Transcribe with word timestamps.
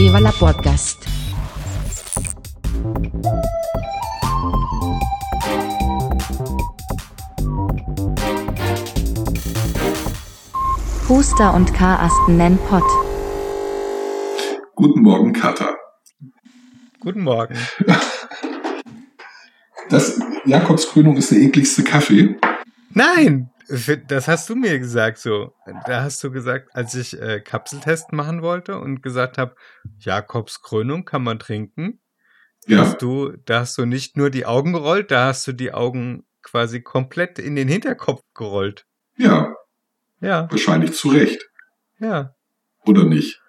Viva 0.00 0.18
la 0.18 0.32
Podcast. 0.32 0.96
Huster 11.06 11.52
und 11.52 11.74
Karasten 11.74 12.38
nennen 12.38 12.58
Pott. 12.70 12.82
Guten 14.74 15.02
Morgen, 15.02 15.34
Katha. 15.34 15.76
Guten 17.00 17.20
Morgen. 17.20 17.58
Das 19.90 20.18
Jakobskrönung 20.46 21.18
ist 21.18 21.30
der 21.30 21.40
ekligste 21.40 21.84
Kaffee. 21.84 22.38
Nein, 22.94 23.49
das 24.08 24.28
hast 24.28 24.48
du 24.48 24.56
mir 24.56 24.78
gesagt 24.78 25.18
so. 25.18 25.54
Da 25.86 26.02
hast 26.02 26.22
du 26.24 26.30
gesagt, 26.30 26.74
als 26.74 26.94
ich 26.94 27.20
äh, 27.20 27.40
Kapseltest 27.40 28.12
machen 28.12 28.42
wollte 28.42 28.78
und 28.78 29.02
gesagt 29.02 29.38
habe, 29.38 29.54
Jakobskrönung 29.98 31.04
kann 31.04 31.22
man 31.22 31.38
trinken. 31.38 32.00
Ja. 32.66 32.78
Hast 32.78 33.00
du, 33.02 33.32
da 33.46 33.60
hast 33.60 33.78
du 33.78 33.86
nicht 33.86 34.16
nur 34.16 34.30
die 34.30 34.44
Augen 34.46 34.72
gerollt, 34.72 35.10
da 35.10 35.26
hast 35.26 35.46
du 35.46 35.52
die 35.52 35.72
Augen 35.72 36.24
quasi 36.42 36.80
komplett 36.80 37.38
in 37.38 37.56
den 37.56 37.68
Hinterkopf 37.68 38.22
gerollt. 38.34 38.86
Ja, 39.16 39.54
Ja, 40.20 40.50
wahrscheinlich 40.50 40.92
zu 40.92 41.08
Recht. 41.08 41.48
ja. 41.98 42.34
Oder 42.86 43.04
nicht? 43.04 43.42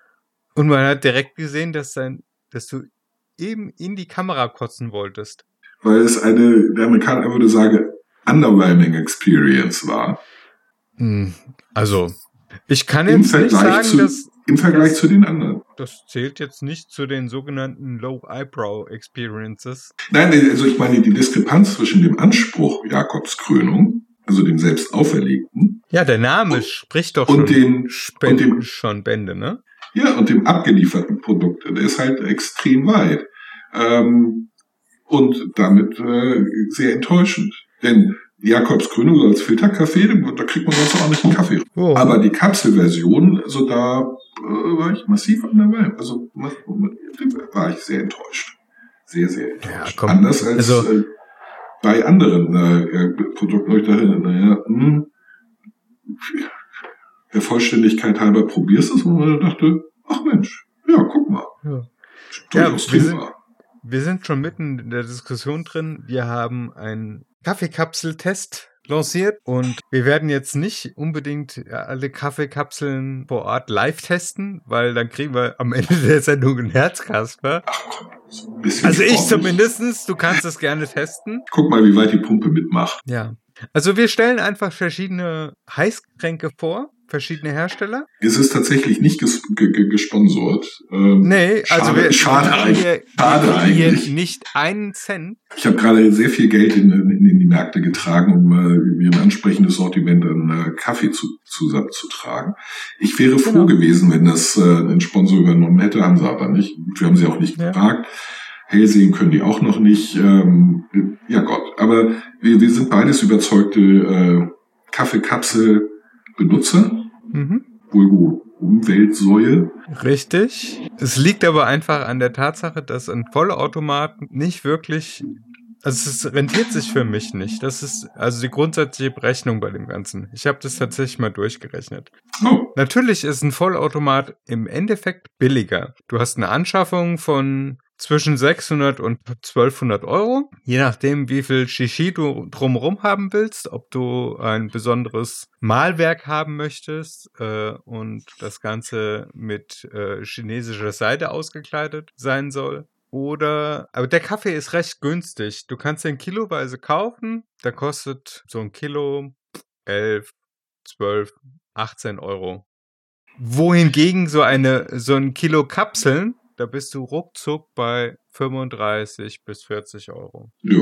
Und 0.56 0.68
man 0.68 0.86
hat 0.86 1.04
direkt 1.06 1.36
gesehen, 1.36 1.72
dass 1.72 1.94
dein, 1.94 2.24
dass 2.50 2.68
du 2.68 2.84
eben 3.38 3.70
in 3.78 3.96
die 3.96 4.08
Kamera 4.08 4.50
kotzen 4.50 4.92
wolltest. 4.92 5.46
Weil 5.82 6.00
es 6.00 6.22
eine, 6.22 6.74
der 6.74 6.86
Amerikaner 6.88 7.32
würde 7.32 7.48
sagen, 7.48 7.90
underwhelming 8.26 8.94
Experience 8.96 9.88
war. 9.88 10.20
Hm, 10.98 11.34
Also, 11.74 12.12
ich 12.68 12.86
kann 12.86 13.08
Im 13.08 13.22
jetzt 13.22 13.34
nicht 13.34 13.52
sagen, 13.52 13.84
zu- 13.84 13.98
dass 13.98 14.28
Im 14.48 14.58
Vergleich 14.58 14.90
Das- 14.90 15.00
zu 15.00 15.08
den 15.08 15.24
anderen. 15.24 15.62
das 15.78 16.04
zählt 16.10 16.40
jetzt 16.40 16.64
nicht 16.64 16.92
zu 16.92 17.06
den 17.06 17.30
sogenannten 17.30 17.98
Low 18.00 18.22
Eyebrow 18.28 18.90
Experiences. 18.90 19.92
Nein, 20.10 20.34
also 20.50 20.66
ich 20.66 20.78
meine 20.78 21.00
die 21.02 21.14
Diskrepanz 21.14 21.76
zwischen 21.76 22.02
dem 22.02 22.20
Anspruch 22.20 22.84
Jakobskrönung, 22.90 24.02
also 24.26 24.44
dem 24.44 24.58
selbst 24.58 24.94
auferlegten, 24.94 25.84
Ja, 25.92 26.04
der 26.06 26.18
Name 26.18 26.62
spricht 26.64 27.18
doch 27.18 27.30
und 27.30 27.50
schon, 27.50 27.86
Spen- 27.90 28.32
und 28.32 28.40
dem- 28.40 28.62
schon 28.62 29.04
Bände, 29.04 29.36
ne? 29.36 29.62
ja, 29.94 30.18
und 30.18 30.28
dem 30.30 30.46
abgelieferten 30.48 31.22
Produkt, 31.22 31.64
der 31.66 31.84
ist 31.84 32.00
halt 32.00 32.20
extrem 32.22 32.88
weit. 32.88 33.26
Ähm, 33.74 34.50
und 35.06 35.52
damit 35.56 36.00
äh, 36.00 36.44
sehr 36.70 36.94
enttäuschend. 36.94 37.54
Denn 37.84 38.16
Jakobskrönung 38.40 39.16
so 39.16 39.28
als 39.28 39.42
Filterkaffee, 39.42 40.08
da 40.08 40.44
kriegt 40.44 40.68
man 40.68 40.76
sonst 40.76 41.02
auch 41.02 41.10
nicht 41.10 41.24
einen 41.24 41.34
Kaffee. 41.34 41.62
Oh. 41.76 41.96
Aber 41.96 42.18
die 42.18 42.30
Kapselversion, 42.32 43.42
also 43.44 43.68
da 43.68 44.02
äh, 44.02 44.78
war 44.78 44.92
ich 44.92 45.08
massiv 45.08 45.44
an 45.44 45.58
der 45.58 45.68
Wein. 45.68 45.96
Also 45.98 46.30
war 46.34 47.70
ich 47.70 47.78
sehr 47.78 48.02
enttäuscht. 48.02 48.58
Sehr, 49.06 49.30
sehr 49.30 49.54
enttäuscht. 49.54 49.98
komm, 49.98 50.10
Anders 50.10 50.46
als 50.46 50.70
also- 50.72 50.92
äh, 50.92 51.04
bei 51.84 52.06
anderen 52.06 52.54
äh, 52.56 52.84
äh, 52.84 53.34
Produkten, 53.34 53.72
ich 53.72 53.88
dachte, 53.88 54.06
naja, 54.06 54.64
hm, 54.68 55.08
der 57.34 57.42
Vollständigkeit 57.42 58.20
halber 58.20 58.46
probierst 58.46 58.94
es 58.94 59.04
und 59.04 59.18
man 59.18 59.40
dachte, 59.40 59.84
ach 60.08 60.24
Mensch, 60.24 60.68
ja, 60.88 61.04
guck 61.04 61.30
mal. 61.30 61.44
Ja. 61.64 61.82
Ja, 62.54 62.72
wir 62.72 62.78
sind-. 63.02 63.20
Wir 63.84 64.02
sind 64.02 64.28
schon 64.28 64.42
mitten 64.42 64.78
in 64.78 64.90
der 64.92 65.02
Diskussion 65.02 65.64
drin. 65.64 66.04
Wir 66.06 66.28
haben 66.28 66.72
einen 66.74 67.26
Kaffeekapseltest 67.44 68.70
lanciert 68.88 69.40
und 69.44 69.80
wir 69.90 70.06
werden 70.06 70.30
jetzt 70.30 70.56
nicht 70.56 70.94
unbedingt 70.96 71.64
alle 71.72 72.10
Kaffeekapseln 72.10 73.26
vor 73.28 73.44
Ort 73.44 73.70
live 73.70 74.02
testen, 74.02 74.62
weil 74.66 74.94
dann 74.94 75.10
kriegen 75.10 75.34
wir 75.34 75.56
am 75.60 75.74
Ende 75.74 75.96
der 75.96 76.22
Sendung 76.22 76.60
ein 76.60 76.70
Herzkasper. 76.72 77.64
Also 78.84 79.04
ich 79.04 79.20
zumindestens. 79.22 80.06
du 80.06 80.16
kannst 80.16 80.46
es 80.46 80.60
gerne 80.60 80.88
testen. 80.88 81.42
Guck 81.52 81.70
mal, 81.70 81.84
wie 81.84 81.96
weit 81.96 82.14
die 82.14 82.20
Pumpe 82.20 82.50
mitmacht. 82.50 83.02
Ja. 83.06 83.36
Also 83.74 83.98
wir 83.98 84.08
stellen 84.08 84.40
einfach 84.40 84.72
verschiedene 84.74 85.54
Heißgetränke 85.76 86.50
vor, 86.58 86.90
verschiedene 87.08 87.52
Hersteller. 87.52 88.06
Es 88.22 88.38
ist 88.38 88.54
tatsächlich 88.54 89.02
nicht 89.02 89.20
ges 89.20 89.42
ge 89.56 89.72
ge 89.72 89.90
gesponsort. 89.90 90.66
Ähm, 90.92 91.22
Nee, 91.22 91.64
also 91.70 91.86
Schade- 91.88 92.04
wir, 92.04 92.12
schade 92.14 92.48
wir 92.48 92.52
kriegen 92.74 92.88
eigentlich. 92.88 93.14
Schade 93.20 93.48
wir 93.48 93.64
hier 93.66 93.88
eigentlich. 93.90 94.10
nicht 94.12 94.44
einen 94.54 94.94
Cent. 94.94 95.38
Ich 95.58 95.66
habe 95.66 95.76
gerade 95.76 96.12
sehr 96.14 96.30
viel 96.30 96.48
Geld 96.48 96.76
in, 96.78 96.92
in, 96.92 97.26
in 97.30 97.40
die 97.40 97.46
Märkte 97.48 97.82
getragen, 97.82 98.34
um 98.34 98.52
äh, 98.54 98.78
mir 98.98 99.12
ein 99.12 99.20
ansprechendes 99.24 99.76
Sortiment 99.76 100.24
an 100.24 100.50
äh, 100.50 100.72
Kaffee 100.82 101.12
zu, 101.12 101.28
zusammenzutragen. 101.46 102.54
Ich 103.00 103.18
wäre 103.20 103.38
froh 103.40 103.52
Genau. 103.52 103.66
gewesen, 103.66 104.12
wenn 104.12 104.26
das 104.26 104.56
äh, 104.58 104.62
ein 104.62 105.02
Sponsor 105.02 105.40
übernommen 105.40 105.80
hätte, 105.80 106.02
haben 106.02 106.18
sie 106.18 106.28
aber 106.30 106.48
nicht. 106.50 106.78
Wir 106.98 107.08
haben 107.08 107.18
sie 107.18 107.26
auch 107.26 107.40
nicht 107.40 107.58
Ja. 107.60 107.68
gefragt. 107.72 108.08
Hell 108.72 108.88
sehen 108.88 109.12
können 109.12 109.32
die 109.32 109.42
auch 109.42 109.62
noch 109.62 109.80
nicht. 109.80 110.16
Ähm, 110.16 110.86
ja 111.28 111.42
Gott, 111.42 111.62
aber 111.78 112.12
wir, 112.40 112.62
wir 112.62 112.70
sind 112.70 112.90
beides 112.90 113.22
überzeugte 113.22 113.82
äh, 113.82 114.48
Kaffeekapsel-Benutzer, 114.92 116.92
Mhm. 117.34 117.66
wohl 117.92 118.42
Umweltsäue. 118.60 119.72
Richtig. 120.04 120.80
Es 121.00 121.18
liegt 121.18 121.44
aber 121.44 121.66
einfach 121.66 122.08
an 122.08 122.20
der 122.20 122.32
Tatsache, 122.34 122.82
dass 122.84 123.10
ein 123.10 123.26
Vollautomat 123.34 124.18
nicht 124.32 124.64
wirklich, 124.64 125.24
also 125.84 126.10
es 126.10 126.32
rentiert 126.34 126.72
sich 126.72 126.92
für 126.92 127.04
mich 127.04 127.34
nicht. 127.34 127.64
Das 127.64 127.82
ist 127.84 128.08
also 128.16 128.42
die 128.42 128.50
grundsätzliche 128.52 129.12
Berechnung 129.12 129.60
bei 129.62 129.72
dem 129.72 129.88
Ganzen. 129.88 130.30
Ich 130.34 130.46
habe 130.46 130.60
das 130.62 130.76
tatsächlich 130.78 131.18
mal 131.20 131.32
durchgerechnet. 131.32 132.12
Oh, 132.46 132.68
Natürlich 132.76 133.24
ist 133.24 133.44
ein 133.44 133.52
Vollautomat 133.52 134.36
im 134.48 134.68
Endeffekt 134.68 135.28
billiger. 135.40 135.94
Du 136.08 136.20
hast 136.20 136.38
eine 136.38 136.50
Anschaffung 136.50 137.18
von 137.18 137.80
zwischen 138.02 138.36
600 138.36 139.00
und 139.00 139.20
1200 139.28 140.04
Euro, 140.04 140.50
je 140.64 140.80
nachdem, 140.80 141.30
wie 141.30 141.44
viel 141.44 141.68
Shishi 141.68 142.12
du 142.12 142.48
drumherum 142.50 143.04
haben 143.04 143.32
willst, 143.32 143.68
ob 143.68 143.92
du 143.92 144.38
ein 144.38 144.70
besonderes 144.70 145.50
Malwerk 145.60 146.26
haben 146.26 146.56
möchtest 146.56 147.30
äh, 147.40 147.72
und 147.86 148.26
das 148.40 148.60
Ganze 148.60 149.30
mit 149.34 149.88
äh, 149.94 150.26
chinesischer 150.26 150.92
Seide 150.92 151.30
ausgekleidet 151.30 152.12
sein 152.16 152.50
soll. 152.50 152.88
Oder, 153.12 153.90
aber 153.94 154.08
der 154.08 154.22
Kaffee 154.22 154.56
ist 154.56 154.74
recht 154.74 155.00
günstig. 155.02 155.68
Du 155.68 155.78
kannst 155.78 156.04
den 156.04 156.18
kiloweise 156.18 156.80
kaufen. 156.80 157.44
Da 157.62 157.72
kostet 157.72 158.44
so 158.48 158.60
ein 158.62 158.72
Kilo 158.72 159.32
11, 159.86 160.32
12, 160.86 161.34
18 161.76 162.20
Euro. 162.20 162.66
Wohingegen 163.38 164.28
so 164.28 164.42
eine, 164.42 164.88
so 164.98 165.16
ein 165.16 165.34
Kilo 165.34 165.68
Kapseln, 165.68 166.36
da 166.58 166.66
bist 166.66 166.94
du 166.94 167.04
ruckzuck 167.04 167.68
bei 167.76 168.16
35 168.32 169.44
bis 169.46 169.64
40 169.64 170.12
Euro. 170.12 170.52
Ja. 170.64 170.80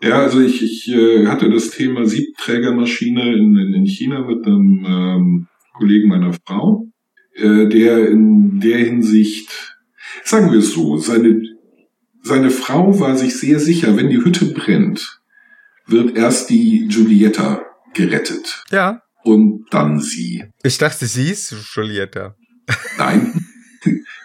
Ja, 0.00 0.20
also 0.22 0.40
ich, 0.40 0.62
ich 0.62 0.88
äh, 0.88 1.26
hatte 1.26 1.50
das 1.50 1.70
Thema 1.70 2.06
Siebträgermaschine 2.06 3.34
in, 3.34 3.56
in, 3.56 3.74
in 3.74 3.86
China 3.86 4.20
mit 4.26 4.46
einem 4.46 4.84
ähm, 4.86 5.48
Kollegen 5.76 6.08
meiner 6.08 6.32
Frau, 6.46 6.86
äh, 7.34 7.66
der 7.66 8.08
in 8.08 8.60
der 8.60 8.78
Hinsicht, 8.78 9.76
sagen 10.24 10.50
wir 10.52 10.60
es 10.60 10.72
so, 10.72 10.96
seine, 10.96 11.42
seine 12.22 12.50
Frau 12.50 12.98
war 13.00 13.16
sich 13.16 13.36
sehr 13.38 13.58
sicher, 13.58 13.96
wenn 13.96 14.08
die 14.08 14.24
Hütte 14.24 14.46
brennt, 14.46 15.20
wird 15.86 16.16
erst 16.16 16.48
die 16.50 16.86
Giulietta 16.88 17.62
gerettet 17.94 18.64
Ja. 18.70 19.02
und 19.24 19.66
dann 19.70 20.00
sie. 20.00 20.44
Ich 20.62 20.78
dachte, 20.78 21.06
sie 21.06 21.30
ist 21.30 21.54
Julietta. 21.74 22.36
Nein. 22.96 23.41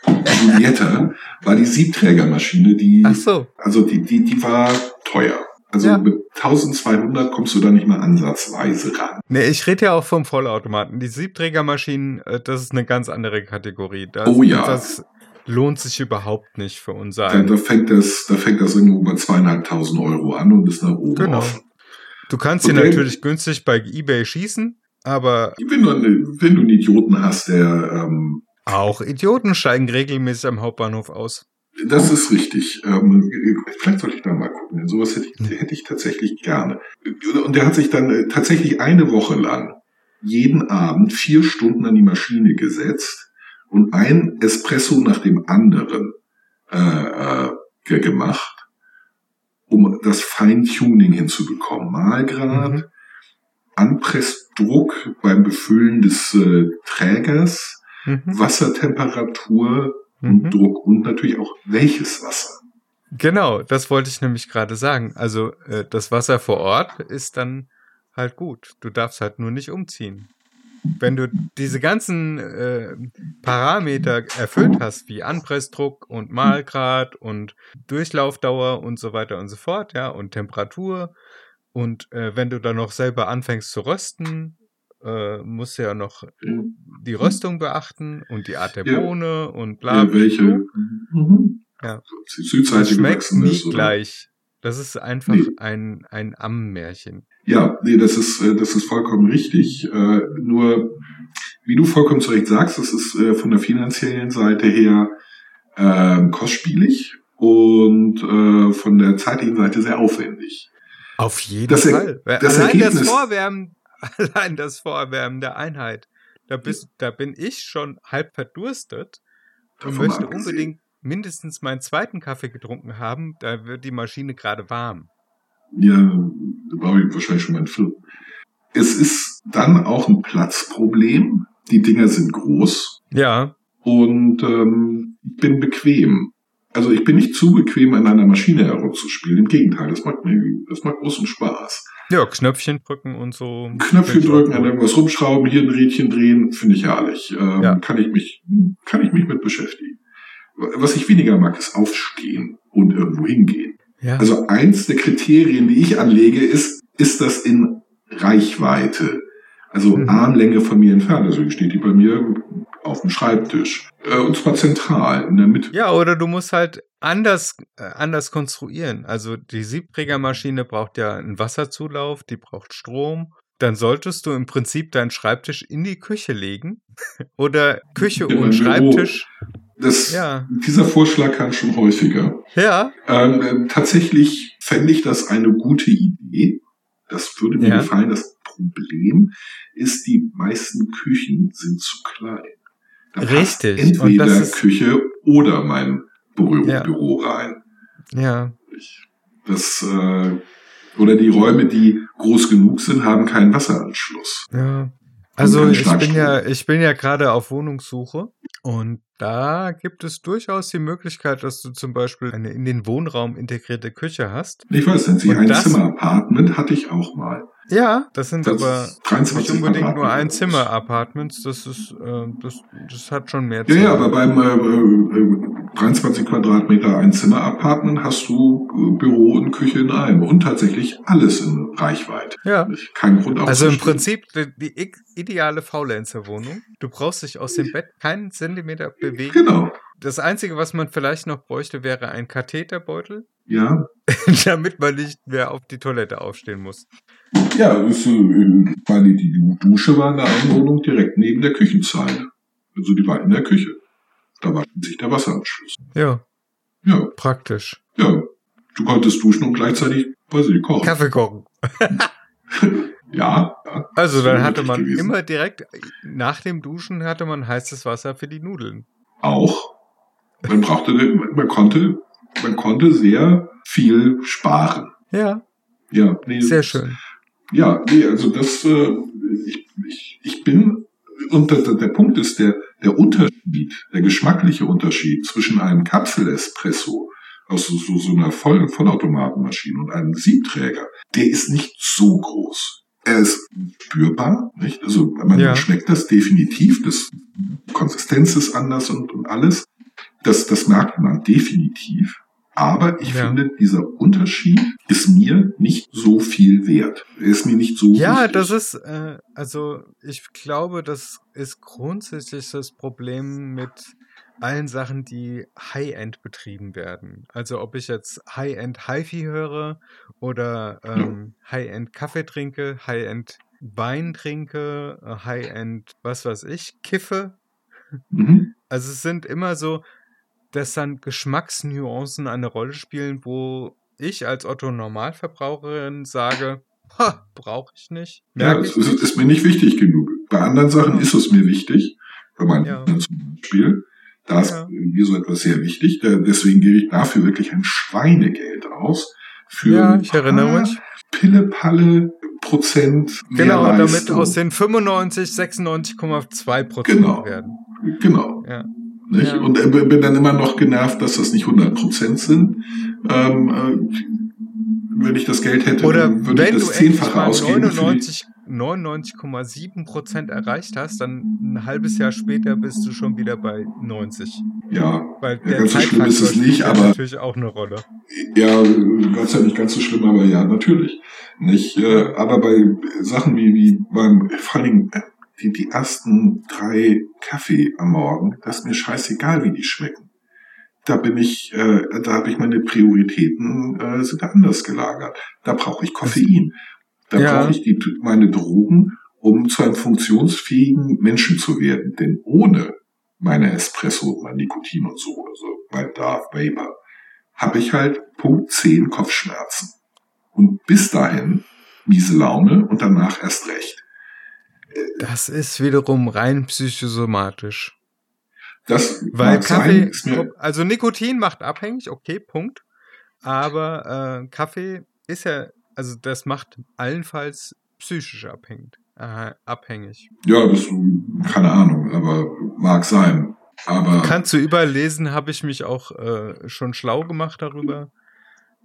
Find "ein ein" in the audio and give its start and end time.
95.58-96.34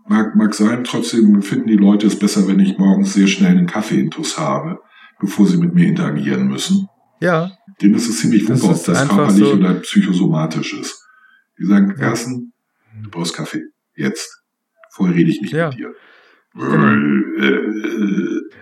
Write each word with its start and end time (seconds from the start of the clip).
mag, 0.07 0.35
mag 0.35 0.54
sein, 0.54 0.85
trotzdem 0.85 1.42
finden 1.42 1.66
die 1.69 1.76
Leute 1.76 2.07
es 2.07 2.19
besser, 2.19 2.47
wenn 2.49 2.61
ich 2.61 2.78
morgens 2.78 3.12
sehr 3.14 3.26
schnell 3.26 3.50
einen 3.52 3.66
Kaffee-Intus 3.66 4.38
habe, 4.38 4.81
bevor 5.21 5.47
sie 5.47 5.59
mit 5.59 5.75
mir 5.75 5.87
interagieren 5.87 6.49
müssen. 6.49 6.88
Ja, 7.21 7.52
Denen 7.81 7.95
ist 7.95 8.09
es 8.09 8.21
ziemlich 8.21 8.47
Das 8.47 8.61
wunder, 8.62 8.75
ob 8.75 8.81
ist 8.81 8.88
das 8.88 9.09
körperlich 9.09 9.38
so- 9.49 9.52
oder 9.54 9.75
psychosomatisch 9.75 10.73
ist. 10.81 11.07
Die 11.59 11.66
sagen, 11.66 11.88
Ja. 11.90 11.95
Carsten, 11.95 12.52
du 13.02 13.11
brauchst 13.11 13.35
Kaffee. 13.35 13.62
Jetzt. 13.95 14.42
Vorher 14.90 15.14
rede 15.14 15.31
ich 15.31 15.40
nicht 15.42 15.52
Ja. 15.52 15.69
mit 15.69 15.78
dir. 15.78 15.92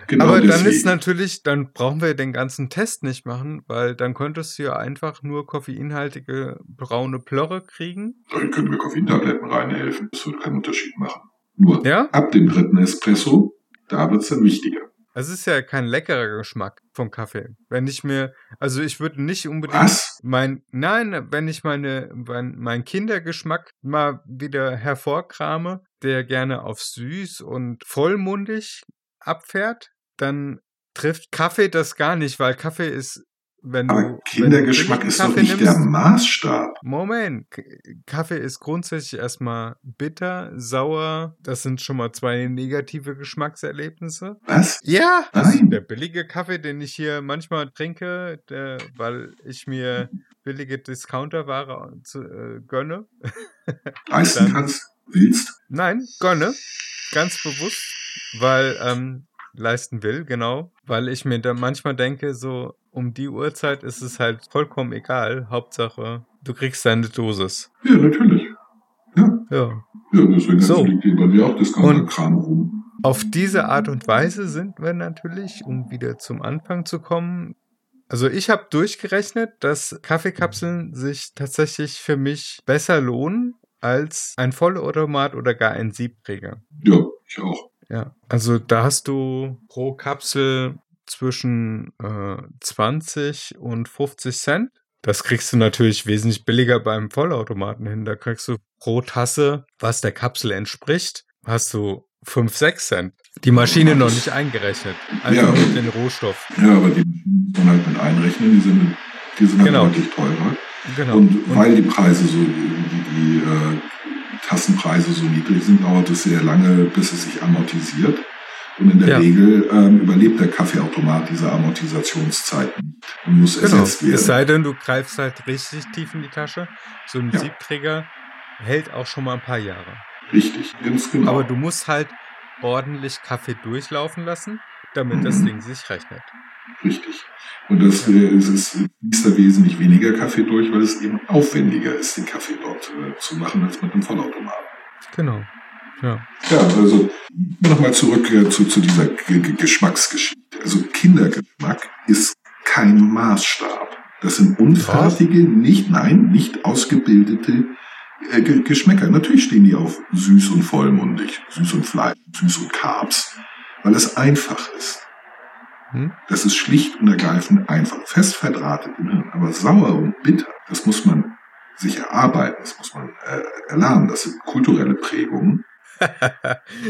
Genau. 0.07 0.25
Aber 0.25 0.39
dann 0.39 0.47
deswegen. 0.47 0.69
ist 0.69 0.85
natürlich, 0.85 1.43
dann 1.43 1.71
brauchen 1.73 2.01
wir 2.01 2.13
den 2.13 2.33
ganzen 2.33 2.69
Test 2.69 3.03
nicht 3.03 3.25
machen, 3.25 3.61
weil 3.67 3.95
dann 3.95 4.13
könntest 4.13 4.57
du 4.59 4.63
ja 4.63 4.75
einfach 4.75 5.23
nur 5.23 5.45
koffeinhaltige 5.47 6.59
braune 6.67 7.19
Plörre 7.19 7.63
kriegen. 7.63 8.23
Dann 8.31 8.51
können 8.51 8.71
wir 8.71 8.77
Koffeintabletten 8.77 9.49
reinhelfen. 9.49 10.09
Das 10.11 10.25
wird 10.25 10.41
keinen 10.41 10.57
Unterschied 10.57 10.97
machen. 10.97 11.21
Nur 11.55 11.85
Ja? 11.85 12.09
ab 12.11 12.31
dem 12.31 12.47
dritten 12.49 12.77
Espresso, 12.77 13.55
da 13.87 14.09
wird's 14.11 14.29
dann 14.29 14.43
wichtiger. 14.43 14.81
Es 15.13 15.29
ist 15.29 15.45
ja 15.45 15.61
kein 15.61 15.85
leckerer 15.85 16.37
Geschmack 16.37 16.81
von 16.93 17.11
Kaffee. 17.11 17.49
Wenn 17.69 17.87
ich 17.87 18.03
mir, 18.03 18.33
also 18.59 18.81
ich 18.81 18.99
würde 18.99 19.21
nicht 19.21 19.47
unbedingt 19.47 19.83
Was? 19.83 20.19
mein, 20.23 20.63
nein, 20.71 21.27
wenn 21.31 21.47
ich 21.47 21.63
meine, 21.63 22.09
mein, 22.13 22.55
mein 22.57 22.85
Kindergeschmack 22.85 23.71
mal 23.81 24.21
wieder 24.25 24.75
hervorkrame, 24.75 25.83
der 26.01 26.23
gerne 26.23 26.63
auf 26.63 26.81
süß 26.81 27.41
und 27.41 27.83
vollmundig 27.85 28.83
abfährt, 29.19 29.91
dann 30.17 30.59
trifft 30.93 31.31
Kaffee 31.31 31.69
das 31.69 31.95
gar 31.95 32.15
nicht, 32.15 32.39
weil 32.39 32.55
Kaffee 32.55 32.89
ist, 32.89 33.23
wenn 33.63 33.87
du, 33.87 33.93
Aber 33.93 34.03
wenn 34.03 34.13
du 34.13 34.19
Kindergeschmack 34.25 35.03
ist 35.03 35.19
doch 35.19 35.35
nicht 35.35 35.59
der 35.59 35.73
nimmst, 35.73 35.87
Maßstab. 35.87 36.79
Moment, 36.83 37.47
Kaffee 38.05 38.37
ist 38.39 38.59
grundsätzlich 38.59 39.19
erstmal 39.19 39.75
bitter, 39.83 40.51
sauer. 40.55 41.35
Das 41.41 41.61
sind 41.63 41.81
schon 41.81 41.97
mal 41.97 42.11
zwei 42.11 42.47
negative 42.47 43.15
Geschmackserlebnisse. 43.15 44.37
Was? 44.45 44.79
Ja, 44.83 45.25
Nein. 45.33 45.69
der 45.69 45.81
billige 45.81 46.25
Kaffee, 46.25 46.59
den 46.59 46.81
ich 46.81 46.93
hier 46.95 47.21
manchmal 47.21 47.69
trinke, 47.69 48.41
der, 48.49 48.79
weil 48.95 49.33
ich 49.45 49.67
mir 49.67 50.09
billige 50.43 50.79
Discounterware 50.79 51.93
zu, 52.03 52.23
äh, 52.23 52.61
gönne. 52.67 53.05
Leisten 54.07 54.51
kannst, 54.51 54.89
willst? 55.07 55.61
Nein, 55.69 56.05
gönne. 56.19 56.53
Ganz 57.11 57.41
bewusst, 57.43 57.83
weil 58.39 58.77
ähm, 58.81 59.27
leisten 59.53 60.03
will, 60.03 60.25
genau. 60.25 60.71
Weil 60.85 61.07
ich 61.09 61.25
mir 61.25 61.39
dann 61.39 61.59
manchmal 61.59 61.95
denke, 61.95 62.33
so 62.33 62.73
um 62.91 63.13
die 63.13 63.29
Uhrzeit 63.29 63.83
ist 63.83 64.01
es 64.01 64.19
halt 64.19 64.41
vollkommen 64.51 64.91
egal. 64.93 65.47
Hauptsache, 65.49 66.25
du 66.43 66.53
kriegst 66.53 66.85
deine 66.85 67.07
Dosis. 67.09 67.71
Ja, 67.83 67.93
natürlich. 67.97 68.47
Ja, 69.15 69.39
Ja. 69.49 69.83
ja 70.13 70.25
deswegen 70.25 70.59
So. 70.59 70.85
liegt 70.85 71.03
bei 71.03 71.27
mir 71.27 71.45
auch 71.45 71.55
Discounter-Kram 71.57 72.37
rum. 72.37 72.83
Auf 73.03 73.23
diese 73.25 73.65
Art 73.65 73.87
und 73.87 74.07
Weise 74.07 74.47
sind 74.47 74.79
wir 74.79 74.93
natürlich, 74.93 75.63
um 75.65 75.89
wieder 75.89 76.17
zum 76.19 76.41
Anfang 76.41 76.85
zu 76.85 76.99
kommen. 76.99 77.55
Also 78.09 78.27
ich 78.29 78.49
habe 78.49 78.67
durchgerechnet, 78.69 79.53
dass 79.61 79.97
Kaffeekapseln 80.03 80.93
sich 80.93 81.33
tatsächlich 81.33 81.93
für 81.99 82.17
mich 82.17 82.59
besser 82.65 83.01
lohnen 83.01 83.55
als 83.79 84.35
ein 84.37 84.51
Vollautomat 84.51 85.33
oder 85.33 85.55
gar 85.55 85.71
ein 85.71 85.91
Siebträger. 85.91 86.61
Ja, 86.83 86.99
ich 87.27 87.39
auch. 87.41 87.70
Ja, 87.91 88.15
also 88.29 88.57
da 88.57 88.83
hast 88.83 89.07
du 89.09 89.57
pro 89.67 89.93
Kapsel 89.93 90.75
zwischen 91.05 91.91
äh, 92.01 92.37
20 92.61 93.55
und 93.59 93.89
50 93.89 94.37
Cent. 94.37 94.69
Das 95.01 95.23
kriegst 95.23 95.51
du 95.51 95.57
natürlich 95.57 96.05
wesentlich 96.05 96.45
billiger 96.45 96.79
beim 96.79 97.09
Vollautomaten 97.11 97.85
hin. 97.87 98.05
Da 98.05 98.15
kriegst 98.15 98.47
du 98.47 98.57
pro 98.79 99.01
Tasse, 99.01 99.65
was 99.79 99.99
der 100.01 100.11
Kapsel 100.13 100.51
entspricht, 100.51 101.25
hast 101.45 101.73
du 101.73 102.05
5, 102.23 102.55
6 102.55 102.87
Cent. 102.87 103.13
Die 103.43 103.51
Maschine 103.51 103.95
noch 103.95 104.11
nicht 104.11 104.29
eingerechnet. 104.29 104.95
Also 105.23 105.41
Ja. 105.41 105.51
mit 105.51 105.75
den 105.75 105.89
Rohstoff. 105.89 106.47
Ja, 106.57 106.77
aber 106.77 106.89
die 106.91 107.03
muss 107.03 107.57
man 107.57 107.69
halt 107.69 107.87
mit 107.87 107.99
einrechnen. 107.99 108.51
Die 108.53 108.59
sind, 108.61 108.95
die 109.39 109.45
sind 109.47 109.59
halt 109.59 109.67
Genau. 109.67 109.85
deutlich 109.87 110.09
teurer. 110.11 110.55
Genau. 110.95 111.17
Und 111.17 111.55
weil 111.55 111.75
die 111.75 111.81
Preise 111.81 112.25
so, 112.25 112.37
die, 112.37 113.03
die 113.15 113.37
äh, 113.37 113.77
Tassenpreise 114.47 115.11
so 115.13 115.25
niedrig 115.25 115.63
sind, 115.63 115.83
dauert 115.83 116.09
es 116.09 116.23
sehr 116.23 116.41
lange, 116.41 116.85
bis 116.85 117.11
es 117.13 117.23
sich 117.23 117.41
amortisiert. 117.41 118.19
Und 118.79 118.89
in 118.91 118.99
der 118.99 119.09
Ja. 119.09 119.17
Regel 119.17 119.69
ähm, 119.71 119.99
überlebt 120.01 120.39
der 120.39 120.47
Kaffeeautomat 120.49 121.29
diese 121.29 121.51
Amortisationszeit 121.51 122.71
nicht 122.81 123.05
und 123.25 123.41
muss 123.41 123.59
Genau. 123.61 123.77
ersetzt 123.77 124.01
werden. 124.03 124.15
Es 124.15 124.25
sei 124.25 124.45
denn, 124.45 124.63
du 124.63 124.73
greifst 124.73 125.17
halt 125.19 125.45
richtig 125.45 125.83
tief 125.93 126.13
in 126.13 126.21
die 126.23 126.29
Tasche. 126.29 126.67
So 127.07 127.19
ein 127.19 127.31
Ja. 127.31 127.39
Siebträger 127.39 128.05
hält 128.59 128.91
auch 128.93 129.05
schon 129.07 129.23
mal 129.25 129.33
ein 129.33 129.41
paar 129.41 129.57
Jahre. 129.57 129.97
Richtig, 130.33 130.73
ganz 130.83 131.11
genau. 131.11 131.31
Aber 131.31 131.43
du 131.43 131.55
musst 131.55 131.87
halt 131.87 132.07
ordentlich 132.61 133.21
Kaffee 133.21 133.55
durchlaufen 133.63 134.23
lassen, 134.25 134.59
damit 134.93 135.25
das 135.25 135.39
Mhm. 135.39 135.45
Ding 135.47 135.61
sich 135.61 135.89
rechnet. 135.89 136.21
Richtig. 136.83 137.15
Und 137.69 137.81
das, 137.83 138.07
äh, 138.07 138.35
es 138.35 138.49
ist, 138.49 138.71
fließt 138.99 139.25
da 139.25 139.37
wesentlich 139.37 139.79
weniger 139.79 140.13
Kaffee 140.13 140.43
durch, 140.43 140.71
weil 140.71 140.81
es 140.81 141.01
eben 141.01 141.19
aufwendiger 141.27 141.95
ist, 141.95 142.17
den 142.17 142.25
Kaffee 142.25 142.57
dort 142.61 142.89
äh, 142.89 143.17
zu 143.19 143.35
machen, 143.37 143.63
als 143.63 143.81
mit 143.81 143.93
einem 143.93 144.01
Vollautomaten. 144.01 144.65
Genau. 145.15 145.43
Ja. 146.01 146.25
Ja, 146.49 146.57
also 146.77 147.11
nochmal 147.59 147.93
zurück 147.93 148.31
äh, 148.31 148.49
zu, 148.49 148.65
zu 148.65 148.81
dieser 148.81 149.05
G 149.05 149.39
G 149.39 149.51
Geschmacksgeschichte. 149.53 150.59
Also 150.61 150.81
Kindergeschmack 150.81 151.89
ist 152.07 152.35
kein 152.65 152.99
Maßstab. 152.99 153.97
Das 154.21 154.37
sind 154.37 154.59
unfertige, 154.59 155.43
nicht, 155.43 155.89
nein, 155.89 156.29
nicht 156.31 156.65
ausgebildete 156.65 157.65
äh, 158.31 158.41
Ge- 158.41 158.63
Geschmäcker. 158.63 159.09
Natürlich 159.09 159.43
stehen 159.43 159.63
die 159.63 159.75
auf 159.75 159.99
süß 160.11 160.49
und 160.49 160.63
vollmundig, 160.63 161.41
süß 161.49 161.73
und 161.73 161.85
Fleisch, 161.85 162.17
süß 162.35 162.57
und 162.57 162.73
Carbs, 162.73 163.37
weil 163.83 163.93
es 163.93 164.17
einfach 164.17 164.73
ist. 164.77 165.05
Hm? 165.91 166.11
Das 166.29 166.45
ist 166.45 166.55
schlicht 166.55 166.99
und 166.99 167.07
ergreifend 167.07 167.69
einfach. 167.69 167.97
Fest 168.05 168.35
verdrahtet 168.35 168.93
im 168.99 169.09
Hirn. 169.09 169.29
Aber 169.33 169.51
sauer 169.53 169.95
und 169.95 170.21
bitter, 170.23 170.47
das 170.69 170.85
muss 170.85 171.05
man 171.05 171.37
sich 171.77 171.97
erarbeiten, 171.99 172.57
das 172.61 172.77
muss 172.77 172.93
man 172.93 173.09
äh, 173.25 173.41
erlernen. 173.69 174.07
Das 174.07 174.23
sind 174.23 174.39
kulturelle 174.45 174.95
Prägungen. 174.95 175.65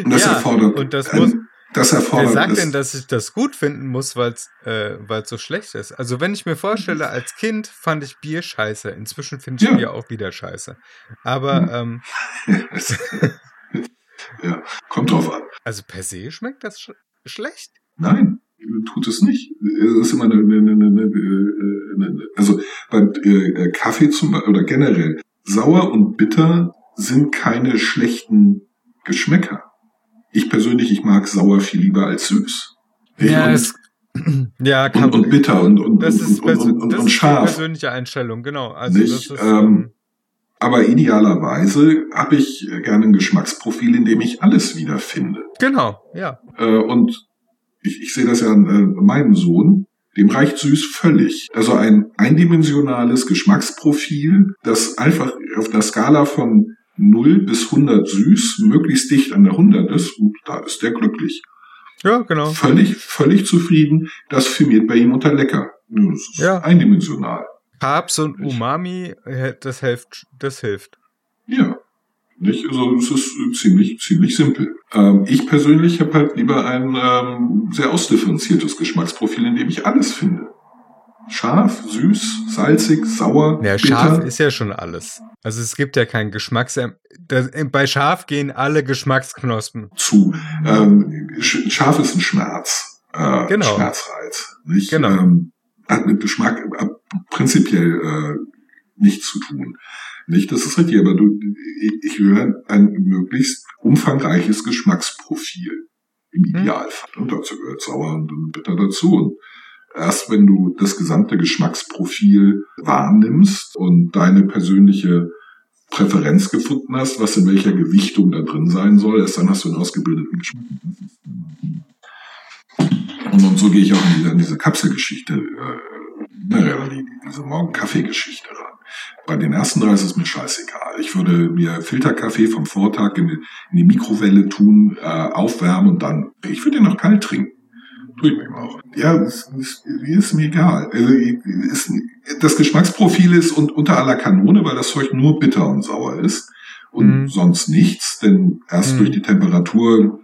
Und 0.05 0.11
das 0.13 0.23
ja, 0.25 0.33
erfordert, 0.33 0.77
und 0.79 0.93
das 0.93 1.09
ein- 1.09 1.19
muss, 1.19 1.33
das 1.73 1.91
wer 1.91 1.99
erfordert, 1.99 2.31
sagt 2.33 2.51
das- 2.51 2.59
denn, 2.59 2.71
dass 2.71 2.93
ich 2.93 3.07
das 3.07 3.33
gut 3.33 3.55
finden 3.57 3.87
muss, 3.87 4.15
weil 4.15 4.31
es 4.31 4.49
äh, 4.65 4.95
weil's 4.99 5.27
so 5.29 5.37
schlecht 5.37 5.75
ist? 5.75 5.91
Also 5.91 6.19
wenn 6.21 6.33
ich 6.33 6.45
mir 6.45 6.55
vorstelle, 6.55 7.09
als 7.09 7.35
Kind 7.35 7.67
fand 7.67 8.03
ich 8.03 8.19
Bier 8.19 8.41
scheiße. 8.41 8.89
Inzwischen 8.89 9.39
finde 9.41 9.63
ich 9.65 9.69
Ja. 9.69 9.75
Bier 9.77 9.91
auch 9.93 10.09
wieder 10.09 10.31
scheiße. 10.31 10.77
Aber 11.23 11.57
Hm. 11.61 12.01
ähm, 12.47 12.61
ja, 14.43 14.63
kommt 14.89 15.11
drauf 15.11 15.31
an. 15.31 15.43
also 15.63 15.83
per 15.87 16.03
se 16.03 16.31
schmeckt 16.31 16.63
das 16.63 16.79
sch 16.79 16.91
schlecht. 17.25 17.71
Nein, 17.97 18.40
tut 18.85 19.07
es 19.07 19.21
nicht. 19.21 19.51
Es 19.79 19.93
ist 20.07 20.13
immer 20.13 20.25
eine, 20.25 20.35
eine, 20.35 20.57
eine, 20.57 20.71
eine, 21.95 22.19
also 22.35 22.59
bei 22.89 22.99
äh, 23.23 23.71
Kaffee 23.71 24.09
zum 24.09 24.31
Beispiel 24.31 24.49
oder 24.49 24.63
generell 24.63 25.21
sauer 25.43 25.91
und 25.91 26.17
bitter 26.17 26.73
sind 26.95 27.31
keine 27.31 27.77
schlechten 27.77 28.61
Geschmäcker. 29.05 29.63
Ich 30.31 30.49
persönlich, 30.49 30.91
ich 30.91 31.03
mag 31.03 31.27
sauer 31.27 31.59
viel 31.59 31.81
lieber 31.81 32.05
als 32.07 32.27
süß. 32.27 32.75
Ja, 33.19 33.47
und, 33.47 33.51
es, 33.53 33.73
ja 34.61 34.89
kann, 34.89 35.05
und, 35.05 35.15
und 35.15 35.29
bitter 35.29 35.61
und, 35.63 35.79
und, 35.79 36.01
das 36.03 36.15
ist, 36.15 36.41
und, 36.41 36.57
und, 36.57 36.81
und, 36.81 36.93
das 36.93 36.99
und 37.01 37.07
ist 37.07 37.13
scharf. 37.13 37.45
persönliche 37.45 37.91
Einstellung, 37.91 38.43
genau. 38.43 38.69
Also 38.71 38.99
Nicht? 38.99 39.11
das 39.11 39.25
ist, 39.39 39.43
Ähm, 39.43 39.91
Aber 40.59 40.87
idealerweise 40.87 42.05
habe 42.13 42.35
ich 42.35 42.67
gerne 42.83 43.05
ein 43.05 43.13
Geschmacksprofil, 43.13 43.95
in 43.95 44.05
dem 44.05 44.21
ich 44.21 44.41
alles 44.43 44.75
wiederfinde. 44.77 45.43
genau, 45.59 45.99
ja. 46.13 46.39
Äh, 46.57 46.77
und 46.77 47.27
ich, 47.81 48.01
ich 48.01 48.13
sehe 48.13 48.25
das 48.25 48.41
ja 48.41 48.51
an 48.51 48.65
äh, 48.65 49.01
meinem 49.01 49.35
Sohn. 49.35 49.85
Dem 50.17 50.29
reicht 50.29 50.57
süß 50.57 50.85
völlig. 50.85 51.47
Also 51.53 51.73
ein 51.73 52.11
eindimensionales 52.17 53.27
Geschmacksprofil, 53.27 54.53
das 54.63 54.97
einfach 54.97 55.31
auf 55.55 55.69
der 55.69 55.81
Skala 55.81 56.25
von 56.25 56.75
0 56.97 57.45
bis 57.45 57.71
100 57.71 58.07
süß 58.07 58.63
möglichst 58.67 59.09
dicht 59.09 59.31
an 59.31 59.43
der 59.43 59.53
100 59.53 59.89
ist. 59.91 60.19
Und 60.19 60.35
da 60.45 60.59
ist 60.59 60.81
der 60.83 60.91
glücklich. 60.91 61.41
Ja, 62.03 62.19
genau. 62.19 62.51
Völlig, 62.51 62.97
völlig 62.97 63.45
zufrieden. 63.45 64.09
Das 64.29 64.47
firmiert 64.47 64.87
bei 64.87 64.95
ihm 64.95 65.13
unter 65.13 65.33
lecker. 65.33 65.71
Ja. 66.35 66.59
eindimensional. 66.59 67.45
Carbs 67.79 68.19
und 68.19 68.39
Umami, 68.39 69.13
äh, 69.25 69.53
das 69.59 69.79
hilft, 69.79 70.25
das 70.37 70.61
hilft. 70.61 70.97
Ja. 71.47 71.77
Nicht? 72.43 72.65
Also 72.67 72.95
es 72.95 73.11
ist 73.11 73.31
äh, 73.37 73.51
ziemlich, 73.53 73.99
ziemlich 73.99 74.35
simpel. 74.35 74.75
Ähm, 74.93 75.25
ich 75.27 75.45
persönlich 75.45 75.99
habe 76.01 76.13
halt 76.13 76.35
lieber 76.35 76.65
ein 76.65 76.95
ähm, 76.95 77.69
sehr 77.71 77.91
ausdifferenziertes 77.91 78.77
Geschmacksprofil, 78.77 79.45
in 79.45 79.55
dem 79.55 79.69
ich 79.69 79.85
alles 79.85 80.11
finde. 80.11 80.47
Scharf, 81.29 81.83
süß, 81.87 82.45
salzig, 82.55 83.05
sauer, 83.05 83.61
Ja, 83.63 83.73
bitter. 83.75 83.87
scharf 83.87 84.23
ist 84.25 84.39
ja 84.39 84.49
schon 84.49 84.71
alles. 84.73 85.21
Also 85.43 85.61
es 85.61 85.75
gibt 85.75 85.95
ja 85.95 86.05
keinen 86.05 86.31
Geschmacks... 86.31 86.79
Das, 87.27 87.51
bei 87.71 87.85
scharf 87.85 88.25
gehen 88.25 88.49
alle 88.51 88.83
Geschmacksknospen. 88.83 89.89
zu. 89.95 90.33
Ähm, 90.65 91.29
sch- 91.39 91.69
scharf 91.69 91.99
ist 91.99 92.15
ein 92.15 92.21
Schmerz. 92.21 93.01
Äh, 93.13 93.45
Genau. 93.47 93.75
Schmerzreiz. 93.75 94.55
Nicht? 94.65 94.89
Genau. 94.89 95.09
Ähm, 95.09 95.51
hat 95.87 96.07
mit 96.07 96.19
Geschmack 96.21 96.57
äh, 96.79 96.87
prinzipiell 97.29 98.01
äh, 98.01 98.35
nichts 98.97 99.27
zu 99.31 99.39
tun. 99.41 99.77
Nicht, 100.27 100.51
das 100.51 100.65
ist 100.65 100.77
richtig, 100.77 100.99
aber 100.99 101.15
du, 101.15 101.39
ich- 102.03 102.19
will 102.19 102.37
ein, 102.39 102.53
ein 102.67 102.91
möglichst 103.03 103.65
umfangreiches 103.79 104.63
Geschmacksprofil 104.63 105.87
im 106.31 106.43
Hm. 106.43 106.61
Idealfall. 106.61 107.09
Und 107.17 107.31
dazu 107.31 107.57
gehört 107.57 107.81
sauer 107.81 108.13
und 108.15 108.51
bitter 108.51 108.75
dazu. 108.75 109.13
Und 109.15 109.33
erst 109.95 110.29
wenn 110.29 110.45
du 110.45 110.75
das 110.77 110.97
gesamte 110.97 111.37
Geschmacksprofil 111.37 112.63
wahrnimmst 112.77 113.75
und 113.75 114.11
deine 114.15 114.43
persönliche 114.43 115.29
Präferenz 115.89 116.49
gefunden 116.49 116.95
hast, 116.95 117.19
was 117.19 117.35
in 117.37 117.47
welcher 117.47 117.73
Gewichtung 117.73 118.31
da 118.31 118.41
drin 118.43 118.69
sein 118.69 118.97
soll, 118.99 119.19
erst 119.19 119.37
dann 119.37 119.49
hast 119.49 119.65
du 119.65 119.69
einen 119.69 119.77
ausgebildeten 119.77 120.37
Geschmack. 120.39 120.63
Und, 123.31 123.43
und 123.45 123.57
so 123.59 123.69
gehe 123.69 123.81
ich 123.81 123.93
auch 123.93 124.05
in 124.05 124.13
diese, 124.17 124.29
in 124.31 124.37
diese 124.37 124.57
Kapselgeschichte, 124.57 125.33
äh, 125.33 127.03
diese 127.27 127.41
Morgen-Kaffee-Geschichte 127.41 128.49
ran. 128.49 128.70
Bei 129.27 129.37
den 129.37 129.53
ersten 129.53 129.79
drei 129.81 129.93
ist 129.93 130.03
es 130.03 130.15
mir 130.17 130.25
scheißegal. 130.25 130.99
Ich 130.99 131.15
würde 131.15 131.49
mir 131.49 131.81
Filterkaffee 131.81 132.47
vom 132.47 132.65
Vortag 132.65 133.17
in 133.17 133.27
die, 133.27 133.33
in 133.71 133.77
die 133.77 133.83
Mikrowelle 133.83 134.49
tun, 134.49 134.97
äh, 135.01 135.05
aufwärmen 135.05 135.91
und 135.91 136.03
dann, 136.03 136.31
ich 136.47 136.63
würde 136.65 136.77
den 136.77 136.85
noch 136.85 136.97
kalt 136.97 137.23
trinken. 137.23 137.51
Tue 138.19 138.31
ich 138.31 138.37
mir 138.37 138.55
auch. 138.55 138.79
Ja, 138.95 139.13
ist, 139.23 139.51
ist, 139.57 139.83
ist 140.05 140.33
mir 140.33 140.47
egal. 140.47 140.89
Also, 140.91 141.13
ist, 141.13 141.91
das 142.39 142.55
Geschmacksprofil 142.57 143.33
ist 143.33 143.51
und 143.51 143.71
unter 143.71 143.97
aller 143.97 144.15
Kanone, 144.15 144.63
weil 144.63 144.75
das 144.75 144.89
Zeug 144.91 145.13
nur 145.13 145.39
bitter 145.39 145.67
und 145.67 145.83
sauer 145.83 146.19
ist 146.19 146.51
und 146.91 147.21
Mhm. 147.21 147.27
sonst 147.27 147.69
nichts, 147.69 148.19
denn 148.19 148.59
erst 148.69 148.93
Mhm. 148.95 148.97
durch 148.99 149.11
die 149.11 149.21
Temperatur 149.21 150.19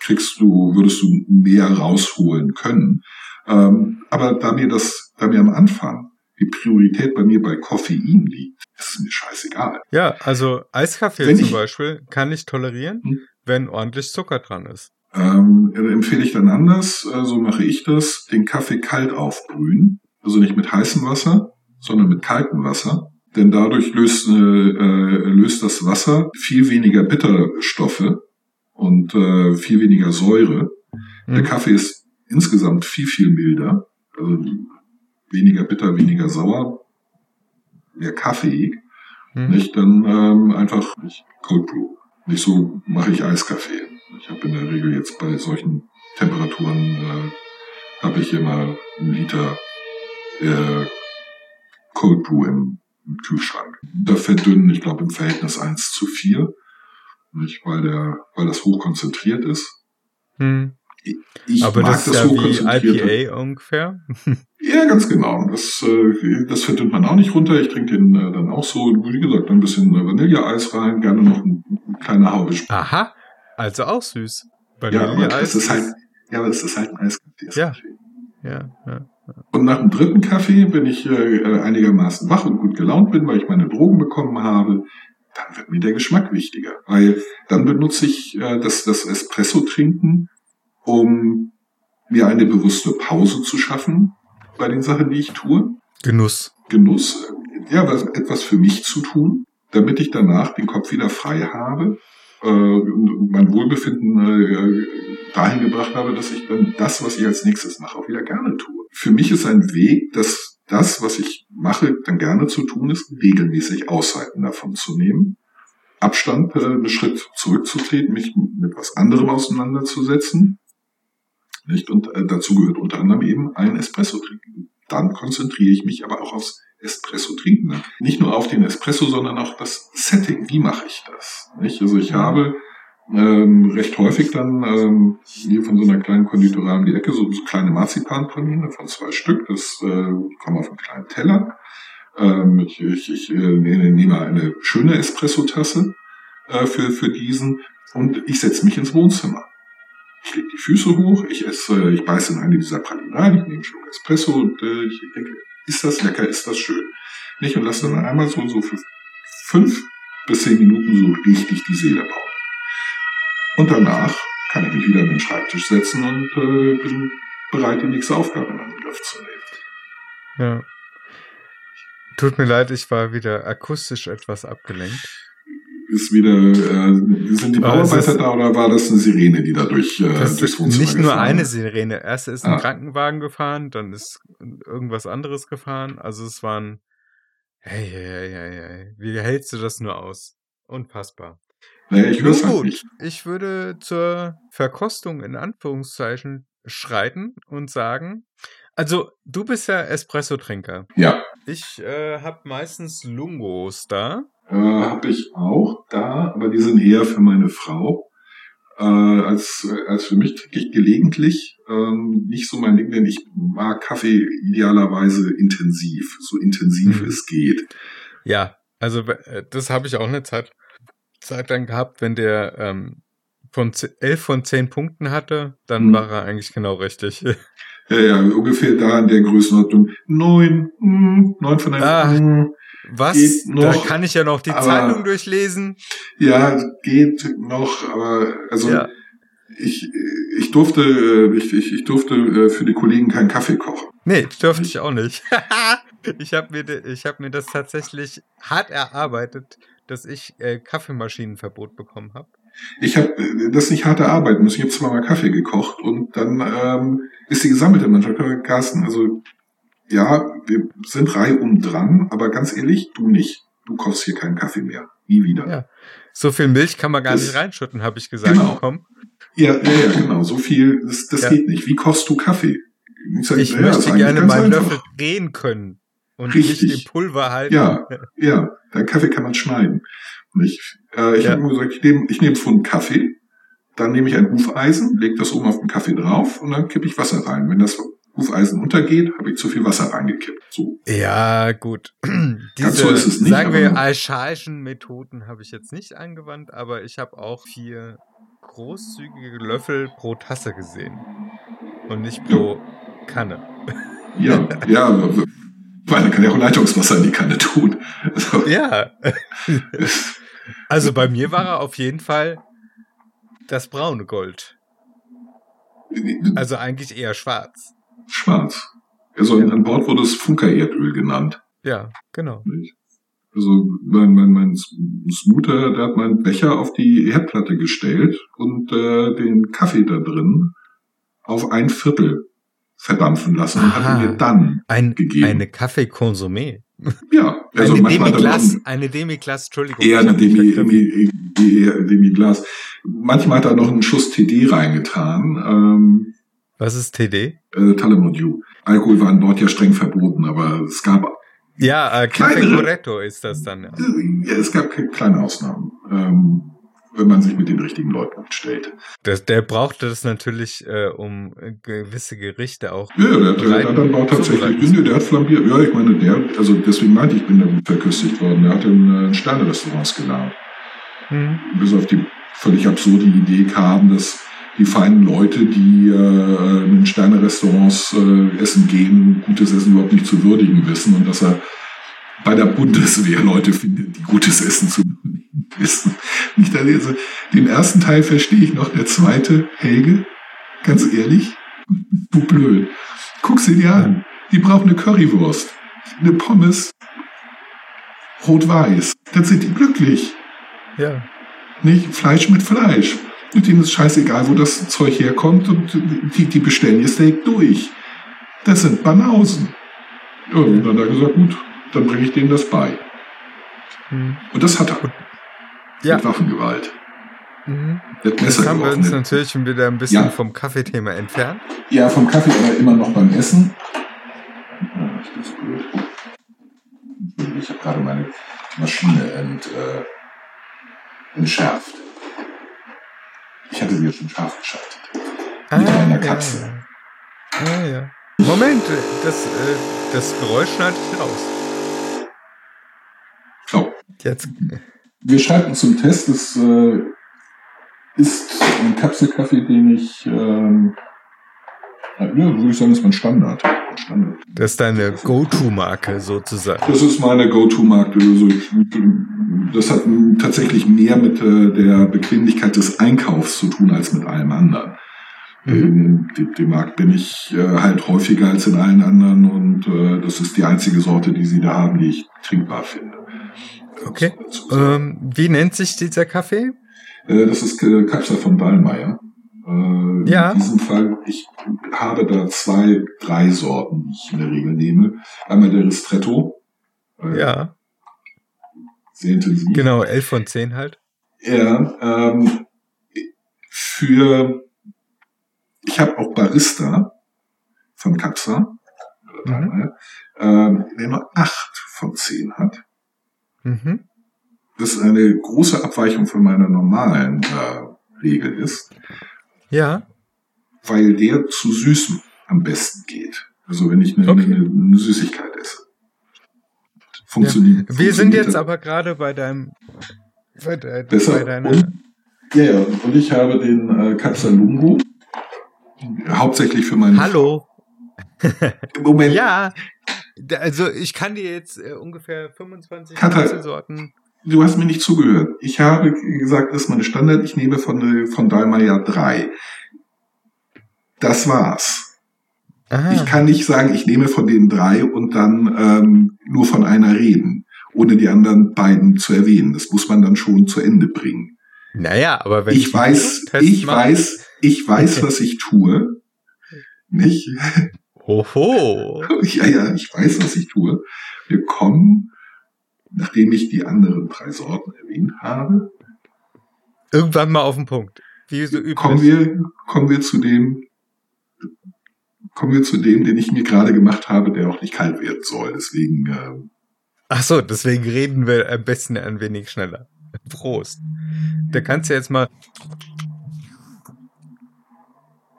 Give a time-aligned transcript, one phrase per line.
[0.00, 3.02] kriegst du, würdest du mehr rausholen können.
[3.46, 6.07] Ähm, aber da mir das, da mir am Anfang
[6.40, 9.80] die Priorität bei mir bei Koffein liegt, ist mir scheißegal.
[9.90, 13.18] Ja, also Eiskaffee Wenn zum ich- Beispiel kann ich tolerieren, Hm.
[13.44, 14.90] wenn ordentlich Zucker dran ist.
[15.14, 20.00] Ähm, empfehle ich dann anders, äh, so mache ich das, den Kaffee kalt aufbrühen.
[20.20, 23.08] Also nicht mit heißem Wasser, sondern mit kaltem Wasser.
[23.36, 28.16] Denn dadurch löst, äh, äh, löst das Wasser viel weniger Bitterstoffe
[28.72, 30.70] und äh, viel weniger Säure.
[31.26, 31.44] Der Hm.
[31.44, 33.86] Kaffee ist insgesamt viel, viel milder.
[34.18, 34.44] Also
[35.30, 36.84] weniger bitter, weniger sauer,
[37.94, 38.74] mehr kaffeeig.
[39.32, 39.50] Hm.
[39.50, 39.76] Nicht?
[39.76, 41.96] Dann ähm, einfach nicht Cold Brew.
[42.26, 43.82] Nicht so mache ich Eiskaffee.
[44.20, 49.58] Ich habe in der Regel jetzt bei solchen Temperaturen äh, habe ich immer einen Liter
[50.40, 50.86] äh,
[51.94, 53.78] Cold Brew im, im Kühlschrank.
[54.04, 56.52] Da verdünnen, ich glaube im Verhältnis 1 zu 4.
[57.32, 57.60] Nicht?
[57.64, 59.84] Weil, der, weil das hochkonzentriert ist.
[60.36, 60.77] Hm.
[61.46, 63.22] Ich Aber mag das ist ja wie.
[63.24, 64.00] IPA ungefähr.
[64.60, 65.46] Ja, ganz genau.
[65.48, 67.60] Das, äh, das verdünnt man auch nicht runter.
[67.60, 71.22] Ich trinke den äh, dann auch so, wie gesagt, ein bisschen äh, Vanilleeis rein, gerne
[71.22, 73.14] noch ein, ein kleiner Haube Aha,
[73.56, 74.48] also auch süß.
[74.82, 75.84] Ja, Vanilleeis es ist halt,
[76.32, 77.50] ja, aber es ist halt ein Eiskaffee.
[77.52, 77.72] Ja.
[78.42, 79.06] Ja, ja.
[79.52, 83.38] Und nach dem dritten Kaffee, wenn ich äh, einigermaßen wach und gut gelaunt bin, weil
[83.38, 84.84] ich meine Drogen bekommen habe,
[85.34, 86.72] dann wird mir der Geschmack wichtiger.
[86.86, 90.28] Weil dann benutze ich äh, das, das Espresso-Trinken,
[90.88, 91.52] um
[92.08, 94.14] mir eine bewusste Pause zu schaffen
[94.56, 95.76] bei den Sachen, die ich tue.
[96.02, 96.52] Genuss.
[96.68, 97.32] Genuss,
[97.70, 101.98] ja, was, etwas für mich zu tun, damit ich danach den Kopf wieder frei habe,
[102.42, 104.86] äh, und mein Wohlbefinden äh,
[105.34, 108.56] dahin gebracht habe, dass ich dann das, was ich als nächstes mache, auch wieder gerne
[108.56, 108.86] tue.
[108.92, 113.12] Für mich ist ein Weg, dass das, was ich mache, dann gerne zu tun ist,
[113.22, 115.36] regelmäßig Auszeiten davon zu nehmen,
[116.00, 120.57] Abstand, äh, einen Schritt zurückzutreten, mich mit was anderem auseinanderzusetzen.
[121.68, 121.90] Nicht?
[121.90, 124.70] Und äh, dazu gehört unter anderem eben ein Espresso trinken.
[124.88, 127.82] Dann konzentriere ich mich aber auch aufs Espresso trinken.
[128.00, 130.48] Nicht nur auf den Espresso, sondern auch das Setting.
[130.48, 131.50] Wie mache ich das?
[131.60, 131.82] Nicht?
[131.82, 132.54] Also ich habe
[133.12, 137.30] ähm, recht häufig dann ähm, hier von so einer kleinen Konditorei um die Ecke so,
[137.30, 139.46] so kleine Marzipanpraline von zwei Stück.
[139.48, 141.58] Das äh, kommen auf einen kleinen Teller.
[142.16, 145.94] Ähm, ich ich, ich äh, nehme nehme eine schöne Espresso-Tasse
[146.48, 147.60] äh, für, für diesen
[147.92, 149.47] und ich setze mich ins Wohnzimmer.
[150.28, 153.44] Ich lege die Füße hoch, ich esse, ich beiße in eine dieser Pralinen ich nehme
[153.44, 155.32] einen Schluck Espresso und äh, ich denke,
[155.66, 156.90] ist das lecker, ist das schön.
[157.40, 157.56] Nicht?
[157.56, 158.76] Und lasse dann einmal so, so für
[159.46, 159.82] fünf
[160.26, 162.30] bis zehn Minuten so richtig die Seele bauen.
[163.56, 164.14] Und danach
[164.52, 167.10] kann ich mich wieder an den Schreibtisch setzen und äh, bin
[167.50, 169.38] bereit, die nächste Aufgabe in Angriff zu nehmen.
[170.38, 170.64] Ja.
[172.16, 175.27] Tut mir leid, ich war wieder akustisch etwas abgelenkt.
[175.90, 179.98] Ist wieder, äh, sind die Bauarbeiter da oder war das eine Sirene, die da durch,
[180.00, 181.52] äh, Das durchs ist Wohnzimmer nicht nur eine ist?
[181.52, 182.02] Sirene.
[182.04, 182.60] Erst ist ein Ah.
[182.60, 184.20] Krankenwagen gefahren, dann ist
[184.66, 185.98] irgendwas anderes gefahren.
[185.98, 186.80] Also es waren.
[187.60, 188.94] Hey, hey, hey, hey, hey.
[188.98, 190.36] Wie hältst du das nur aus?
[190.66, 191.40] Unfassbar.
[191.90, 192.84] Naja, ich Nun halt gut, nicht.
[193.00, 198.26] ich würde zur Verkostung in Anführungszeichen schreiten und sagen,
[198.76, 200.86] also du bist ja Espresso-Trinker.
[200.96, 204.22] Ja, Ich äh, habe meistens Lungos da.
[204.48, 208.04] Äh, habe ich auch da, aber die sind eher für meine Frau.
[208.78, 211.56] Äh, als, als für mich trinke ich gelegentlich.
[211.68, 217.08] Ähm, nicht so mein Ding, denn ich mag Kaffee idealerweise intensiv, so intensiv Hm.
[217.08, 217.62] es geht.
[218.24, 220.52] Ja, also äh, das habe ich auch eine Zeit,
[221.20, 223.02] Zeit lang gehabt, wenn der ähm,
[223.52, 225.92] von ze- 11 von 10 Punkten hatte, dann Hm.
[225.94, 227.24] war er eigentlich genau richtig.
[227.90, 229.88] Ja, ja, ungefähr da in der Größenordnung.
[230.06, 232.02] Neun, hm, neun von Ah.
[232.04, 232.18] einem.
[232.18, 232.54] Hm.
[232.90, 233.16] Was?
[233.16, 235.76] Geht da noch, kann ich ja noch die aber- Zeitung durchlesen.
[236.18, 238.88] Ja, geht noch, aber also Ja.
[239.58, 239.86] ich,
[240.38, 243.88] ich durfte, äh, ich, ich, ich durfte äh, für die Kollegen keinen Kaffee kochen.
[244.04, 245.22] Nee, dürfte ich auch nicht.
[246.18, 252.12] ich habe mir, ich hab mir das tatsächlich hart erarbeitet, dass ich äh, Kaffeemaschinenverbot bekommen
[252.14, 252.28] habe.
[252.80, 253.14] Ich habe
[253.52, 254.56] das nicht hart erarbeiten müssen.
[254.56, 259.22] Ich habe zweimal Kaffee gekocht und dann ähm, ist die gesammelte Mannschaft, Carsten, also
[259.88, 263.44] ja, wir sind reihum dran, aber ganz ehrlich, du nicht.
[263.66, 264.88] Du kochst hier keinen Kaffee mehr.
[265.06, 265.46] Nie wieder.
[265.48, 265.64] Ja.
[266.12, 268.54] So viel Milch kann man gar Das- nicht reinschütten, habe ich gesagt Genau.
[268.54, 268.86] bekommen.
[269.34, 270.22] Ja, ja, ja, genau.
[270.22, 271.30] So viel, das, das Ja.
[271.30, 271.66] geht nicht.
[271.66, 272.58] Wie kochst du Kaffee?
[273.22, 274.50] sag, Ich ist möchte gerne meinen.
[274.50, 275.80] Löffel drehen können
[276.16, 276.62] und Richtig.
[276.62, 277.54] nicht im Pulver halten.
[277.54, 277.86] Ja.
[278.16, 279.82] Ja, dein Kaffee kann man schneiden.
[280.38, 281.32] Und ich äh, ich Ja.
[281.32, 283.10] habe gesagt, ich nehme ich nehm Pfund Kaffee,
[283.76, 286.86] dann nehme ich ein Hufeisen, leg das oben auf den Kaffee drauf und dann kippe
[286.86, 287.48] ich Wasser rein.
[287.48, 287.78] Wenn das
[288.16, 290.42] Hufeisen untergeht, habe ich zu viel Wasser reingekippt.
[290.50, 290.80] So.
[290.86, 291.94] Ja, gut.
[292.58, 296.82] Diese, so ist es nicht, sagen wir, archaischen Methoden habe ich jetzt nicht angewandt, aber
[296.82, 297.98] ich habe auch vier
[298.42, 300.98] großzügige Löffel pro Tasse gesehen.
[301.88, 302.60] Und nicht pro
[303.06, 303.40] Kanne.
[304.18, 305.08] Ja, ja,
[305.86, 307.76] weil dann kann ja auch Leitungswasser in die Kanne tun.
[308.12, 308.90] Also, Ja.
[310.68, 312.38] Also bei mir war er auf jeden Fall
[313.48, 314.58] das braune Gold.
[316.36, 317.74] Also eigentlich eher schwarz.
[318.06, 318.68] schwarz.
[319.16, 321.42] Also an Bord wurde es Funkererdöl genannt.
[321.64, 322.44] Ja, genau.
[323.34, 324.56] Also mein, mein, mein
[325.10, 330.52] Smooter, der hat meinen Becher auf die Herdplatte gestellt und äh, den Kaffee da drin
[331.22, 332.26] auf ein Viertel
[332.76, 335.24] verdampfen lassen und hat mir dann Ein, gegeben.
[335.26, 336.62] eine Kaffeekonsumé.
[337.12, 339.84] Ja, also eine manchmal ein- eine Demi-Glace, Entschuldigung.
[339.84, 340.52] eher eine Demi.
[340.54, 342.44] Demi, eher Demi-Glas.
[342.84, 345.42] Manchmal hat er noch einen Schuss TD reingetan.
[345.46, 346.14] Ähm,
[346.58, 347.38] Was ist TD?
[347.56, 348.40] äh, Talamodiu.
[348.64, 351.04] Alkohol war an Bord ja streng verboten, aber es gab
[351.56, 352.56] Ja, äh, Café Kleinere.
[352.56, 353.64] Corretto ist das dann.
[353.64, 353.70] Ja.
[354.24, 356.42] Ja, es gab kleine Ausnahmen, ähm,
[356.98, 358.72] wenn man sich mit den richtigen Leuten stellt.
[359.02, 362.90] Das, der brauchte das natürlich, äh, um äh, gewisse Gerichte auch.
[362.96, 365.46] Ja, der, der, der hat dann auch tatsächlich, nee, der hat flambiert.
[365.46, 368.42] Ja, ich meine, der, also deswegen meinte ich, bin damit verköstigt worden.
[368.42, 370.32] Der hat in äh, Sterne-Restaurants gelernt.
[371.10, 371.38] Mhm.
[371.58, 374.24] Bis auf die völlig absurde Idee kam, dass
[374.58, 380.22] die feinen Leute, die äh, in Sterne-Restaurants äh, essen gehen, gutes Essen überhaupt nicht zu
[380.24, 381.40] würdigen wissen und dass er
[382.28, 384.82] bei der Bundeswehr Leute findet, die gutes Essen zu
[385.56, 385.94] wissen.
[386.36, 386.94] Nicht also,
[387.32, 390.04] den ersten Teil verstehe ich noch, der zweite, Helge,
[390.62, 391.34] ganz ehrlich,
[392.10, 392.68] du blöd.
[393.22, 394.04] Guck sie dir an.
[394.30, 395.54] Die brauchen eine Currywurst,
[396.00, 396.70] eine Pommes,
[398.26, 398.92] rot-weiß.
[399.14, 400.12] Dann sind die glücklich.
[400.76, 401.02] Ja.
[401.62, 402.96] Nicht Fleisch mit Fleisch.
[403.34, 405.72] Und denen ist scheißegal, wo das Zeug herkommt und
[406.14, 407.70] die, die bestellen ihr Steak durch.
[408.44, 409.48] Das sind Banausen.
[410.30, 411.34] Ja, und dann hat er gesagt, gut,
[411.72, 412.78] dann bringe ich denen das bei.
[413.90, 414.16] Mhm.
[414.32, 414.78] Und das hat er.
[415.82, 415.96] Ja.
[415.96, 416.72] Mit Waffengewalt.
[417.46, 417.80] Mhm.
[418.04, 420.10] Jetzt haben wir uns natürlich schon wieder ein bisschen Ja.
[420.10, 421.40] vom Kaffeethema entfernt.
[421.70, 423.54] Ja, vom Kaffee aber immer noch beim Essen.
[424.60, 425.64] Ah, ist das blöd.
[427.00, 428.10] Entschuldigung, Ich habe gerade meine
[428.58, 429.84] Maschine ent, äh,
[431.18, 431.74] entschärft.
[433.50, 434.78] Ich hatte sie ja schon scharf geschaltet.
[435.50, 436.52] Mit einer Katze.
[437.32, 437.38] Ja.
[437.40, 437.90] Ah, ja.
[438.18, 438.62] Moment,
[439.04, 439.28] das, äh,
[439.92, 441.37] das Geräusch schneide ich raus.
[444.02, 444.28] Jetzt.
[445.02, 446.08] wir schalten zum Test.
[446.08, 446.80] Das äh,
[447.96, 450.74] ist ein Kapselkaffee, den ich, ähm,
[451.98, 453.42] ja, würde ich sagen, ist mein Standard.
[453.76, 454.18] Standard.
[454.32, 456.62] Das ist deine Go-To-Marke sozusagen.
[456.66, 457.98] Das ist meine Go-To-Marke.
[458.00, 458.28] Also
[459.52, 459.82] das hat
[460.18, 464.72] tatsächlich mehr mit äh, der Bequemlichkeit des Einkaufs zu tun als mit allem anderen.
[465.44, 466.08] Mhm.
[466.16, 470.20] Dem, dem Markt bin ich äh, halt häufiger als in allen anderen und äh, das
[470.20, 472.98] ist die einzige Sorte, die sie da haben, die ich trinkbar finde.
[473.86, 474.12] Okay.
[474.50, 476.52] Ähm, wie nennt sich dieser Kaffee?
[477.06, 478.98] Äh, das ist äh, Kapsel von Dallmayr.
[479.46, 480.32] Äh, Ja.
[480.32, 481.26] In diesem Fall, ich
[481.72, 485.02] habe da zwei, drei Sorten, die ich in der Regel nehme.
[485.26, 486.40] Einmal der Ristretto.
[487.02, 487.54] Äh, Ja,
[488.92, 489.48] Sehr intensiv.
[489.54, 490.78] genau, 11 von 10 halt.
[491.20, 491.74] Ja,
[492.12, 492.46] ähm,
[493.50, 494.44] für,
[495.66, 496.92] ich habe auch Barista
[497.74, 498.54] von Kapsa,
[499.24, 499.72] Mhm.
[500.20, 502.62] ähm, der nur acht von zehn hat.
[503.48, 503.80] Mhm.
[504.58, 508.70] Das ist eine große Abweichung von meiner normalen äh, Regel ist,
[509.50, 509.82] Ja,
[510.64, 513.24] weil der zu süßem am besten geht.
[513.46, 514.24] Also wenn ich eine, Okay.
[514.24, 515.62] eine, eine Süßigkeit esse.
[517.06, 517.66] Funktioniert.
[517.78, 519.52] wir sind jetzt das aber gerade bei deinem,
[520.44, 521.12] bei, de, besser.
[521.20, 521.72] bei deiner, Und,
[522.34, 524.76] ja, ja, und ich habe den äh, Kapsa Lungo.
[526.08, 527.46] Hauptsächlich für meine Hallo.
[528.76, 529.52] Im Moment, Ja,
[530.38, 533.92] also ich kann dir jetzt äh, ungefähr 25 Kata- Kapselsorten.
[534.24, 535.30] Du hast mir nicht zugehört.
[535.40, 537.24] Ich habe gesagt, das ist meine Standard.
[537.24, 539.30] Ich nehme von, äh, von Dalmayer drei.
[541.00, 541.84] Das war's.
[542.70, 542.92] Aha.
[542.92, 546.94] Ich kann nicht sagen, ich nehme von den drei und dann ähm, nur von einer
[546.98, 549.52] reden, ohne die anderen beiden zu erwähnen.
[549.54, 551.38] Das muss man dann schon zu Ende bringen.
[551.74, 556.02] Naja, aber wenn Ich weiß, einen Test ich weiß, ich weiß, was ich tue.
[556.90, 557.28] Nicht?
[558.08, 559.04] Hoho.
[559.22, 560.82] Ja, ja, ich weiß, was ich tue.
[561.28, 562.10] Wir kommen,
[562.90, 565.70] nachdem ich die anderen drei Sorten erwähnt habe,
[566.92, 568.02] Irgendwann mal auf den Punkt.
[568.28, 568.74] Wie so üblich.
[568.74, 570.64] kommen wir, kommen wir zu dem,
[572.34, 575.22] kommen wir zu dem, den ich mir gerade gemacht habe, der auch nicht kalt werden
[575.22, 575.52] soll.
[575.52, 576.48] Deswegen, äh,
[577.10, 579.88] Ach so, deswegen reden wir am besten ein wenig schneller.
[580.30, 580.80] Prost.
[581.50, 582.28] Da kannst du jetzt mal.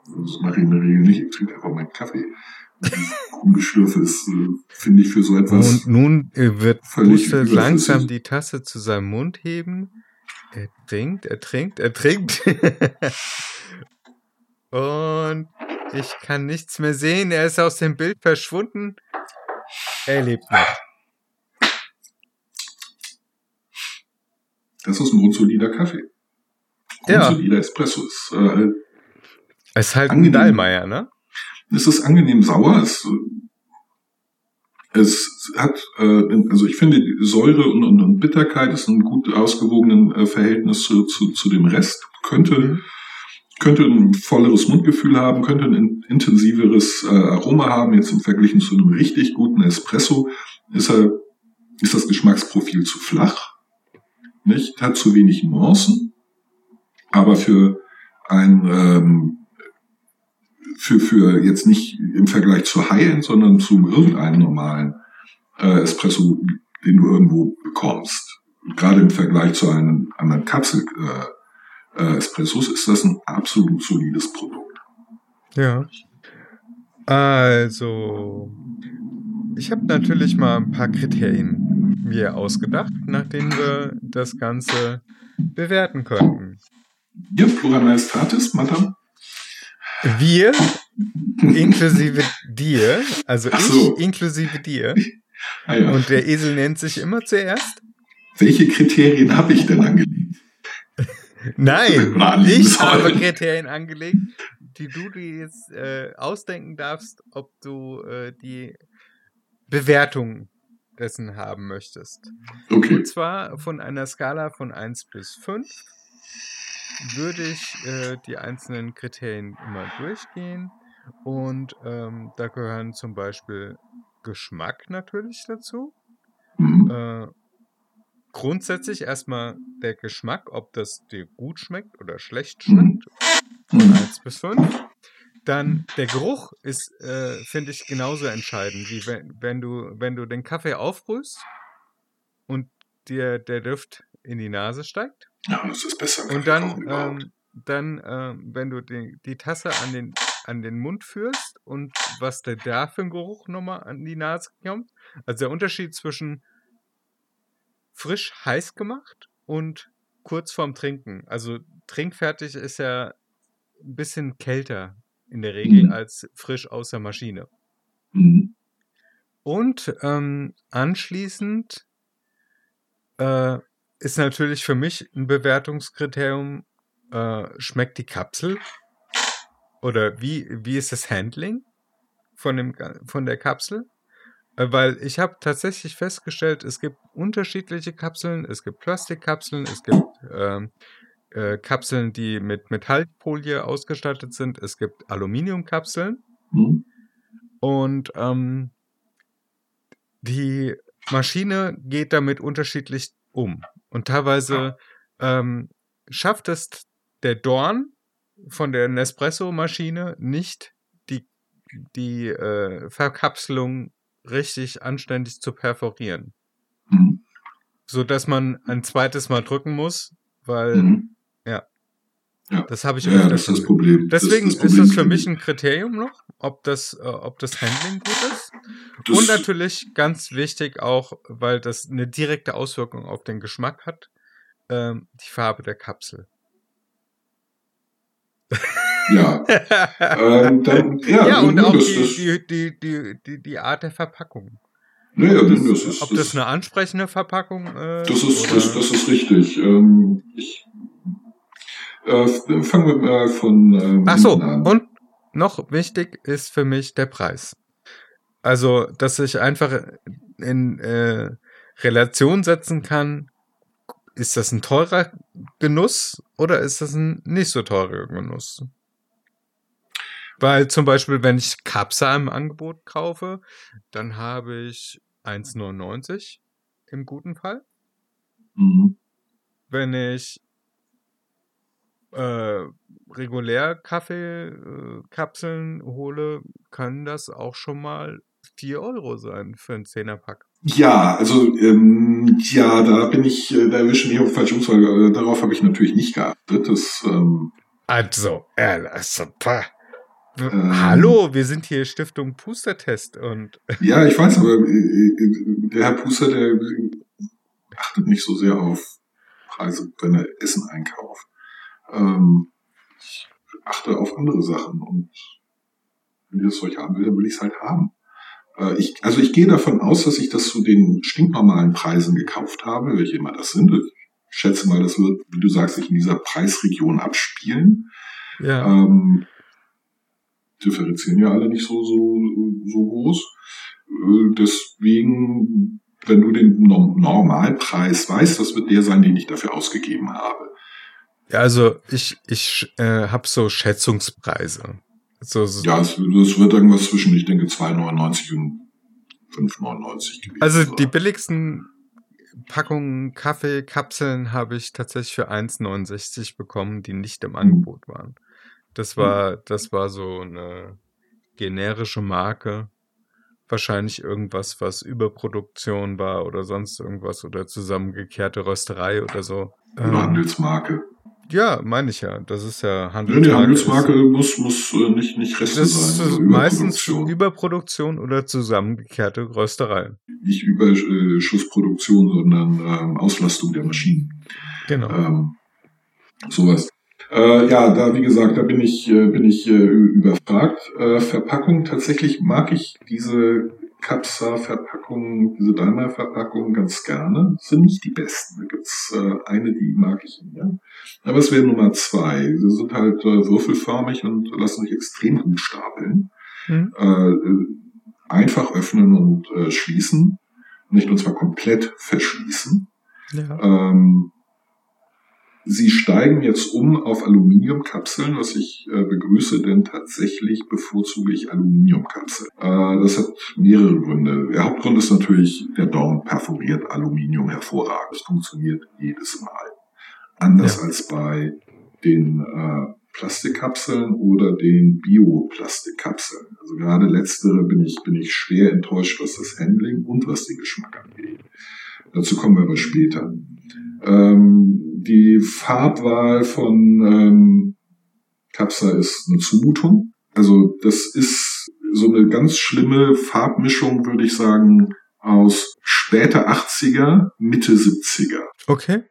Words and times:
das 0.06 0.38
mache 0.42 0.56
ich 0.56 0.64
in 0.64 0.70
der 0.70 0.80
Regel 0.80 1.00
nicht. 1.00 1.22
Ich 1.22 1.30
trinke 1.30 1.54
einfach 1.54 1.70
meinen 1.70 1.90
Kaffee. 1.92 2.24
Ungeschürfe 3.42 4.00
ist, 4.00 4.28
äh, 4.28 4.48
finde 4.68 5.02
ich, 5.02 5.12
für 5.12 5.22
so 5.22 5.36
etwas. 5.36 5.84
Und 5.84 5.86
nun 5.86 6.30
äh, 6.34 6.60
wird 6.60 6.80
überflüssig. 6.94 7.52
langsam 7.52 8.06
die 8.06 8.22
Tasse 8.22 8.62
zu 8.62 8.78
seinem 8.78 9.08
Mund 9.10 9.40
heben. 9.42 9.90
Er 10.52 10.68
trinkt, 10.86 11.26
er 11.26 11.40
trinkt, 11.40 11.78
er 11.78 11.92
trinkt. 11.92 12.42
Und 14.70 15.48
ich 15.92 16.14
kann 16.22 16.46
nichts 16.46 16.78
mehr 16.78 16.94
sehen. 16.94 17.32
Er 17.32 17.46
ist 17.46 17.58
aus 17.58 17.76
dem 17.76 17.96
Bild 17.96 18.18
verschwunden. 18.20 18.96
Er 20.06 20.22
lebt 20.22 20.44
noch. 20.50 20.66
Das 24.84 24.98
ist 24.98 25.12
ein 25.12 25.18
grundsolider 25.18 25.70
Kaffee. 25.70 26.02
Ja. 27.06 27.26
Grundsolider 27.26 27.58
Espresso 27.58 28.06
ist, 28.06 28.32
äh, 28.32 28.68
Es 29.74 29.88
ist 29.88 29.96
halt 29.96 30.10
ein 30.10 30.18
Angenehm. 30.18 30.32
Dallmayr, 30.32 30.86
ne? 30.86 31.08
Es 31.70 31.86
ist 31.86 32.00
angenehm 32.02 32.42
sauer. 32.42 32.82
Es, 32.82 33.06
es 34.92 35.52
hat, 35.56 35.82
äh, 35.98 36.24
also 36.50 36.66
ich 36.66 36.76
finde, 36.76 37.00
die 37.00 37.16
Säure 37.24 37.64
und, 37.70 37.84
und, 37.84 38.00
und 38.00 38.18
Bitterkeit 38.20 38.72
ist 38.72 38.88
ein 38.88 39.00
gut 39.00 39.32
ausgewogenes 39.32 40.16
äh, 40.16 40.26
Verhältnis 40.26 40.82
zu, 40.82 41.04
zu, 41.04 41.30
zu 41.32 41.48
dem 41.48 41.66
Rest. 41.66 42.04
Könnte, 42.24 42.58
Mhm. 42.60 42.80
könnte 43.60 43.84
ein 43.84 44.14
volleres 44.14 44.68
Mundgefühl 44.68 45.16
haben, 45.16 45.42
könnte 45.42 45.64
ein 45.64 45.74
in- 45.74 46.02
intensiveres 46.08 47.04
äh, 47.04 47.14
Aroma 47.14 47.66
haben. 47.68 47.94
Jetzt 47.94 48.10
im 48.12 48.20
Vergleich 48.20 48.58
zu 48.60 48.74
einem 48.76 48.88
richtig 48.88 49.34
guten 49.34 49.62
Espresso 49.62 50.28
ist 50.72 50.90
er, 50.90 51.12
ist 51.80 51.94
das 51.94 52.08
Geschmacksprofil 52.08 52.82
zu 52.84 52.98
flach. 52.98 53.52
Nicht? 54.44 54.80
Hat 54.80 54.96
zu 54.96 55.14
wenig 55.14 55.44
Nuancen. 55.44 56.14
Aber 57.10 57.36
für 57.36 57.78
ein, 58.28 58.66
ähm, 58.66 59.29
für, 60.80 60.98
für 60.98 61.44
jetzt 61.44 61.66
nicht 61.66 62.00
im 62.00 62.26
Vergleich 62.26 62.64
zu 62.64 62.88
High-End, 62.90 63.22
sondern 63.22 63.60
zu 63.60 63.86
irgendeinem 63.86 64.40
normalen 64.40 64.94
äh, 65.58 65.82
Espresso, 65.82 66.42
den 66.86 66.96
du 66.96 67.12
irgendwo 67.12 67.54
bekommst. 67.62 68.40
Gerade 68.76 69.02
im 69.02 69.10
Vergleich 69.10 69.52
zu 69.54 69.68
einem 69.68 70.10
anderen 70.16 70.46
Kapsel 70.46 70.86
äh, 71.96 72.02
äh, 72.02 72.16
Espressos 72.16 72.68
ist 72.68 72.88
das 72.88 73.04
ein 73.04 73.20
absolut 73.26 73.82
solides 73.82 74.32
Produkt. 74.32 74.78
Ja. 75.54 75.84
Also, 77.04 78.50
ich 79.56 79.70
habe 79.70 79.84
natürlich 79.84 80.36
mal 80.36 80.56
ein 80.56 80.70
paar 80.70 80.88
Kriterien 80.88 82.04
mir 82.04 82.36
ausgedacht, 82.36 82.92
nach 83.06 83.26
denen 83.28 83.52
wir 83.52 83.96
das 84.00 84.38
Ganze 84.38 85.02
bewerten 85.36 86.04
könnten. 86.04 86.56
Ja, 87.36 87.46
Plura 87.46 87.80
Majestatis, 87.80 88.54
Madame. 88.54 88.94
Wir, 90.18 90.52
inklusive 91.42 92.22
dir, 92.48 93.02
also 93.26 93.50
so. 93.50 93.96
ich 93.96 94.04
inklusive 94.04 94.58
dir, 94.60 94.94
Ah, 95.66 95.76
ja. 95.76 95.90
und 95.90 96.08
der 96.08 96.26
Esel 96.26 96.54
nennt 96.54 96.78
sich 96.78 96.98
immer 96.98 97.20
zuerst. 97.20 97.82
Welche 98.38 98.68
Kriterien 98.68 99.36
habe 99.36 99.52
ich 99.52 99.66
denn 99.66 99.80
angelegt? 99.80 100.36
Nein, 101.56 102.14
ich 102.46 102.78
habe 102.80 103.02
sollen. 103.02 103.18
Kriterien 103.18 103.66
angelegt, 103.66 104.16
die 104.78 104.88
du 104.88 105.08
dir 105.10 105.38
jetzt 105.38 105.70
äh, 105.70 106.12
ausdenken 106.16 106.76
darfst, 106.76 107.22
ob 107.32 107.50
du 107.62 108.02
äh, 108.02 108.32
die 108.42 108.74
Bewertung 109.68 110.48
dessen 110.98 111.36
haben 111.36 111.66
möchtest. 111.66 112.30
Okay. 112.70 112.96
Und 112.96 113.08
zwar 113.08 113.58
von 113.58 113.80
einer 113.80 114.06
Skala 114.06 114.50
von 114.50 114.72
1 114.72 115.06
bis 115.06 115.34
5 115.42 115.66
würde 117.00 117.48
ich 117.48 117.82
äh, 117.84 118.16
die 118.18 118.38
einzelnen 118.38 118.94
Kriterien 118.94 119.56
immer 119.56 119.86
durchgehen. 119.88 120.72
Und 121.22 121.74
ähm, 121.84 122.32
da 122.36 122.48
gehören 122.48 122.92
zum 122.92 123.14
Beispiel 123.14 123.78
Geschmack 124.22 124.90
natürlich 124.90 125.44
dazu. 125.46 125.94
Mhm. 126.58 126.90
Äh, 126.90 127.26
grundsätzlich 128.32 129.02
erstmal 129.02 129.58
der 129.82 129.94
Geschmack, 129.94 130.50
ob 130.52 130.72
das 130.72 131.06
dir 131.10 131.26
gut 131.36 131.58
schmeckt 131.58 131.98
oder 132.00 132.18
schlecht 132.18 132.66
Mhm. 132.68 133.00
schmeckt. 133.00 133.04
Von 133.68 133.80
Mhm. 133.80 133.92
1 133.92 134.20
bis 134.20 134.38
5. 134.38 134.84
Dann 135.44 135.86
der 135.96 136.06
Geruch 136.06 136.52
ist, 136.62 136.92
äh, 137.00 137.42
finde 137.44 137.70
ich, 137.70 137.86
genauso 137.86 138.26
entscheidend, 138.26 138.90
wie 138.90 139.06
wenn, 139.06 139.32
wenn, 139.40 139.60
du, 139.60 139.90
wenn 139.98 140.14
du 140.14 140.26
den 140.26 140.42
Kaffee 140.42 140.74
aufbrühst 140.74 141.38
und 142.46 142.70
dir 143.08 143.38
der 143.38 143.60
Duft 143.60 144.04
in 144.22 144.38
die 144.38 144.50
Nase 144.50 144.84
steigt. 144.84 145.29
Ja, 145.50 145.66
das 145.66 145.84
ist 145.84 145.98
besser. 145.98 146.22
Und 146.24 146.44
Kaffee 146.44 146.84
dann, 146.86 147.20
ähm, 147.20 147.32
dann 147.52 148.02
ähm, 148.04 148.54
wenn 148.54 148.70
du 148.70 148.80
die, 148.80 149.18
die 149.26 149.36
Tasse 149.36 149.70
an 149.82 149.92
den, 149.92 150.14
an 150.44 150.62
den 150.62 150.78
Mund 150.78 151.04
führst 151.04 151.58
und 151.64 151.92
was 152.20 152.42
der 152.42 152.56
da 152.56 152.86
für 152.86 153.02
ein 153.02 153.10
Geruch 153.10 153.48
nochmal 153.48 153.82
an 153.84 154.04
die 154.04 154.16
Nase 154.16 154.50
kommt. 154.62 154.90
Also 155.26 155.46
der 155.46 155.50
Unterschied 155.50 155.94
zwischen 155.94 156.42
frisch 157.92 158.32
heiß 158.44 158.74
gemacht 158.74 159.28
und 159.46 159.90
kurz 160.22 160.52
vorm 160.52 160.74
Trinken. 160.74 161.24
Also 161.26 161.58
trinkfertig 161.86 162.54
ist 162.54 162.78
ja 162.78 163.12
ein 163.82 163.96
bisschen 163.96 164.38
kälter 164.38 164.96
in 165.28 165.42
der 165.42 165.54
Regel 165.54 165.84
Mhm. 165.84 165.92
als 165.92 166.28
frisch 166.34 166.70
aus 166.70 166.90
der 166.90 167.00
Maschine. 167.00 167.48
Mhm. 168.12 168.54
Und 169.42 169.94
ähm, 170.02 170.54
anschließend 170.70 171.86
äh, 173.18 173.58
ist 174.00 174.18
natürlich 174.18 174.64
für 174.64 174.74
mich 174.74 175.08
ein 175.14 175.26
Bewertungskriterium, 175.26 176.64
äh, 177.12 177.48
schmeckt 177.58 177.98
die 177.98 178.06
Kapsel 178.06 178.58
oder 179.82 180.20
wie, 180.20 180.48
wie 180.50 180.76
ist 180.76 180.92
das 180.92 181.10
Handling 181.10 181.64
von, 182.34 182.56
dem, 182.56 182.74
von 183.04 183.26
der 183.26 183.36
Kapsel? 183.36 183.84
Äh, 184.56 184.72
Weil 184.72 184.96
ich 185.02 185.18
habe 185.18 185.36
tatsächlich 185.40 185.96
festgestellt, 185.96 186.64
es 186.64 186.80
gibt 186.80 186.96
unterschiedliche 187.12 187.92
Kapseln. 187.92 188.44
Es 188.44 188.62
gibt 188.62 188.80
Plastikkapseln, 188.80 189.64
es 189.64 189.82
gibt 189.82 190.06
ähm, 190.32 190.70
äh, 191.30 191.58
Kapseln, 191.58 192.12
die 192.12 192.40
mit 192.40 192.70
Metallfolie 192.70 193.64
ausgestattet 193.64 194.34
sind. 194.34 194.58
Es 194.58 194.78
gibt 194.78 195.10
Aluminiumkapseln. 195.10 196.22
Hm? 196.52 196.84
Und 197.60 198.12
ähm, 198.14 198.70
die 200.22 200.74
Maschine 201.10 201.76
geht 201.82 202.12
damit 202.12 202.40
unterschiedlich 202.40 203.10
um. 203.32 203.62
Und 203.90 204.06
teilweise 204.06 204.76
ähm, 205.18 205.68
schafft 206.08 206.48
es 206.48 206.68
der 207.22 207.34
Dorn 207.34 207.92
von 208.48 208.72
der 208.72 208.88
Nespresso-Maschine 208.88 210.16
nicht, 210.18 210.72
die, 211.10 211.28
die 211.96 212.28
äh, 212.28 212.88
Verkapselung 212.88 213.92
richtig 214.24 214.82
anständig 214.82 215.40
zu 215.40 215.52
perforieren. 215.52 216.32
Hm? 216.88 217.24
So 217.86 218.04
dass 218.04 218.26
man 218.26 218.58
ein 218.66 218.82
zweites 218.84 219.28
Mal 219.28 219.42
drücken 219.42 219.72
muss, 219.72 220.14
weil 220.44 221.02
Das 222.68 222.84
habe 222.84 222.98
ich 222.98 223.04
Ja, 223.06 223.12
öfter 223.12 223.28
das 223.30 223.40
ist 223.42 223.48
das 223.48 223.62
Problem. 223.64 224.08
Das 224.08 224.22
Deswegen 224.22 224.46
das 224.46 224.54
ist 224.56 224.60
Problem 224.60 224.86
das 224.86 224.94
für 224.94 225.04
mich 225.04 225.26
ein 225.26 225.38
Kriterium 225.38 225.92
noch, 225.92 226.24
ob 226.38 226.64
das, 226.64 226.94
äh, 227.00 227.06
ob 227.06 227.38
das 227.38 227.60
Handling 227.62 228.00
gut 228.00 228.32
ist. 228.32 228.52
Das- 229.06 229.16
Und 229.18 229.28
natürlich 229.28 229.92
ganz 229.94 230.32
wichtig 230.32 230.80
auch, 230.80 231.12
weil 231.28 231.60
das 231.60 231.88
eine 231.90 232.06
direkte 232.08 232.54
Auswirkung 232.54 233.04
auf 233.06 233.22
den 233.24 233.40
Geschmack 233.40 233.86
hat, 233.86 234.10
ähm, 234.68 235.06
die 235.14 235.28
Farbe 235.30 235.62
der 235.62 235.74
Kapsel. 235.76 236.26
Ja, 239.12 239.44
ähm, 240.00 240.62
dann, 240.62 240.98
ja, 241.00 241.26
ja, 241.28 241.40
und 241.40 241.58
auch 241.60 241.72
das, 241.72 241.86
die, 241.86 241.94
das, 242.00 242.14
die, 242.16 242.78
die, 242.78 243.18
die, 243.26 243.42
die, 243.42 243.58
Art 243.58 243.82
der 243.82 243.90
Verpackung. 243.90 244.58
nee, 245.14 245.32
ja, 245.32 245.40
ob, 245.40 245.48
das, 245.48 245.64
das, 245.64 245.82
ist, 245.82 246.02
ob 246.02 246.10
das 246.14 246.34
eine 246.34 246.46
ansprechende 246.46 247.08
Verpackung 247.08 247.66
äh, 247.76 248.04
Das 248.04 248.22
ist, 248.22 248.52
das, 248.54 248.74
das 248.74 248.90
ist 248.90 249.08
richtig. 249.08 249.56
Ähm, 249.56 250.22
ich, 250.36 250.64
äh, 252.04 252.62
fangen 252.62 252.86
wir 252.86 252.96
mal 252.96 253.28
von 253.28 253.74
ähm, 253.74 254.04
Ach 254.06 254.18
so, 254.18 254.34
an. 254.34 254.66
und 254.66 254.88
noch 255.32 255.70
wichtig 255.70 256.20
ist 256.24 256.52
für 256.52 256.64
mich 256.64 256.94
der 256.94 257.06
Preis. 257.06 257.56
Also, 258.42 258.86
dass 258.86 259.18
ich 259.18 259.40
einfach 259.40 259.82
in 260.38 260.78
äh, 260.78 261.30
Relation 261.82 262.42
setzen 262.42 262.82
kann, 262.82 263.30
ist 264.14 264.36
das 264.36 264.52
ein 264.52 264.62
teurer 264.62 265.12
Genuss 265.58 266.22
oder 266.36 266.60
ist 266.60 266.80
das 266.80 266.94
ein 266.94 267.22
nicht 267.24 267.50
so 267.50 267.62
teurer 267.62 268.06
Genuss? 268.06 268.64
Weil 270.38 270.68
zum 270.68 270.84
Beispiel, 270.86 271.22
wenn 271.22 271.36
ich 271.38 271.64
Capsa 271.64 272.16
im 272.16 272.28
Angebot 272.28 272.86
kaufe, 272.86 273.40
dann 273.90 274.16
habe 274.16 274.62
ich 274.62 275.00
1,99 275.24 276.38
im 276.86 277.04
guten 277.04 277.34
Fall. 277.34 277.62
Mhm. 278.54 278.96
wenn 279.68 279.94
ich 279.94 280.40
äh, 282.12 282.64
regulär 283.14 283.74
Kaffeekapseln 283.74 285.82
hole, 285.82 286.40
können 286.70 287.04
das 287.04 287.28
auch 287.28 287.54
schon 287.54 287.80
mal 287.80 288.20
4 288.56 288.80
Euro 288.80 289.16
sein 289.16 289.54
für 289.56 289.74
einen 289.74 289.84
Zehnerpack. 289.84 290.44
Ja, 290.62 291.16
also 291.16 291.56
ähm, 291.56 292.38
ja, 292.50 292.82
da 292.82 293.06
bin 293.06 293.24
ich, 293.24 293.54
äh, 293.54 293.68
da 293.68 293.78
erwische 293.78 294.08
mich 294.08 294.20
auf 294.20 294.34
falsche 294.34 294.54
Umfrage. 294.54 295.06
Äh, 295.06 295.12
darauf 295.12 295.42
habe 295.42 295.54
ich 295.54 295.62
natürlich 295.62 295.94
nicht 295.94 296.14
geachtet. 296.14 296.68
Das, 296.68 297.02
ähm, 297.06 297.52
Also, 297.86 298.44
äh, 298.56 298.86
also, 298.86 299.24
pah. 299.38 299.64
Ähm. 300.38 300.80
Hallo, 300.80 301.32
wir 301.32 301.44
sind 301.44 301.66
hier 301.66 301.84
Stiftung 301.84 302.34
Pustertest 302.34 303.16
und 303.16 303.60
ja, 303.80 304.04
ich 304.06 304.18
weiß, 304.18 304.38
aber 304.38 304.48
äh, 304.48 304.60
äh, 304.60 305.68
der 305.68 305.84
Herr 305.84 305.94
Puster, 305.94 306.28
der 306.28 306.58
achtet 307.76 308.06
nicht 308.06 308.24
so 308.24 308.34
sehr 308.34 308.58
auf 308.58 308.98
Preise, 309.48 309.92
wenn 310.00 310.14
er 310.14 310.26
Essen 310.40 310.68
einkauft. 310.70 311.26
Ähm, 311.92 312.52
ich 313.00 313.26
achte 313.64 313.98
auf 313.98 314.16
andere 314.16 314.42
Sachen 314.42 314.80
und 314.80 315.10
wenn 316.30 316.40
ich 316.40 316.46
das 316.46 316.58
Zeug 316.58 316.76
haben 316.78 316.96
will, 316.96 317.04
dann 317.06 317.16
will 317.16 317.26
ich 317.26 317.34
es 317.34 317.40
halt 317.40 317.54
haben. 317.60 317.90
Äh, 318.56 318.78
ich, 318.78 318.94
also 319.02 319.20
ich 319.20 319.32
gehe 319.32 319.46
davon 319.46 319.80
aus, 319.80 320.04
dass 320.04 320.18
ich 320.18 320.28
das 320.28 320.48
zu 320.48 320.62
den 320.62 321.02
stinknormalen 321.02 321.72
Preisen 321.72 322.14
gekauft 322.14 322.64
habe, 322.64 322.96
welche 322.96 323.16
immer 323.16 323.32
das 323.32 323.50
sind. 323.52 323.70
Ich 323.72 324.36
schätze 324.38 324.68
mal, 324.68 324.80
das 324.82 324.98
wird, 324.98 325.20
wie 325.28 325.40
du 325.40 325.48
sagst, 325.48 325.76
sich 325.76 325.90
in 325.90 325.96
dieser 325.96 326.16
Preisregion 326.16 327.00
abspielen. 327.00 327.86
ja, 328.38 328.64
Ähm, 328.66 329.26
differenzieren 330.64 331.18
ja 331.18 331.30
alle 331.30 331.48
nicht 331.48 331.66
so, 331.66 331.82
so, 331.82 332.20
so 332.66 332.86
groß. 332.86 333.36
Äh, 333.88 334.34
Deswegen, 334.38 335.80
wenn 336.06 336.20
du 336.20 336.30
den 336.32 336.60
Norm- 336.60 336.96
Normalpreis 337.00 338.08
weißt, 338.08 338.38
das 338.38 338.54
wird 338.54 338.70
der 338.70 338.82
sein, 338.82 339.02
den 339.02 339.16
ich 339.16 339.26
dafür 339.26 339.52
ausgegeben 339.54 340.10
habe. 340.12 340.50
Ja, 341.30 341.40
also 341.40 341.76
ich, 341.90 342.16
ich 342.26 342.72
äh, 342.78 343.08
habe 343.08 343.28
so 343.28 343.48
Schätzungspreise. 343.48 344.78
So, 345.20 345.46
so, 345.46 345.62
Ja, 345.62 345.80
es, 345.80 345.96
das 345.96 346.38
wird 346.38 346.52
irgendwas 346.52 346.88
zwischen, 346.90 347.14
ich 347.14 347.24
denke, 347.24 347.46
2,99 347.46 348.34
und 348.34 348.70
5,99 349.36 350.22
gewesen. 350.22 350.42
Also 350.42 350.64
die 350.74 350.86
billigsten 350.86 351.66
Packungen 352.48 353.14
Kaffeekapseln 353.14 354.32
habe 354.32 354.56
ich 354.56 354.72
tatsächlich 354.72 355.14
für 355.14 355.30
1,69 355.30 356.36
bekommen, 356.36 356.82
die 356.82 356.94
nicht 356.94 357.22
im 357.24 357.36
Angebot 357.36 357.86
waren. 357.86 358.14
Das 358.74 358.96
war, 358.96 359.36
das 359.36 359.72
war 359.72 359.88
so 359.88 360.20
eine 360.20 360.78
generische 361.36 362.02
Marke. 362.02 362.68
Wahrscheinlich 363.48 364.02
irgendwas, 364.02 364.60
was 364.60 364.82
Überproduktion 364.82 365.98
war 365.98 366.24
oder 366.24 366.44
sonst 366.44 366.78
irgendwas 366.78 367.24
oder 367.24 367.46
zusammengekehrte 367.46 368.46
Rösterei 368.46 369.02
oder 369.02 369.22
so. 369.22 369.52
Eine 369.76 369.88
Ähm, 369.88 369.96
Handelsmarke. 369.98 370.84
Ja, 371.30 371.60
meine 371.62 371.90
ich 371.90 372.00
ja. 372.00 372.20
Das 372.26 372.44
ist 372.44 372.62
ja 372.62 372.92
Handelsmarke. 372.92 373.28
die 373.28 373.34
Handelsmarke 373.34 373.92
muss, 373.96 374.38
muss 374.38 374.72
äh, 374.74 374.90
nicht, 374.90 375.18
nicht 375.18 375.40
Reste 375.40 375.60
Das 375.60 375.70
ist 375.70 375.96
sein. 375.96 376.12
oder 376.12 376.20
meistens 376.24 376.86
Überproduktion. 376.88 377.98
Oder 377.98 378.26
zusammengekehrte 378.26 379.34
Rösterei. 379.34 379.90
Nicht 380.22 380.42
Überschussproduktion, 380.42 382.08
sondern 382.08 382.60
ähm, 382.60 382.96
Auslastung 382.96 383.52
der 383.52 383.64
Maschinen. 383.64 384.22
Genau. 384.68 384.90
Ähm, 384.90 385.36
sowas. 386.28 386.68
Äh, 387.10 387.48
ja, 387.48 387.74
da 387.74 387.94
wie 387.94 388.02
gesagt, 388.02 388.36
da 388.36 388.42
bin 388.42 388.60
ich 388.60 388.88
äh, 388.88 389.06
bin 389.06 389.24
ich 389.24 389.48
äh, 389.48 389.52
überfragt. 389.52 390.60
Äh, 390.78 391.00
Verpackung 391.00 391.64
tatsächlich 391.64 392.20
mag 392.20 392.52
ich 392.52 392.76
diese 392.88 393.50
Capsa-Verpackungen, 393.80 395.34
diese 395.34 395.54
Daimler-Verpackungen 395.54 396.52
ganz 396.52 396.82
gerne. 396.84 397.34
Das 397.36 397.48
sind 397.48 397.62
nicht 397.62 397.84
die 397.84 397.90
besten. 397.90 398.40
Da 398.40 398.46
gibt's 398.46 398.92
äh, 398.94 399.14
eine, 399.26 399.52
die 399.52 399.74
mag 399.76 400.02
ich 400.04 400.20
mehr. 400.32 400.50
Aber 401.02 401.18
es 401.18 401.32
wäre 401.32 401.46
Nummer 401.46 401.72
zwei. 401.72 402.22
Sie 402.22 402.50
sind 402.50 402.72
halt 402.72 403.00
äh, 403.04 403.26
würfelförmig 403.26 404.04
und 404.04 404.28
lassen 404.38 404.64
sich 404.64 404.72
extrem 404.72 405.18
gut 405.22 405.40
stapeln. 405.40 406.10
Hm? 406.46 406.72
Äh, 406.78 407.10
äh, 407.10 407.46
einfach 408.08 408.52
öffnen 408.52 408.96
und 408.96 409.26
äh, 409.36 409.50
schließen. 409.50 410.18
Nicht 410.70 410.88
und 410.88 410.98
zwar 410.98 411.14
komplett 411.14 411.72
verschließen. 411.78 412.68
Ja. 413.12 413.38
Ähm, 413.42 414.12
Sie 415.44 415.70
steigen 415.70 416.22
jetzt 416.22 416.52
um 416.54 416.76
auf 416.82 417.06
Aluminiumkapseln, 417.06 418.16
was 418.16 418.36
ich 418.36 418.66
äh, 418.70 418.82
begrüße, 418.84 419.40
denn 419.42 419.64
tatsächlich 419.64 420.48
bevorzuge 420.48 421.12
ich 421.12 421.32
Aluminiumkapseln. 421.32 422.28
Äh, 422.38 422.82
das 422.82 422.98
hat 422.98 423.06
mehrere 423.36 423.80
Gründe. 423.80 424.28
Der 424.32 424.44
Hauptgrund 424.44 424.76
ist 424.78 424.90
natürlich, 424.90 425.46
der 425.56 425.66
Dorn 425.66 426.02
perforiert 426.04 426.70
Aluminium 426.70 427.30
hervorragend. 427.30 427.92
Das 427.92 428.02
funktioniert 428.02 428.64
jedes 428.78 429.20
Mal. 429.22 429.50
Anders 430.18 430.58
Ja. 430.58 430.64
als 430.64 430.86
bei 430.86 431.32
den 431.84 432.20
äh, 432.20 432.74
Plastikkapseln 432.92 433.94
oder 433.94 434.36
den 434.36 434.80
Bioplastikkapseln. 434.80 436.26
Also 436.40 436.56
gerade 436.56 436.86
letztere 436.86 437.44
bin 437.44 437.64
ich, 437.64 437.78
bin 437.84 437.94
ich 437.94 438.12
schwer 438.12 438.52
enttäuscht, 438.52 439.00
was 439.00 439.16
das 439.16 439.38
Handling 439.38 439.84
und 439.84 440.06
was 440.06 440.26
den 440.26 440.36
Geschmack 440.36 440.84
angeht. 440.84 441.20
Dazu 441.92 442.16
kommen 442.16 442.36
wir 442.36 442.42
aber 442.42 442.56
später. 442.56 443.12
Ähm, 443.82 444.60
die 444.82 445.20
Farbwahl 445.20 446.24
von 446.24 446.54
ähm, 446.86 447.56
Capsa 448.32 448.70
ist 448.78 449.08
eine 449.10 449.18
Zumutung. 449.18 449.92
Also 450.14 450.56
das 450.62 450.94
ist 450.94 451.50
so 451.72 451.92
eine 451.92 452.08
ganz 452.08 452.36
schlimme 452.36 452.94
Farbmischung, 452.94 453.84
würde 453.86 454.04
ich 454.04 454.16
sagen, 454.16 454.68
aus 454.98 455.54
später 455.62 456.28
80er, 456.28 457.10
Mitte 457.18 457.52
70er. 457.52 458.22
Okay. 458.46 458.82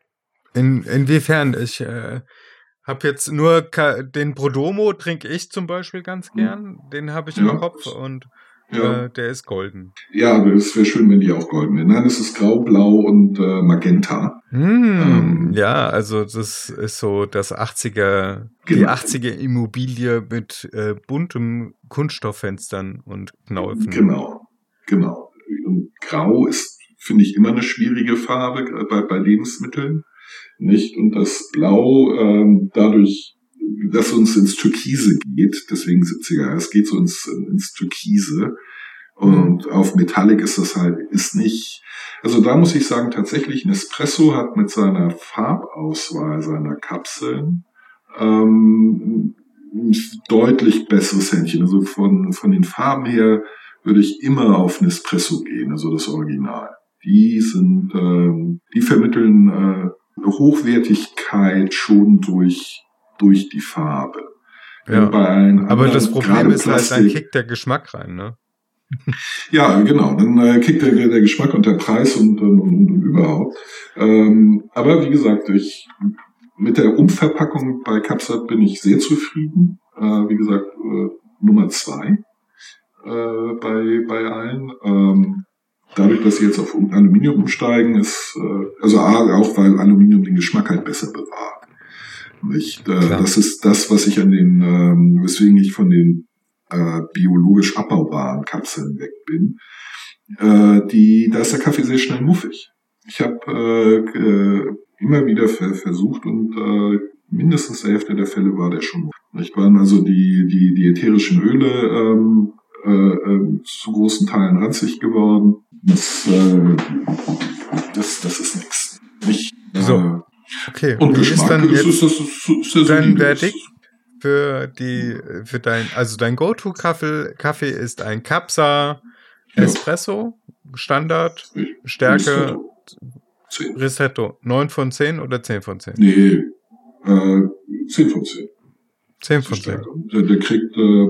In, 0.54 0.84
inwiefern? 0.84 1.56
Ich 1.62 1.82
äh, 1.82 2.22
habe 2.84 3.08
jetzt 3.08 3.32
nur 3.32 3.62
Ka 3.62 4.02
den 4.02 4.34
Prodomo 4.34 4.94
trinke 4.94 5.28
ich 5.28 5.52
zum 5.52 5.68
Beispiel 5.68 6.02
ganz 6.02 6.30
Hm. 6.30 6.36
gern. 6.38 6.78
Den 6.92 7.12
habe 7.12 7.30
ich 7.30 7.38
Ja. 7.38 7.50
im 7.50 7.58
Kopf 7.58 7.86
und 7.86 8.26
Ja. 8.72 9.06
Äh, 9.06 9.10
der 9.10 9.30
ist 9.30 9.46
golden. 9.46 9.94
Ja, 10.14 10.34
aber 10.36 10.54
es 10.54 10.76
wäre 10.76 10.86
schön, 10.86 11.10
wenn 11.10 11.20
die 11.20 11.32
auch 11.32 11.50
golden 11.50 11.76
wären. 11.78 11.88
Nein, 11.88 12.06
es 12.06 12.20
ist 12.20 12.38
grau, 12.38 12.60
blau 12.60 12.90
und 13.00 13.40
äh, 13.40 13.62
magenta. 13.62 14.42
Hm, 14.50 14.84
Ähm. 14.84 15.52
ja, 15.54 15.90
also 15.90 16.22
das 16.24 16.70
ist 16.70 16.98
so 17.00 17.26
das 17.26 17.52
80er, 17.54 18.48
die 18.68 18.76
Genau. 18.76 18.90
80er 18.90 19.32
Immobilie 19.32 20.22
mit 20.30 20.70
äh, 20.74 20.96
buntem 21.08 21.74
Kunststofffenstern 21.88 23.02
und 23.06 23.32
Knaufen. 23.48 23.90
Genau, 23.90 24.42
genau. 24.88 25.32
Und 25.66 25.90
grau 26.02 26.46
ist, 26.48 26.80
finde 27.00 27.24
ich, 27.24 27.36
immer 27.36 27.50
eine 27.50 27.64
schwierige 27.64 28.16
Farbe 28.18 28.66
gerade 28.66 28.86
bei, 28.86 29.02
bei 29.02 29.18
Lebensmitteln. 29.18 30.04
Nicht? 30.60 30.96
Und 30.98 31.12
das 31.16 31.50
Blau, 31.54 32.14
ähm, 32.16 32.70
dadurch, 32.74 33.36
dass 33.92 34.12
uns 34.12 34.36
ins 34.36 34.56
Türkise 34.56 35.18
geht, 35.36 35.66
deswegen 35.70 36.04
70er, 36.04 36.56
es 36.56 36.70
geht 36.70 36.88
so 36.88 36.98
ins, 36.98 37.28
ins 37.28 37.74
Türkise. 37.74 38.56
Und 39.16 39.70
auf 39.70 39.96
Metallic 39.96 40.42
ist 40.42 40.58
das 40.58 40.76
halt, 40.76 40.98
ist 41.12 41.36
nicht, 41.36 41.82
also 42.24 42.42
da 42.42 42.56
muss 42.56 42.76
ich 42.76 42.88
sagen, 42.88 43.12
tatsächlich 43.12 43.66
Nespresso 43.66 44.34
hat 44.36 44.56
mit 44.56 44.70
seiner 44.70 45.12
Farbauswahl 45.12 46.42
seiner 46.42 46.76
Kapseln 46.76 47.66
ähm, 48.18 49.36
deutlich 50.30 50.88
besseres 50.88 51.34
Händchen. 51.34 51.62
Also 51.62 51.82
von, 51.82 52.32
von 52.34 52.52
den 52.52 52.64
Farben 52.64 53.06
her 53.06 53.44
würde 53.84 54.00
ich 54.00 54.22
immer 54.22 54.58
auf 54.58 54.82
Nespresso 54.82 55.42
gehen, 55.42 55.72
also 55.72 55.92
das 55.92 56.08
Original. 56.08 56.70
Die 57.04 57.40
sind, 57.40 57.92
ähm, 57.94 58.62
die 58.74 58.82
vermitteln 58.82 59.50
äh, 59.50 59.90
Hochwertigkeit 60.26 61.74
schon 61.74 62.20
durch, 62.20 62.84
durch 63.20 63.50
die 63.50 63.62
Farbe. 63.62 64.20
Ja. 64.88 65.10
Aber 65.68 65.88
das 65.90 66.10
Problem 66.12 66.50
ist 66.50 66.66
halt, 66.66 66.92
dann 66.92 67.00
Plastik- 67.04 67.14
kickt 67.14 67.36
der 67.36 67.44
Geschmack 67.44 67.94
rein, 67.94 68.16
ne? 68.16 68.36
ja, 69.52 69.82
genau. 69.82 70.16
Dann 70.16 70.38
äh, 70.40 70.60
kickt 70.60 70.82
der, 70.82 70.92
der 70.92 71.22
Geschmack 71.22 71.54
und 71.54 71.66
der 71.66 71.74
Preis 71.74 72.16
und, 72.16 72.42
und, 72.42 72.60
und, 72.60 72.92
und 72.92 73.04
überhaupt. 73.04 73.56
Ähm, 73.96 74.64
aber 74.74 75.06
wie 75.06 75.12
gesagt, 75.12 75.48
ich, 75.50 75.88
mit 76.58 76.78
der 76.78 76.98
Umverpackung 76.98 77.84
bei 77.86 78.00
Capsat 78.00 78.48
bin 78.48 78.62
ich 78.62 78.82
sehr 78.82 78.98
zufrieden. 78.98 79.80
Äh, 79.96 80.02
wie 80.02 80.36
gesagt, 80.36 80.66
äh, 80.66 81.10
Nummer 81.42 81.70
zwei 81.70 82.18
äh, 83.06 83.54
bei, 83.62 84.06
bei 84.08 84.26
allen. 84.26 84.72
Ähm, 84.84 85.46
dadurch, 85.96 86.24
dass 86.24 86.38
sie 86.38 86.48
jetzt 86.48 86.60
auf 86.60 86.76
Aluminium 86.92 87.42
umsteigen, 87.42 87.96
ist, 87.96 88.36
äh, 88.38 88.66
also 88.82 89.00
A, 89.00 89.38
auch 89.38 89.58
weil 89.58 89.80
Aluminium 89.80 90.24
den 90.24 90.36
Geschmack 90.36 90.70
halt 90.70 90.84
besser 90.86 91.12
bewahrt. 91.12 91.59
Nicht? 92.44 92.88
Äh, 92.88 93.10
das 93.10 93.38
ist 93.38 93.66
das, 93.66 93.90
was 93.92 94.08
ich 94.08 94.20
an 94.20 94.32
den, 94.32 94.62
ähm, 94.62 95.20
weswegen 95.22 95.58
ich 95.58 95.74
von 95.74 95.90
den 95.90 96.28
äh, 96.70 97.02
biologisch 97.14 97.78
abbaubaren 97.78 98.46
Kapseln 98.46 98.98
weg 99.00 99.12
bin. 99.26 99.58
Äh, 100.38 100.86
die, 100.88 101.30
da 101.32 101.40
ist 101.40 101.54
der 101.54 101.60
Kaffee 101.60 101.84
sehr 101.84 101.98
schnell 101.98 102.22
muffig. 102.22 102.70
Ich 103.08 103.22
habe 103.22 103.40
äh, 103.48 104.18
äh, 104.18 104.76
immer 105.00 105.26
wieder 105.26 105.48
ver 105.48 105.74
versucht 105.74 106.26
und 106.26 106.56
äh, 106.56 107.00
mindestens 107.30 107.82
der 107.82 107.92
Hälfte 107.92 108.16
der 108.16 108.28
Fälle 108.28 108.56
war 108.58 108.70
der 108.70 108.82
schon 108.82 109.02
muffig. 109.02 109.20
Nicht 109.34 109.58
waren 109.58 109.78
also 109.78 110.04
die, 110.04 110.48
die, 110.48 110.74
die 110.74 110.88
ätherischen 110.88 111.42
Öle 111.42 111.68
ähm, 111.68 112.54
äh, 112.86 112.92
äh, 112.92 113.62
zu 113.64 113.92
großen 113.92 114.28
Teilen 114.28 114.58
ranzig 114.58 115.00
geworden. 115.00 115.58
Das, 115.84 116.28
äh, 116.28 116.76
das, 117.94 118.22
das 118.22 118.40
ist 118.40 118.56
nichts. 118.56 119.02
Nicht. 119.26 119.54
So. 119.74 120.24
Okay, 120.68 120.98
und 121.00 121.18
wie 121.18 121.22
ist 121.22 121.48
dann 121.48 121.70
ist, 121.70 121.86
jetzt 121.86 122.04
ist, 122.04 122.20
ist, 122.48 122.76
ist, 122.76 122.90
dein. 122.90 123.18
Verdikt 123.18 123.58
für 124.22 124.68
die, 124.68 125.18
für 125.46 125.60
dein, 125.60 125.86
also 125.96 126.18
dein 126.18 126.36
Go-To-Kaffee 126.36 127.34
Kaffee 127.38 127.70
ist 127.70 128.02
ein 128.02 128.24
Capsa 128.24 129.02
Ja. 129.56 129.64
Espresso, 129.64 130.38
Standard, 130.74 131.52
Stärke, 131.86 132.58
Zehn. 133.50 133.76
Rissetto. 133.78 134.38
9 134.44 134.70
von 134.70 134.92
10 134.92 135.20
oder 135.20 135.42
10 135.42 135.62
von 135.62 135.80
10? 135.80 135.94
Nee, 135.98 136.44
äh, 137.06 137.42
10 137.88 138.10
von 138.10 138.24
10. 138.24 138.48
10 139.22 139.42
Die 139.42 139.48
von 139.48 139.56
10. 139.56 139.62
Stärke. 139.64 139.86
Der, 140.14 140.22
der 140.22 140.40
kriegt 140.40 140.78
äh, 140.78 141.08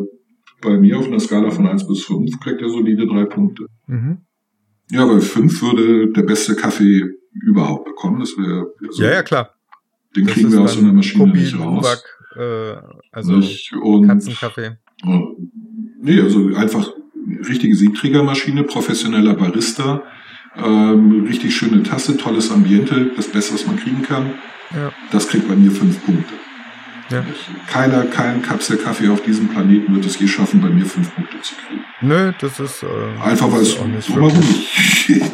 bei 0.62 0.78
mir 0.78 1.00
auf 1.00 1.08
einer 1.08 1.20
Skala 1.20 1.52
von 1.52 1.68
1 1.68 1.88
bis 1.88 2.04
5 2.06 2.40
kriegt 2.40 2.62
er 2.62 2.70
solide 2.70 3.08
drei 3.08 3.26
Punkte. 3.26 3.66
Mhm. 3.88 4.20
Ja, 4.92 5.06
bei 5.06 5.20
5 5.20 5.62
würde 5.62 6.12
der 6.12 6.24
beste 6.24 6.56
Kaffee 6.56 7.06
überhaupt 7.34 7.86
bekommen. 7.86 8.20
Das 8.20 8.30
wäre 8.38 8.68
also, 8.88 9.04
Ja, 9.04 9.12
ja, 9.12 9.24
klar. 9.24 9.54
den 10.16 10.26
Das 10.26 10.34
kriegen 10.34 10.52
wir 10.52 10.62
aus 10.62 10.74
so 10.74 10.80
einer 10.80 10.94
Maschine 10.94 11.26
Kopi, 11.26 11.40
nicht 11.40 11.60
raus. 11.60 11.84
Luwak, 11.84 12.04
äh, 12.36 12.76
also 13.12 13.34
Nicht? 13.34 13.74
Und, 13.74 14.08
Katzenkaffee. 14.08 14.78
äh, 15.04 15.20
nee, 16.02 16.20
also 16.22 16.54
einfach 16.56 16.90
richtige 17.48 17.76
Siebträgermaschine, 17.76 18.64
professioneller 18.64 19.36
Barista, 19.36 20.04
ähm, 20.56 21.26
richtig 21.28 21.56
schöne 21.56 21.84
Tasse, 21.84 22.18
tolles 22.18 22.52
Ambiente, 22.52 23.12
das 23.16 23.28
Beste, 23.28 23.54
was 23.54 23.66
man 23.68 23.78
kriegen 23.78 24.02
kann. 24.02 24.34
Ja. 24.72 24.92
Das 25.12 25.28
kriegt 25.28 25.48
bei 25.48 25.56
mir 25.56 25.72
fünf 25.72 26.04
Punkte. 26.06 26.34
Ja. 27.10 27.26
Keiner, 27.68 28.04
kein 28.06 28.42
Kapselkaffee 28.44 29.10
auf 29.10 29.24
diesem 29.24 29.48
Planeten 29.48 29.96
wird 29.96 30.06
es 30.06 30.20
je 30.20 30.28
schaffen, 30.28 30.62
bei 30.62 30.70
mir 30.70 30.86
fünf 30.86 31.14
Punkte 31.16 31.42
zu 31.42 31.56
kriegen. 31.56 31.82
Nö, 32.02 32.32
das 32.40 32.60
ist 32.60 32.84
äh, 32.84 32.88
Einfach 33.22 33.52
weil 33.52 33.62
es 33.62 33.76
drumherum 34.06 34.38
nicht 34.38 35.30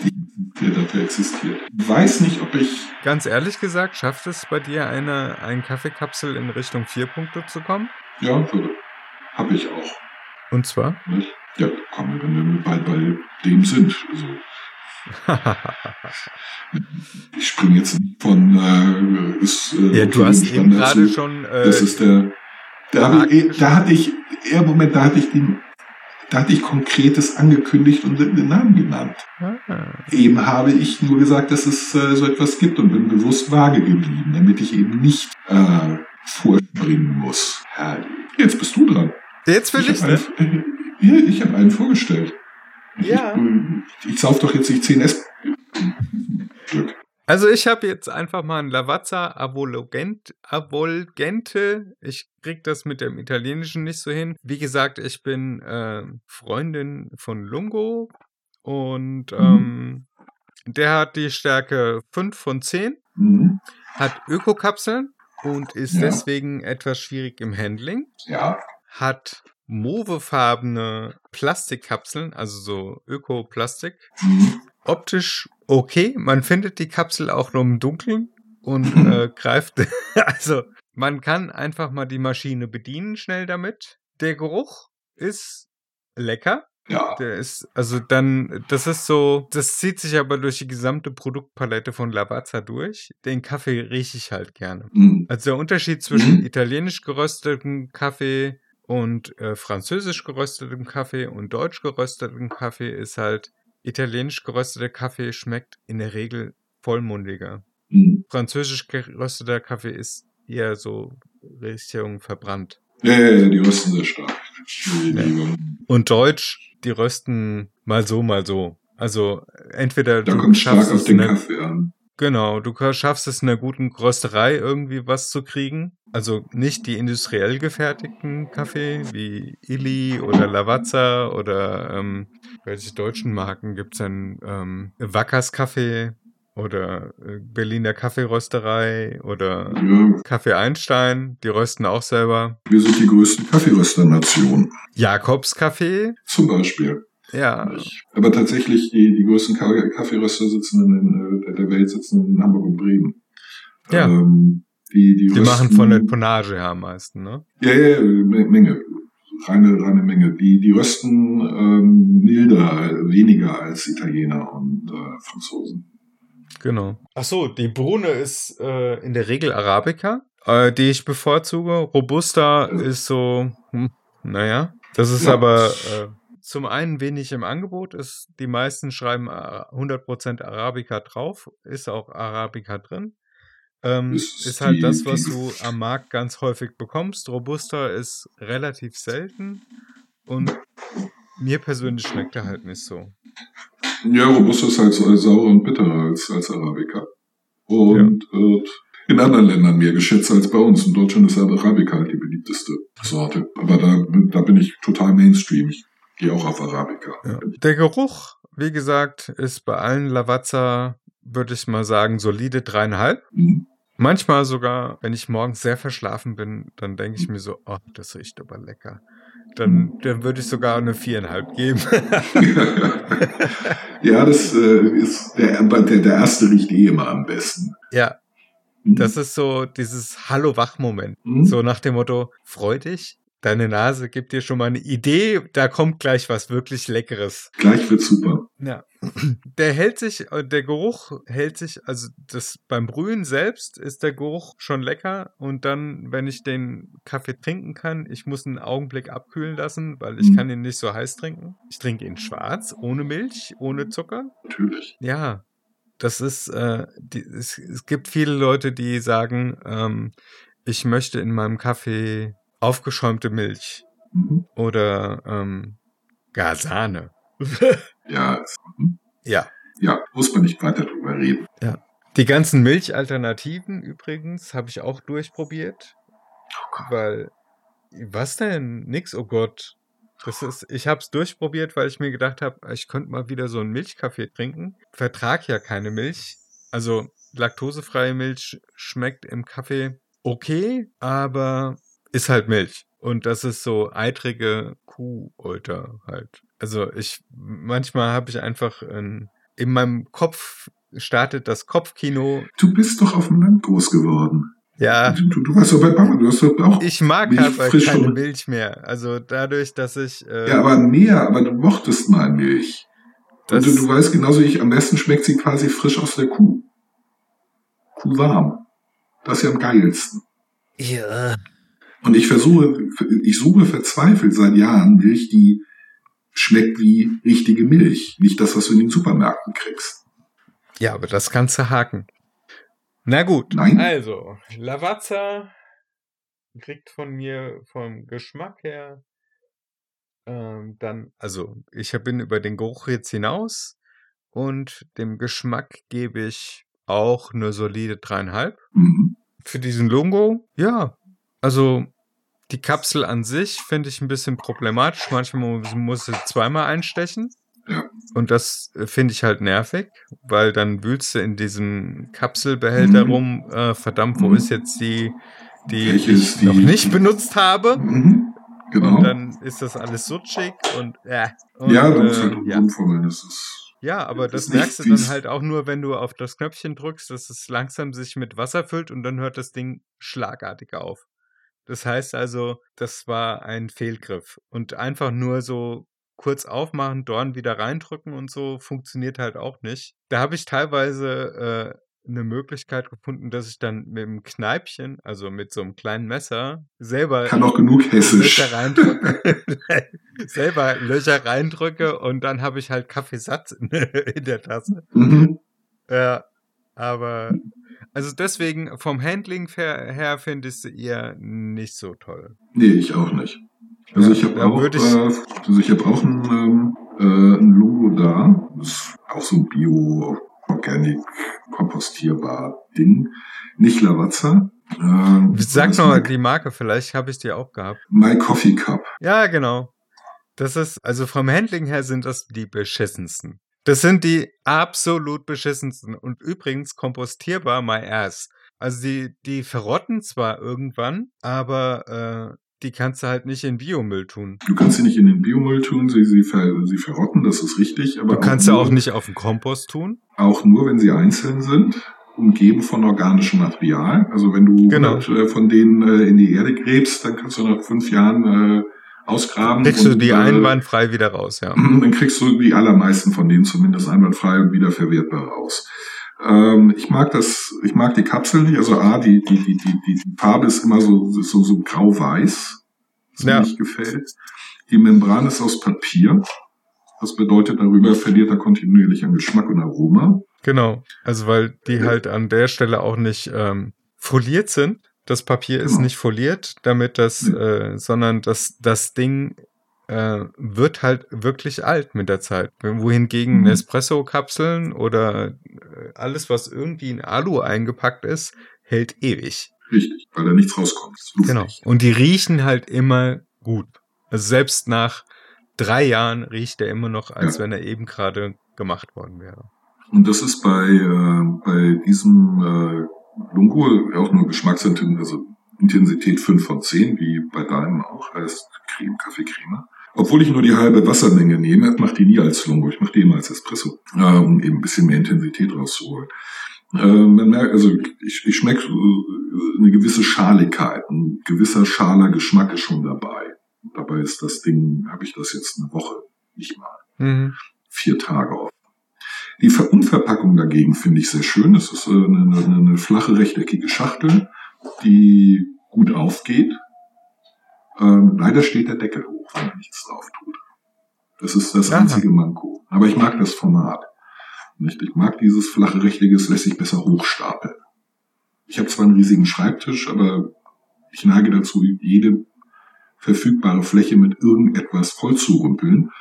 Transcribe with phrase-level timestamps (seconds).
[0.65, 1.61] der dafür existiert.
[1.73, 2.69] Weiß nicht, ob ich.
[3.03, 7.61] Ganz ehrlich gesagt, schafft es bei dir eine, ein Kaffeekapsel in Richtung 4 Punkte zu
[7.61, 7.89] kommen?
[8.19, 8.69] Ja, würde.
[9.33, 9.91] Habe ich auch.
[10.51, 10.95] Und zwar?
[11.05, 11.29] Nicht?
[11.57, 13.95] Ja, komm, wenn wir bald bei dem sind.
[14.11, 14.25] Also,
[17.37, 18.57] ich springe jetzt von.
[18.57, 21.45] Äh, ist, äh, ja, du hast eben gerade schon.
[21.45, 22.31] Äh, Das ist der.
[22.91, 24.11] Da, ich, eh- da hatte ich,
[24.49, 25.59] eher Moment, da hatte ich den,
[26.29, 29.15] da hatte ich konkretes angekündigt und den Namen genannt.
[29.39, 29.55] ah,
[30.11, 33.81] Eben habe ich nur gesagt, dass es äh, so etwas gibt und bin bewusst vage
[33.81, 37.63] geblieben, damit ich eben nicht äh, vorspringen muss.
[37.69, 38.07] Herrlich.
[38.37, 39.13] Jetzt bist du dran.
[39.45, 40.19] jetzt will ich hab ne?
[40.37, 40.63] einen,
[41.01, 42.33] äh, ich habe einen vorgestellt.
[42.97, 43.35] Ja.
[44.01, 45.25] Ich, ich sauf doch jetzt nicht 10 S.
[47.27, 51.95] Also ich habe jetzt einfach mal ein Lavazza Avolgent, Avolgente.
[52.01, 54.35] Ich krieg das mit dem Italienischen nicht so hin.
[54.43, 58.09] Wie gesagt, ich bin äh, Freundin von Lungo
[58.61, 60.05] und ähm,
[60.67, 63.59] der hat die Stärke 5 von 10, Mhm.
[63.93, 65.13] hat Ökokapseln
[65.43, 66.01] und ist Ja.
[66.01, 68.07] deswegen etwas schwierig im Handling.
[68.25, 68.59] Ja.
[68.89, 73.95] Hat mauvefarbene Plastikkapseln, also so Ökoplastik.
[74.21, 74.61] Mhm.
[74.83, 76.13] optisch okay.
[76.17, 78.29] Man findet die Kapsel auch nur im Dunkeln
[78.61, 79.75] und äh, greift.
[80.15, 80.63] also
[80.93, 83.97] man kann einfach mal die Maschine bedienen schnell damit.
[84.21, 85.67] Der Geruch ist
[86.15, 86.65] lecker.
[86.87, 87.15] Ja.
[87.15, 91.91] Der ist, also dann, das ist so, das zieht sich aber durch die gesamte Produktpalette
[91.93, 93.09] von Lavazza durch.
[93.25, 94.87] Den Kaffee rieche ich halt gerne.
[94.93, 95.25] Mhm.
[95.27, 96.45] Also der Unterschied zwischen Mhm.
[96.45, 103.51] italienisch geröstetem Kaffee und äh, französisch geröstetem Kaffee und deutsch geröstetem Kaffee ist halt,
[103.85, 107.63] italienisch gerösteter Kaffee schmeckt in der Regel vollmundiger.
[107.89, 108.25] Mhm.
[108.29, 111.13] Französisch gerösteter Kaffee ist eher so
[111.61, 112.81] Richtung verbrannt.
[113.03, 114.33] Ja, ja, ja, die rösten sehr stark.
[115.13, 115.23] Ja.
[115.87, 118.77] Und deutsch, die rösten mal so, mal so.
[118.97, 121.93] Also entweder da du kommt stark schaffst auf den einer Kaffee an.
[122.17, 125.97] Genau, du schaffst es in einer guten Rösterei irgendwie was zu kriegen.
[126.13, 132.27] Also nicht die industriell gefertigten Kaffee wie Illy oder Lavazza oder ähm,
[132.63, 134.39] welche deutschen Marken gibt's denn?
[134.45, 136.13] Ähm, Wackers Kaffee
[136.55, 142.61] oder äh, Berliner Kaffeerösterei oder Ja, Kaffee Einstein, die rösten auch selber.
[142.69, 147.05] wir sind die größten Kaffeerösternation, Jakobs Kaffee, zum Beispiel.
[147.31, 147.71] Ja.
[148.13, 152.65] Aber tatsächlich, die, die größten Ka- Kaffeeröster sitzen in, äh, der Welt sitzen in Hamburg
[152.65, 153.23] und Bremen.
[153.91, 154.05] Ja.
[154.07, 157.45] Ähm, die, die, die machen von der Tonnage her am meisten, ne?
[157.61, 158.81] Ja, ja, ja, Me- Menge.
[159.47, 160.33] Reine, reine Menge.
[160.35, 165.91] Die, die rösten ähm, milder, weniger als Italiener und äh, Franzosen.
[166.61, 166.97] Genau.
[167.15, 171.71] Ach so, die Brune ist äh, in der Regel Arabica, äh, die ich bevorzuge.
[171.93, 172.81] Robusta Ja.
[172.81, 173.89] ist so, hm,
[174.23, 174.73] naja.
[174.95, 175.33] Das ist Ja.
[175.33, 176.07] aber äh,
[176.45, 177.95] zum einen wenig im Angebot.
[177.95, 181.49] Ist, die meisten schreiben äh, 100% Arabica drauf.
[181.63, 183.15] Ist auch Arabica drin.
[183.81, 187.29] Ähm, Ist ist halt das, was du am Markt ganz häufig bekommst.
[187.29, 189.63] Robusta ist relativ selten
[190.27, 190.55] und
[191.39, 193.11] mir persönlich schmeckt er halt nicht so.
[194.11, 197.07] Ja, Robusta ist halt so äh, saurer und bitterer als, als Arabica.
[197.65, 198.69] Und wird
[199.07, 200.85] in anderen Ländern mehr geschätzt als bei uns.
[200.85, 202.71] In Deutschland ist Arabica halt die beliebteste
[203.01, 203.49] Sorte.
[203.55, 205.69] Aber da, da bin ich total Mainstream.
[205.69, 205.83] Ich
[206.17, 207.11] gehe auch auf Arabica.
[207.23, 207.39] Ja.
[207.63, 213.23] Der Geruch, wie gesagt, ist bei allen Lavazza, würde ich mal sagen, solide dreieinhalb.
[213.31, 213.67] Mhm.
[213.97, 218.15] Manchmal sogar, wenn ich morgens sehr verschlafen bin, dann denke ich mir so, oh, das
[218.15, 218.99] riecht aber lecker.
[219.55, 221.79] Dann, dann würde ich sogar eine viereinhalb geben.
[224.01, 227.73] ja, das äh, ist der, der, der erste riecht eh immer am besten.
[227.91, 228.15] ja,
[228.85, 228.95] Mhm.
[228.95, 231.17] das ist so dieses Hallo-Wach-Moment.
[231.23, 231.45] Mhm.
[231.45, 235.67] So nach dem Motto, freu dich, deine Nase gibt dir schon mal eine Idee, da
[235.67, 237.51] kommt gleich was wirklich Leckeres.
[237.57, 238.47] Gleich wird super.
[238.59, 238.83] Ja.
[239.57, 244.13] Der hält sich, äh, der Geruch hält sich, also das beim Brühen selbst ist der
[244.13, 249.09] Geruch schon lecker und dann, wenn ich den Kaffee trinken kann, ich muss einen Augenblick
[249.09, 250.35] abkühlen lassen, weil ich Mhm.
[250.35, 251.55] kann ihn nicht so heiß trinken.
[251.69, 254.23] Ich trinke ihn schwarz, ohne Milch, ohne Zucker.
[254.43, 254.95] Natürlich.
[254.99, 255.43] Ja,
[255.99, 260.11] das ist, äh, die, es, es gibt viele Leute, die sagen, ähm,
[260.65, 263.85] ich möchte in meinem Kaffee aufgeschäumte Milch
[264.15, 264.47] Mhm.
[264.55, 265.77] oder ähm,
[266.33, 267.11] gar Sahne.
[268.07, 268.45] Ja,
[269.23, 269.49] ja.
[269.81, 271.47] ja, muss man nicht weiter drüber reden.
[272.17, 275.95] Die ganzen Milchalternativen übrigens habe ich auch durchprobiert,
[276.89, 277.31] weil
[277.91, 278.81] was denn?
[278.85, 279.75] Nix, oh Gott.
[280.23, 283.47] Das ist, ich habe es durchprobiert, weil ich mir gedacht habe, ich könnte mal wieder
[283.47, 284.75] so einen Milchkaffee trinken.
[284.93, 286.37] Vertrag ja keine Milch.
[286.69, 291.77] Also laktosefreie Milch schmeckt im Kaffee okay, aber
[292.15, 292.85] ist halt Milch.
[292.99, 296.41] Und das ist so eitrige Kuhulter halt.
[296.59, 302.43] Also ich, manchmal habe ich einfach in, in meinem Kopf startet das Kopfkino.
[302.57, 304.51] Du bist doch auf dem Land groß geworden.
[304.77, 306.81] Ja, Du, du, du warst doch bei Mama, du hast doch auch.
[306.81, 308.85] ich mag Milch aber frisch keine und- Milch mehr.
[308.87, 312.85] Also dadurch, dass ich äh, ja, aber mehr, aber du mochtest mal Milch.
[313.47, 316.15] das, Und du, du weißt genauso wie ich, am besten schmeckt sie quasi frisch aus
[316.15, 316.61] der Kuh.
[317.95, 318.65] Kuh warm.
[319.23, 320.21] Das ist ja am geilsten.
[320.77, 321.35] ja,
[322.05, 322.87] Und ich versuche,
[323.23, 325.63] ich suche verzweifelt seit Jahren Milch, die
[326.31, 328.17] schmeckt wie richtige Milch.
[328.19, 330.05] Nicht das, was du in den Supermärkten kriegst.
[330.79, 332.07] ja, aber das kannst du haken.
[333.03, 333.79] Na gut, Nein.
[333.79, 335.51] also Lavazza
[336.59, 339.03] kriegt von mir vom Geschmack her
[340.25, 343.77] ähm, dann, also ich bin über den Geruch jetzt hinaus
[344.31, 348.59] und dem Geschmack gebe ich auch eine solide dreieinhalb.
[348.73, 349.15] Mhm.
[349.43, 350.97] für diesen Lungo, ja.
[351.41, 351.85] Also
[352.51, 355.07] die Kapsel an sich finde ich ein bisschen problematisch.
[355.11, 357.29] Manchmal muss, sie zweimal einstechen.
[358.13, 359.87] Und das äh, finde ich halt nervig,
[360.21, 363.11] weil dann wühlst du in diesem Kapselbehälter Mhm.
[363.11, 363.51] rum.
[363.51, 364.35] Äh, verdammt, wo Mhm.
[364.35, 365.11] ist jetzt die,
[365.71, 367.77] die ich ist die- noch nicht benutzt habe?
[367.77, 368.33] Mhm.
[368.71, 368.97] Genau.
[368.97, 371.29] Und dann ist das alles sutschig und äh.
[371.57, 372.59] Und, ja, du musst äh, halt ja.
[373.01, 375.95] Das ist, Ja, aber Das das ist merkst du dann halt auch nur, wenn du
[375.95, 379.51] auf das Knöpfchen drückst, dass es langsam sich mit Wasser füllt und dann hört das
[379.51, 381.05] Ding schlagartig auf.
[381.65, 384.39] Das heißt also, das war ein Fehlgriff.
[384.49, 389.95] Und einfach nur so kurz aufmachen, Dorn wieder reindrücken und so funktioniert halt auch nicht.
[390.09, 395.31] Da habe ich teilweise äh, eine Möglichkeit gefunden, dass ich dann mit dem Kneipchen, also
[395.31, 398.37] mit so einem kleinen Messer, selber kann auch genug hessisch.
[398.37, 399.43] Löcher reindrücke.
[400.27, 404.83] selber Löcher reindrücke und dann habe ich halt Kaffeesatz in, in der Tasse.
[404.93, 405.39] Mhm.
[405.89, 406.25] Ja,
[406.75, 407.31] aber
[407.95, 412.35] also deswegen vom Handling her, her finde ich sie eher nicht so toll.
[412.53, 413.39] Nee, ich auch nicht.
[413.95, 417.03] Also Ja, ich habe auch, ich- äh, also ich habe auch ein, ähm, äh,
[417.39, 418.49] ein Logo da.
[418.57, 420.17] Das ist auch so ein Bio,
[420.47, 420.99] Organic,
[421.51, 423.07] kompostierbar Ding.
[423.57, 424.49] Nicht Lavazza.
[424.79, 427.79] Ähm, Sag das noch My, die Marke, vielleicht habe ich die auch gehabt.
[427.89, 428.83] My Coffee Cup.
[428.99, 429.71] Ja, genau.
[430.35, 433.39] Das ist, also vom Handling her sind das die beschissensten.
[433.65, 435.95] Das sind die absolut beschissensten.
[435.95, 438.29] Und übrigens kompostierbar my ass.
[438.59, 444.07] Also die, die verrotten zwar irgendwann, aber äh, die kannst du halt nicht in Biomüll
[444.07, 444.39] tun.
[444.47, 447.59] Du kannst sie nicht in den Biomüll tun, sie, sie, ver, sie verrotten, das ist
[447.59, 447.99] richtig.
[447.99, 449.99] Aber Du kannst sie nur, auch nicht auf den Kompost tun.
[450.15, 451.75] Auch nur, wenn sie einzeln sind,
[452.15, 454.07] umgeben von organischem Material.
[454.11, 454.95] Also wenn du Genau.
[454.95, 458.59] 100 äh, von denen äh, in die Erde gräbst, dann kannst du nach fünf Jahren
[458.59, 458.63] äh,
[459.05, 459.63] ausgraben.
[459.63, 461.53] Kriegst du und, die äh, einwandfrei wieder raus, ja.
[461.55, 465.67] dann kriegst du die allermeisten von denen zumindest einwandfrei und wiederverwertbar raus.
[466.23, 468.57] Ähm, ich mag das, ich mag die Kapsel nicht.
[468.57, 472.63] Also A, die, die, die, die, die Farbe ist immer so, so, so grau-weiß,
[473.17, 473.35] was Ja.
[473.35, 474.09] mir nicht gefällt.
[474.71, 476.21] Die Membran ist aus Papier.
[477.01, 480.21] Das bedeutet, darüber verliert er kontinuierlich an Geschmack und Aroma.
[480.43, 480.83] Genau.
[481.03, 484.79] Also weil die halt an der Stelle auch nicht ähm, foliert sind.
[485.05, 485.83] Das Papier ist Genau.
[485.83, 487.37] nicht foliert, damit das, Nee.
[487.37, 489.35] äh, sondern das, das Ding
[489.87, 492.51] äh, wird halt wirklich alt mit der Zeit.
[492.63, 493.43] Wohingegen Mhm.
[493.43, 495.33] Nespresso-Kapseln oder äh,
[495.93, 498.33] alles, was irgendwie in Alu eingepackt ist,
[498.63, 499.51] hält ewig.
[499.71, 500.97] Richtig, weil da nichts rauskommt.
[501.27, 501.45] Genau.
[501.65, 503.67] Und die riechen halt immer gut.
[504.09, 505.03] Also selbst nach
[505.57, 507.43] drei Jahren riecht er immer noch, als Ja.
[507.43, 509.49] wenn er eben gerade gemacht worden wäre.
[509.91, 512.87] Und das ist bei, äh, bei diesem äh,
[513.33, 515.25] Lungo auch nur Geschmacksintensität, also
[515.59, 519.63] Intensität 5 von 10, wie bei deinem auch, heißt Creme, Kaffeecreme.
[519.93, 523.01] Obwohl ich nur die halbe Wassermenge nehme, mache die nie als Lungo, ich mache die
[523.01, 526.09] immer als Espresso, äh, um eben ein bisschen mehr Intensität rauszuholen.
[526.73, 527.71] Äh, man merkt, also
[528.05, 533.23] ich, ich schmecke äh, eine gewisse Schaligkeit, ein gewisser schaler Geschmack ist schon dabei.
[533.73, 535.95] Dabei ist das Ding, habe ich das jetzt eine Woche,
[536.35, 537.33] nicht mal Mhm.
[537.69, 538.54] vier Tage offen.
[539.41, 541.55] Die Ver Unverpackung dagegen finde ich sehr schön.
[541.55, 544.29] Es ist äh, eine, eine, eine flache, rechteckige Schachtel,
[544.83, 546.53] die gut aufgeht.
[547.79, 550.35] Ähm, leider steht der Deckel hoch, wenn man nichts drauf tut.
[551.19, 551.81] Das ist das Aha.
[551.81, 552.65] einzige Manko.
[552.69, 553.83] Aber ich mag das Format.
[554.57, 554.81] Nicht?
[554.81, 557.55] Ich mag dieses flache, rechtecke, es lässt sich besser hochstapeln.
[558.45, 560.29] Ich habe zwar einen riesigen Schreibtisch, aber
[560.91, 562.25] ich neige dazu, jede
[562.97, 565.91] verfügbare Fläche mit irgendetwas vollzurümpeln.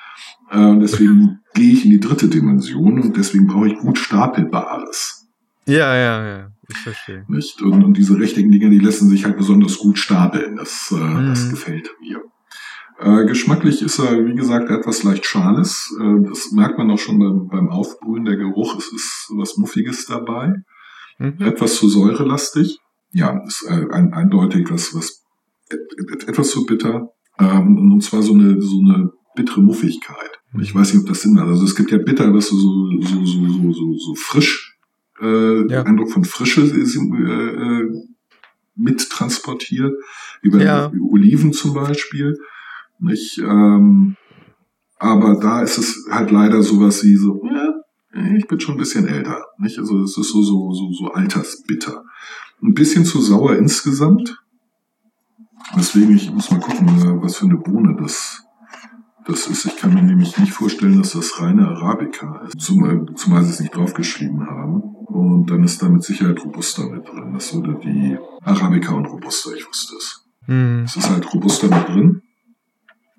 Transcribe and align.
Äh, 0.51 0.78
deswegen 0.78 1.41
gehe 1.55 1.72
ich 1.72 1.84
in 1.84 1.90
die 1.90 2.00
dritte 2.00 2.28
Dimension 2.28 3.00
und 3.00 3.16
deswegen 3.16 3.46
brauche 3.46 3.68
ich 3.68 3.78
gut 3.78 3.98
stapelbares. 3.98 5.26
Ja, 5.66 5.94
ja, 5.96 6.26
ja. 6.26 6.50
Ich 6.68 6.78
verstehe. 6.78 7.24
Nicht? 7.28 7.61
Und, 7.62 7.84
und 7.84 7.96
diese 7.96 8.18
rechteckigen 8.18 8.52
Dinger, 8.52 8.70
die 8.70 8.78
lassen 8.78 9.09
sich 9.09 9.24
halt 9.24 9.36
besonders 9.36 9.78
gut 9.78 9.98
stapeln. 9.98 10.57
Das, 10.57 10.92
äh, 10.92 10.96
Mhm. 10.96 11.26
das 11.28 11.50
gefällt 11.50 11.90
mir. 12.00 12.20
Äh, 12.98 13.26
geschmacklich 13.26 13.82
ist 13.82 13.98
er, 13.98 14.24
wie 14.24 14.34
gesagt, 14.34 14.70
etwas 14.70 15.02
leicht 15.02 15.26
schales. 15.26 15.94
Äh, 16.00 16.28
das 16.28 16.52
merkt 16.52 16.78
man 16.78 16.90
auch 16.90 16.98
schon 16.98 17.18
beim, 17.18 17.48
beim 17.48 17.68
Aufbrühen. 17.68 18.24
Der 18.24 18.36
Geruch, 18.36 18.76
es 18.76 18.92
ist 18.92 19.30
was 19.36 19.57
Muffiges 19.57 20.07
dabei. 20.07 20.55
Mhm. 21.18 21.36
Etwas 21.40 21.76
zu 21.76 21.88
säurelastig. 21.88 22.78
Ja, 23.12 23.38
ist 23.46 23.64
äh, 23.68 23.86
ein, 23.92 24.12
eindeutig 24.12 24.70
was, 24.70 24.94
was 24.94 25.22
et, 25.70 25.80
et, 26.12 26.28
etwas 26.28 26.50
zu 26.50 26.64
bitter. 26.66 27.09
Ähm, 27.38 27.92
und 27.92 28.02
zwar 28.02 28.22
so 28.22 28.32
eine, 28.34 28.61
so 28.61 28.80
eine 28.80 29.11
bittere 29.34 29.61
Muffigkeit. 29.62 30.30
Ich 30.61 30.74
weiß 30.74 30.92
nicht, 30.94 31.02
ob 31.02 31.09
das 31.09 31.22
Sinn 31.22 31.38
hat. 31.40 31.48
Also 31.48 31.64
es 31.64 31.74
gibt 31.74 31.90
ja 31.90 31.98
bitter, 31.98 32.32
dass 32.32 32.48
du 32.50 32.57
so, 32.57 33.00
so, 33.00 33.24
so, 33.24 33.46
so, 33.46 33.72
so, 33.72 33.94
so 33.98 34.14
frisch, 34.14 34.78
äh, 35.20 35.66
Ja. 35.70 35.82
Eindruck 35.82 36.11
von 36.11 36.24
Frische 36.24 36.62
ist, 36.62 36.96
äh, 36.96 36.98
äh, 37.00 37.90
mit 38.76 39.09
transportiert. 39.09 39.94
Wie 40.42 40.50
bei 40.50 40.62
Ja. 40.64 40.92
Oliven 41.11 41.52
zum 41.52 41.74
Beispiel. 41.74 42.36
Nicht? 43.00 43.38
Ähm, 43.38 44.16
aber 44.98 45.38
da 45.40 45.62
ist 45.62 45.78
es 45.78 46.07
halt 46.11 46.30
leider 46.30 46.62
sowas 46.62 47.02
wie 47.05 47.16
so, 47.16 47.42
ja, 47.44 47.74
ich 48.36 48.46
bin 48.46 48.61
schon 48.61 48.76
ein 48.76 48.78
bisschen 48.78 49.09
älter. 49.09 49.44
Nicht? 49.59 49.78
Also 49.78 50.02
es 50.02 50.16
ist 50.16 50.30
so, 50.30 50.42
so, 50.42 50.72
so, 50.72 50.92
so 50.92 51.07
altersbitter. 51.09 52.05
Ein 52.62 52.74
bisschen 52.74 53.05
zu 53.05 53.20
sauer 53.20 53.57
insgesamt. 53.57 54.40
Deswegen, 55.76 56.14
ich 56.14 56.30
muss 56.30 56.50
mal 56.50 56.61
gucken, 56.61 56.88
äh, 56.88 57.22
was 57.22 57.36
für 57.36 57.46
eine 57.46 57.57
Bohne 57.57 57.96
das, 58.00 58.42
das 59.27 59.47
ist. 59.47 59.64
Ich 59.64 59.77
kann 59.77 59.95
mir 59.95 60.03
nämlich 60.03 60.37
nicht 60.39 60.53
vorstellen, 60.53 60.99
dass 60.99 61.12
das 61.12 61.41
reine 61.41 61.68
Arabica 61.68 62.43
ist. 62.47 62.61
Zumal, 62.61 63.07
zumal 63.14 63.45
sie 63.45 63.51
es 63.51 63.61
nicht 63.61 63.75
draufgeschrieben 63.75 64.47
haben. 64.47 64.83
Und 65.07 65.51
dann 65.51 65.64
ist 65.64 65.83
da 65.83 65.89
mit 65.89 66.03
Sicherheit 66.03 66.45
Robusta 66.45 66.85
mit 66.87 67.07
drin. 67.07 67.33
Das 67.35 67.55
würde 67.55 67.79
die 67.83 68.16
Arabica 68.43 68.93
und 68.95 69.07
Robusta, 69.07 69.51
ich 69.57 69.66
wusste 69.66 69.95
es. 69.97 70.27
Mhm. 70.47 70.83
Es 70.85 70.97
ist 70.97 71.11
halt 71.11 71.33
Robusta 71.33 71.66
mit 71.66 71.89
drin. 71.89 72.22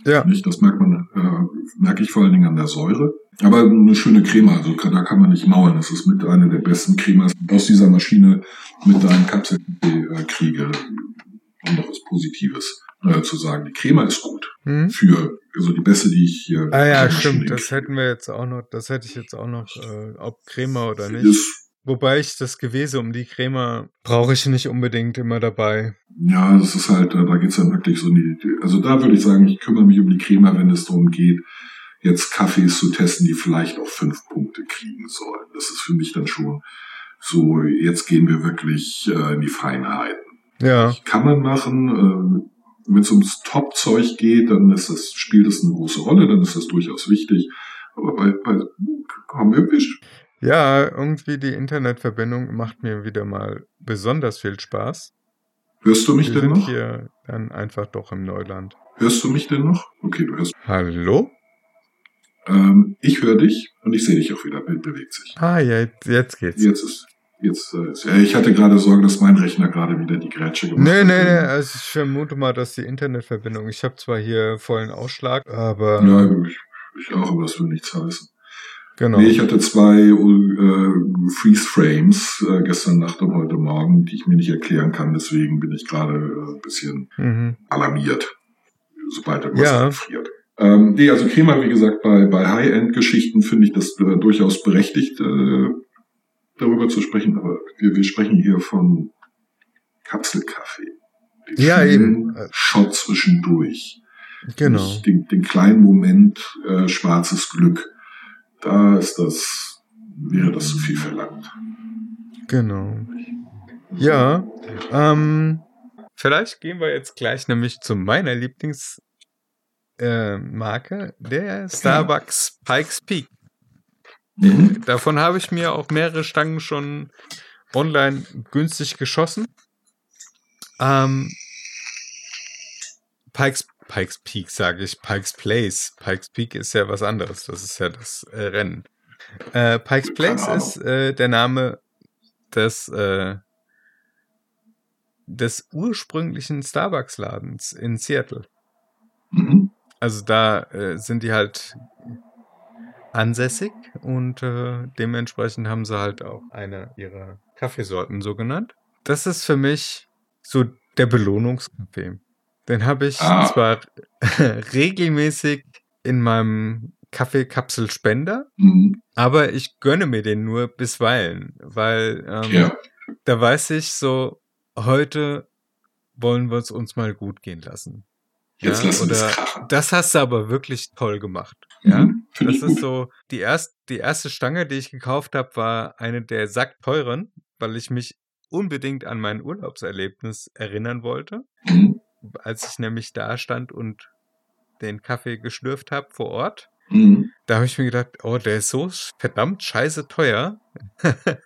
Ja. 0.05 0.23
Nicht? 0.23 0.45
Das 0.45 0.61
merkt 0.61 0.79
man, 0.79 1.07
äh, 1.15 1.79
merke 1.79 2.03
ich 2.03 2.11
vor 2.11 2.23
allen 2.23 2.33
Dingen 2.33 2.47
an 2.47 2.55
der 2.55 2.67
Säure. 2.67 3.13
Aber 3.41 3.61
eine 3.61 3.95
schöne 3.95 4.23
Creme, 4.23 4.49
also 4.49 4.75
da 4.75 5.03
kann 5.03 5.19
man 5.19 5.31
nicht 5.31 5.47
mauern. 5.47 5.75
Das 5.75 5.91
ist 5.91 6.05
mit 6.07 6.23
einer 6.23 6.47
der 6.47 6.59
besten 6.59 6.95
Cremas 6.95 7.33
aus 7.49 7.65
dieser 7.65 7.89
Maschine 7.89 8.41
mit 8.85 9.03
deinen 9.03 9.25
Kapseln 9.25 9.79
äh, 9.81 10.23
kriege. 10.23 10.71
Was 11.63 12.03
Positives 12.07 12.84
äh, 13.07 13.21
zu 13.21 13.37
sagen. 13.37 13.65
Die 13.65 13.73
Crema 13.73 14.03
ist 14.03 14.21
gut. 14.21 14.53
Mhm. 14.63 14.89
Für, 14.89 15.37
also 15.55 15.73
die 15.73 15.81
beste, 15.81 16.09
die 16.09 16.23
ich 16.23 16.43
hier. 16.45 16.69
Ah 16.71 16.85
ja, 16.85 17.09
stimmt. 17.09 17.49
Das 17.49 17.67
kriege. 17.67 17.81
hätten 17.81 17.95
wir 17.95 18.07
jetzt 18.07 18.29
auch 18.29 18.45
noch, 18.45 18.63
das 18.69 18.89
hätte 18.89 19.07
ich 19.07 19.15
jetzt 19.15 19.33
auch 19.33 19.47
noch, 19.47 19.67
äh, 19.77 20.17
ob 20.17 20.45
Crema 20.45 20.89
oder 20.89 21.09
nicht. 21.09 21.25
Ist, 21.25 21.65
Wobei 21.85 22.19
ich 22.19 22.35
das 22.37 22.57
Gewese 22.57 22.99
um 22.99 23.13
die 23.13 23.25
Crema 23.25 23.89
brauche 24.01 24.33
ich 24.33 24.47
nicht 24.47 24.67
unbedingt 24.67 25.19
immer 25.19 25.39
dabei. 25.39 25.95
ja, 26.19 26.57
das 26.57 26.73
ist 26.73 26.89
halt, 26.89 27.13
äh, 27.13 27.25
da 27.25 27.37
geht's 27.37 27.57
dann 27.57 27.71
wirklich 27.71 28.01
so 28.01 28.07
in 28.07 28.15
die, 28.15 28.37
also 28.63 28.81
da 28.81 28.99
würde 28.99 29.13
ich 29.13 29.21
sagen, 29.21 29.47
ich 29.47 29.59
kümmere 29.59 29.85
mich 29.85 29.99
um 29.99 30.09
die 30.09 30.17
Crema, 30.17 30.57
wenn 30.57 30.71
es 30.71 30.85
darum 30.85 31.11
geht, 31.11 31.41
jetzt 32.01 32.31
Kaffees 32.31 32.79
zu 32.79 32.91
testen, 32.91 33.27
die 33.27 33.35
vielleicht 33.35 33.79
auch 33.79 33.87
fünf 33.87 34.27
Punkte 34.27 34.63
kriegen 34.67 35.07
sollen. 35.07 35.45
Das 35.53 35.65
ist 35.65 35.81
für 35.81 35.93
mich 35.93 36.11
dann 36.11 36.25
schon 36.25 36.61
so, 37.19 37.61
jetzt 37.61 38.07
gehen 38.07 38.27
wir 38.27 38.43
wirklich 38.43 39.07
äh, 39.13 39.35
in 39.35 39.41
die 39.41 39.47
Feinheiten. 39.47 40.25
Ja. 40.61 40.95
Kann 41.05 41.23
man 41.23 41.41
machen, 41.41 41.89
äh, 41.89 42.54
wenn 42.87 43.01
es 43.01 43.11
ums 43.11 43.41
Top-Zeug 43.43 44.17
geht, 44.17 44.49
dann 44.49 44.71
ist 44.71 44.89
das, 44.89 45.11
spielt 45.13 45.47
das 45.47 45.63
eine 45.63 45.73
große 45.73 46.01
Rolle, 46.01 46.27
dann 46.27 46.41
ist 46.41 46.55
das 46.55 46.67
durchaus 46.67 47.09
wichtig. 47.09 47.49
Aber 47.95 48.15
bei, 48.15 48.33
bei 48.43 48.59
üppig. 49.57 49.99
Ja, 50.41 50.83
irgendwie 50.89 51.37
die 51.37 51.53
Internetverbindung 51.53 52.55
macht 52.55 52.83
mir 52.83 53.03
wieder 53.03 53.25
mal 53.25 53.65
besonders 53.79 54.39
viel 54.39 54.59
Spaß. 54.59 55.13
Hörst 55.81 56.07
du 56.07 56.15
mich 56.15 56.33
Wir 56.33 56.41
denn 56.41 56.53
sind 56.55 56.59
noch? 56.59 56.67
hier 56.67 57.09
dann 57.27 57.51
einfach 57.51 57.87
doch 57.87 58.11
im 58.11 58.23
Neuland. 58.23 58.75
Hörst 58.95 59.23
du 59.23 59.29
mich 59.29 59.47
denn 59.47 59.63
noch? 59.63 59.91
Okay, 60.01 60.25
du 60.25 60.35
hörst. 60.35 60.53
Hallo? 60.65 61.29
Ähm, 62.47 62.95
ich 63.01 63.21
höre 63.21 63.37
dich 63.37 63.73
und 63.83 63.93
ich 63.93 64.05
sehe 64.05 64.15
dich 64.15 64.33
auch 64.33 64.43
wieder. 64.45 64.61
Bild 64.61 64.81
bewegt 64.81 65.13
sich. 65.13 65.35
Ah, 65.37 65.59
ja, 65.59 65.79
jetzt, 65.81 66.05
jetzt 66.05 66.39
geht's. 66.39 66.63
Jetzt 66.63 66.83
ist, 66.83 67.07
jetzt 67.41 67.73
äh, 67.73 68.09
ja, 68.09 68.17
ich 68.17 68.35
hatte 68.35 68.53
gerade 68.53 68.77
Sorge, 68.79 69.03
dass 69.03 69.19
mein 69.21 69.37
Rechner 69.37 69.67
gerade 69.69 69.99
wieder 69.99 70.17
die 70.17 70.29
Grätsche 70.29 70.69
gemacht 70.69 70.83
Nee, 70.83 70.99
hat. 71.01 71.07
nee, 71.07 71.23
nee, 71.23 71.29
also 71.29 71.71
ich 71.75 71.81
vermute 71.83 72.35
mal, 72.35 72.53
dass 72.53 72.75
die 72.75 72.81
Internetverbindung, 72.81 73.67
ich 73.69 73.83
habe 73.83 73.95
zwar 73.95 74.17
hier 74.17 74.57
vollen 74.59 74.89
Ausschlag, 74.91 75.43
aber 75.49 76.01
Ja, 76.03 76.25
ich, 76.47 76.57
ich 77.01 77.13
auch, 77.15 77.31
aber 77.31 77.43
das 77.43 77.59
will 77.59 77.67
nichts 77.67 77.93
heißen. 77.93 78.29
Genau. 78.97 79.17
Nee, 79.19 79.27
ich 79.27 79.41
hatte 79.41 79.59
zwei 79.59 79.99
äh, 79.99 81.29
Freeze-Frames 81.41 82.45
äh, 82.49 82.63
gestern 82.63 82.99
Nacht 82.99 83.21
und 83.21 83.33
heute 83.35 83.55
Morgen, 83.57 84.05
die 84.05 84.15
ich 84.15 84.25
mir 84.25 84.37
nicht 84.37 84.49
erklären 84.49 84.93
kann. 84.93 85.13
Deswegen 85.13 85.59
bin 85.59 85.73
ich 85.73 85.85
gerade 85.85 86.13
äh, 86.13 86.53
ein 86.55 86.61
bisschen 86.63 87.09
mhm. 87.17 87.57
alarmiert, 87.69 88.33
sobald 89.13 89.43
irgendwas 89.43 89.69
Ja. 89.69 89.91
friert. 89.91 90.29
Ähm, 90.57 90.93
nee, 90.93 91.09
also 91.09 91.27
Crema, 91.27 91.61
wie 91.61 91.67
gesagt, 91.67 92.01
bei, 92.03 92.25
bei 92.27 92.47
High-End-Geschichten 92.47 93.41
finde 93.41 93.67
ich 93.67 93.73
das 93.73 93.99
äh, 93.99 94.15
durchaus 94.17 94.63
berechtigt, 94.63 95.19
äh, 95.19 95.67
darüber 96.57 96.87
zu 96.87 97.01
sprechen. 97.01 97.37
Aber 97.37 97.59
wir, 97.77 97.95
wir 97.95 98.03
sprechen 98.03 98.37
hier 98.41 98.59
von 98.59 99.11
Kapselkaffee. 100.03 100.91
Ja, 101.57 101.83
eben. 101.83 102.35
Shot 102.51 102.95
zwischendurch. 102.95 104.01
Genau. 104.57 104.99
Den, 105.05 105.27
den 105.27 105.41
kleinen 105.41 105.81
Moment 105.81 106.57
äh, 106.67 106.87
schwarzes 106.87 107.49
Glück. 107.49 107.89
Da 108.61 108.97
ist 108.97 109.17
das, 109.17 109.83
wäre 110.17 110.51
das 110.51 110.69
zu 110.69 110.77
viel 110.77 110.97
verlangt. 110.97 111.51
Genau. 112.47 112.99
Ja, 113.97 114.45
ähm, 114.91 115.61
vielleicht 116.15 116.61
gehen 116.61 116.79
wir 116.79 116.93
jetzt 116.93 117.15
gleich 117.15 117.47
nämlich 117.47 117.79
zu 117.79 117.95
meiner 117.95 118.35
Lieblingsmarke, 118.35 118.99
äh, 119.99 121.13
der 121.19 121.69
Starbucks 121.69 122.59
Pikes 122.65 123.01
Peak. 123.01 123.27
Mhm. 124.35 124.81
Davon 124.85 125.19
habe 125.19 125.37
ich 125.37 125.51
mir 125.51 125.73
auch 125.73 125.89
mehrere 125.89 126.23
Stangen 126.23 126.59
schon 126.59 127.11
online 127.73 128.25
günstig 128.51 128.97
geschossen. 128.97 129.47
Ähm, 130.79 131.31
Pikes, 133.33 133.67
Pikes 133.87 134.19
Peak 134.19 134.49
sage 134.49 134.83
ich, 134.83 135.01
Pikes 135.01 135.33
Place. 135.33 135.93
Pikes 135.97 136.29
Peak 136.29 136.55
ist 136.55 136.73
ja 136.73 136.87
was 136.87 137.01
anderes, 137.01 137.45
das 137.45 137.63
ist 137.63 137.79
ja 137.79 137.89
das 137.89 138.23
äh, 138.31 138.41
Rennen. 138.41 138.83
Äh, 139.53 139.79
Pikes 139.79 140.13
Place 140.13 140.47
ist 140.47 140.77
äh, 140.77 141.13
der 141.13 141.27
Name 141.27 141.79
des, 142.53 142.87
äh, 142.89 143.37
des 145.27 145.67
ursprünglichen 145.71 146.63
Starbucks-Ladens 146.63 147.73
in 147.73 147.97
Seattle. 147.97 148.47
Mhm. 149.31 149.71
Also 149.99 150.23
da 150.23 150.63
äh, 150.71 150.97
sind 150.97 151.23
die 151.23 151.31
halt 151.31 151.75
ansässig 153.15 153.71
und 154.01 154.43
äh, 154.43 154.87
dementsprechend 154.99 155.67
haben 155.67 155.85
sie 155.85 155.97
halt 155.97 156.21
auch 156.23 156.41
eine 156.51 156.91
ihrer 156.97 157.39
Kaffeesorten 157.55 158.21
so 158.21 158.35
genannt. 158.35 158.73
Das 159.03 159.25
ist 159.25 159.45
für 159.45 159.57
mich 159.57 160.07
so 160.41 160.65
der 160.97 161.05
Belohnungskaffee. 161.07 162.19
Den 162.67 162.85
habe 162.85 163.07
ich 163.07 163.19
Ah. 163.21 163.45
zwar 163.51 163.79
regelmäßig 164.73 165.63
in 166.03 166.21
meinem 166.21 166.93
Kaffeekapselspender, 167.11 168.47
Mhm. 168.57 169.01
aber 169.15 169.53
ich 169.53 169.79
gönne 169.79 170.05
mir 170.05 170.21
den 170.21 170.43
nur 170.43 170.67
bisweilen, 170.67 171.55
weil 171.59 172.25
ähm, 172.27 172.51
Ja. 172.51 172.77
da 173.25 173.39
weiß 173.39 173.69
ich 173.71 173.91
so, 173.91 174.41
heute 174.77 175.47
wollen 176.15 176.49
wir 176.49 176.57
es 176.57 176.71
uns 176.71 176.95
mal 176.95 177.13
gut 177.13 177.41
gehen 177.41 177.61
lassen. 177.61 178.03
Jetzt 178.59 178.79
Ja, 178.83 178.87
lassen 178.87 179.03
oder 179.03 179.65
das 179.67 179.91
hast 179.91 180.15
du 180.15 180.19
aber 180.19 180.49
wirklich 180.49 180.91
toll 180.95 181.19
gemacht. 181.19 181.57
Ja, 181.83 181.99
Mhm. 181.99 182.07
Finde 182.07 182.24
das 182.39 182.57
ist 182.61 182.79
so, 182.79 183.09
die, 183.31 183.39
erst, 183.39 183.75
die 183.89 183.97
erste 183.97 184.29
Stange, 184.29 184.65
die 184.65 184.75
ich 184.75 184.91
gekauft 184.91 185.35
habe, 185.35 185.55
war 185.55 185.99
eine 185.99 186.21
der 186.21 186.47
sackteuren, 186.47 187.31
weil 187.59 187.75
ich 187.75 187.89
mich 187.89 188.17
unbedingt 188.49 189.05
an 189.05 189.19
mein 189.19 189.41
Urlaubserlebnis 189.41 190.49
erinnern 190.53 191.03
wollte, 191.03 191.41
Mhm. 191.65 191.99
als 192.43 192.67
ich 192.71 192.79
nämlich 192.79 193.13
da 193.13 193.37
stand 193.37 193.71
und 193.71 194.09
den 194.81 195.01
Kaffee 195.01 195.37
geschlürft 195.37 195.91
habe 195.91 196.07
vor 196.11 196.27
Ort. 196.31 196.69
Mhm. 196.89 197.31
Da 197.45 197.55
habe 197.55 197.65
ich 197.65 197.77
mir 197.77 197.85
gedacht, 197.85 198.23
oh, 198.23 198.37
der 198.37 198.57
ist 198.57 198.69
so 198.69 198.89
verdammt 199.19 199.63
scheiße 199.63 200.07
teuer. 200.07 200.59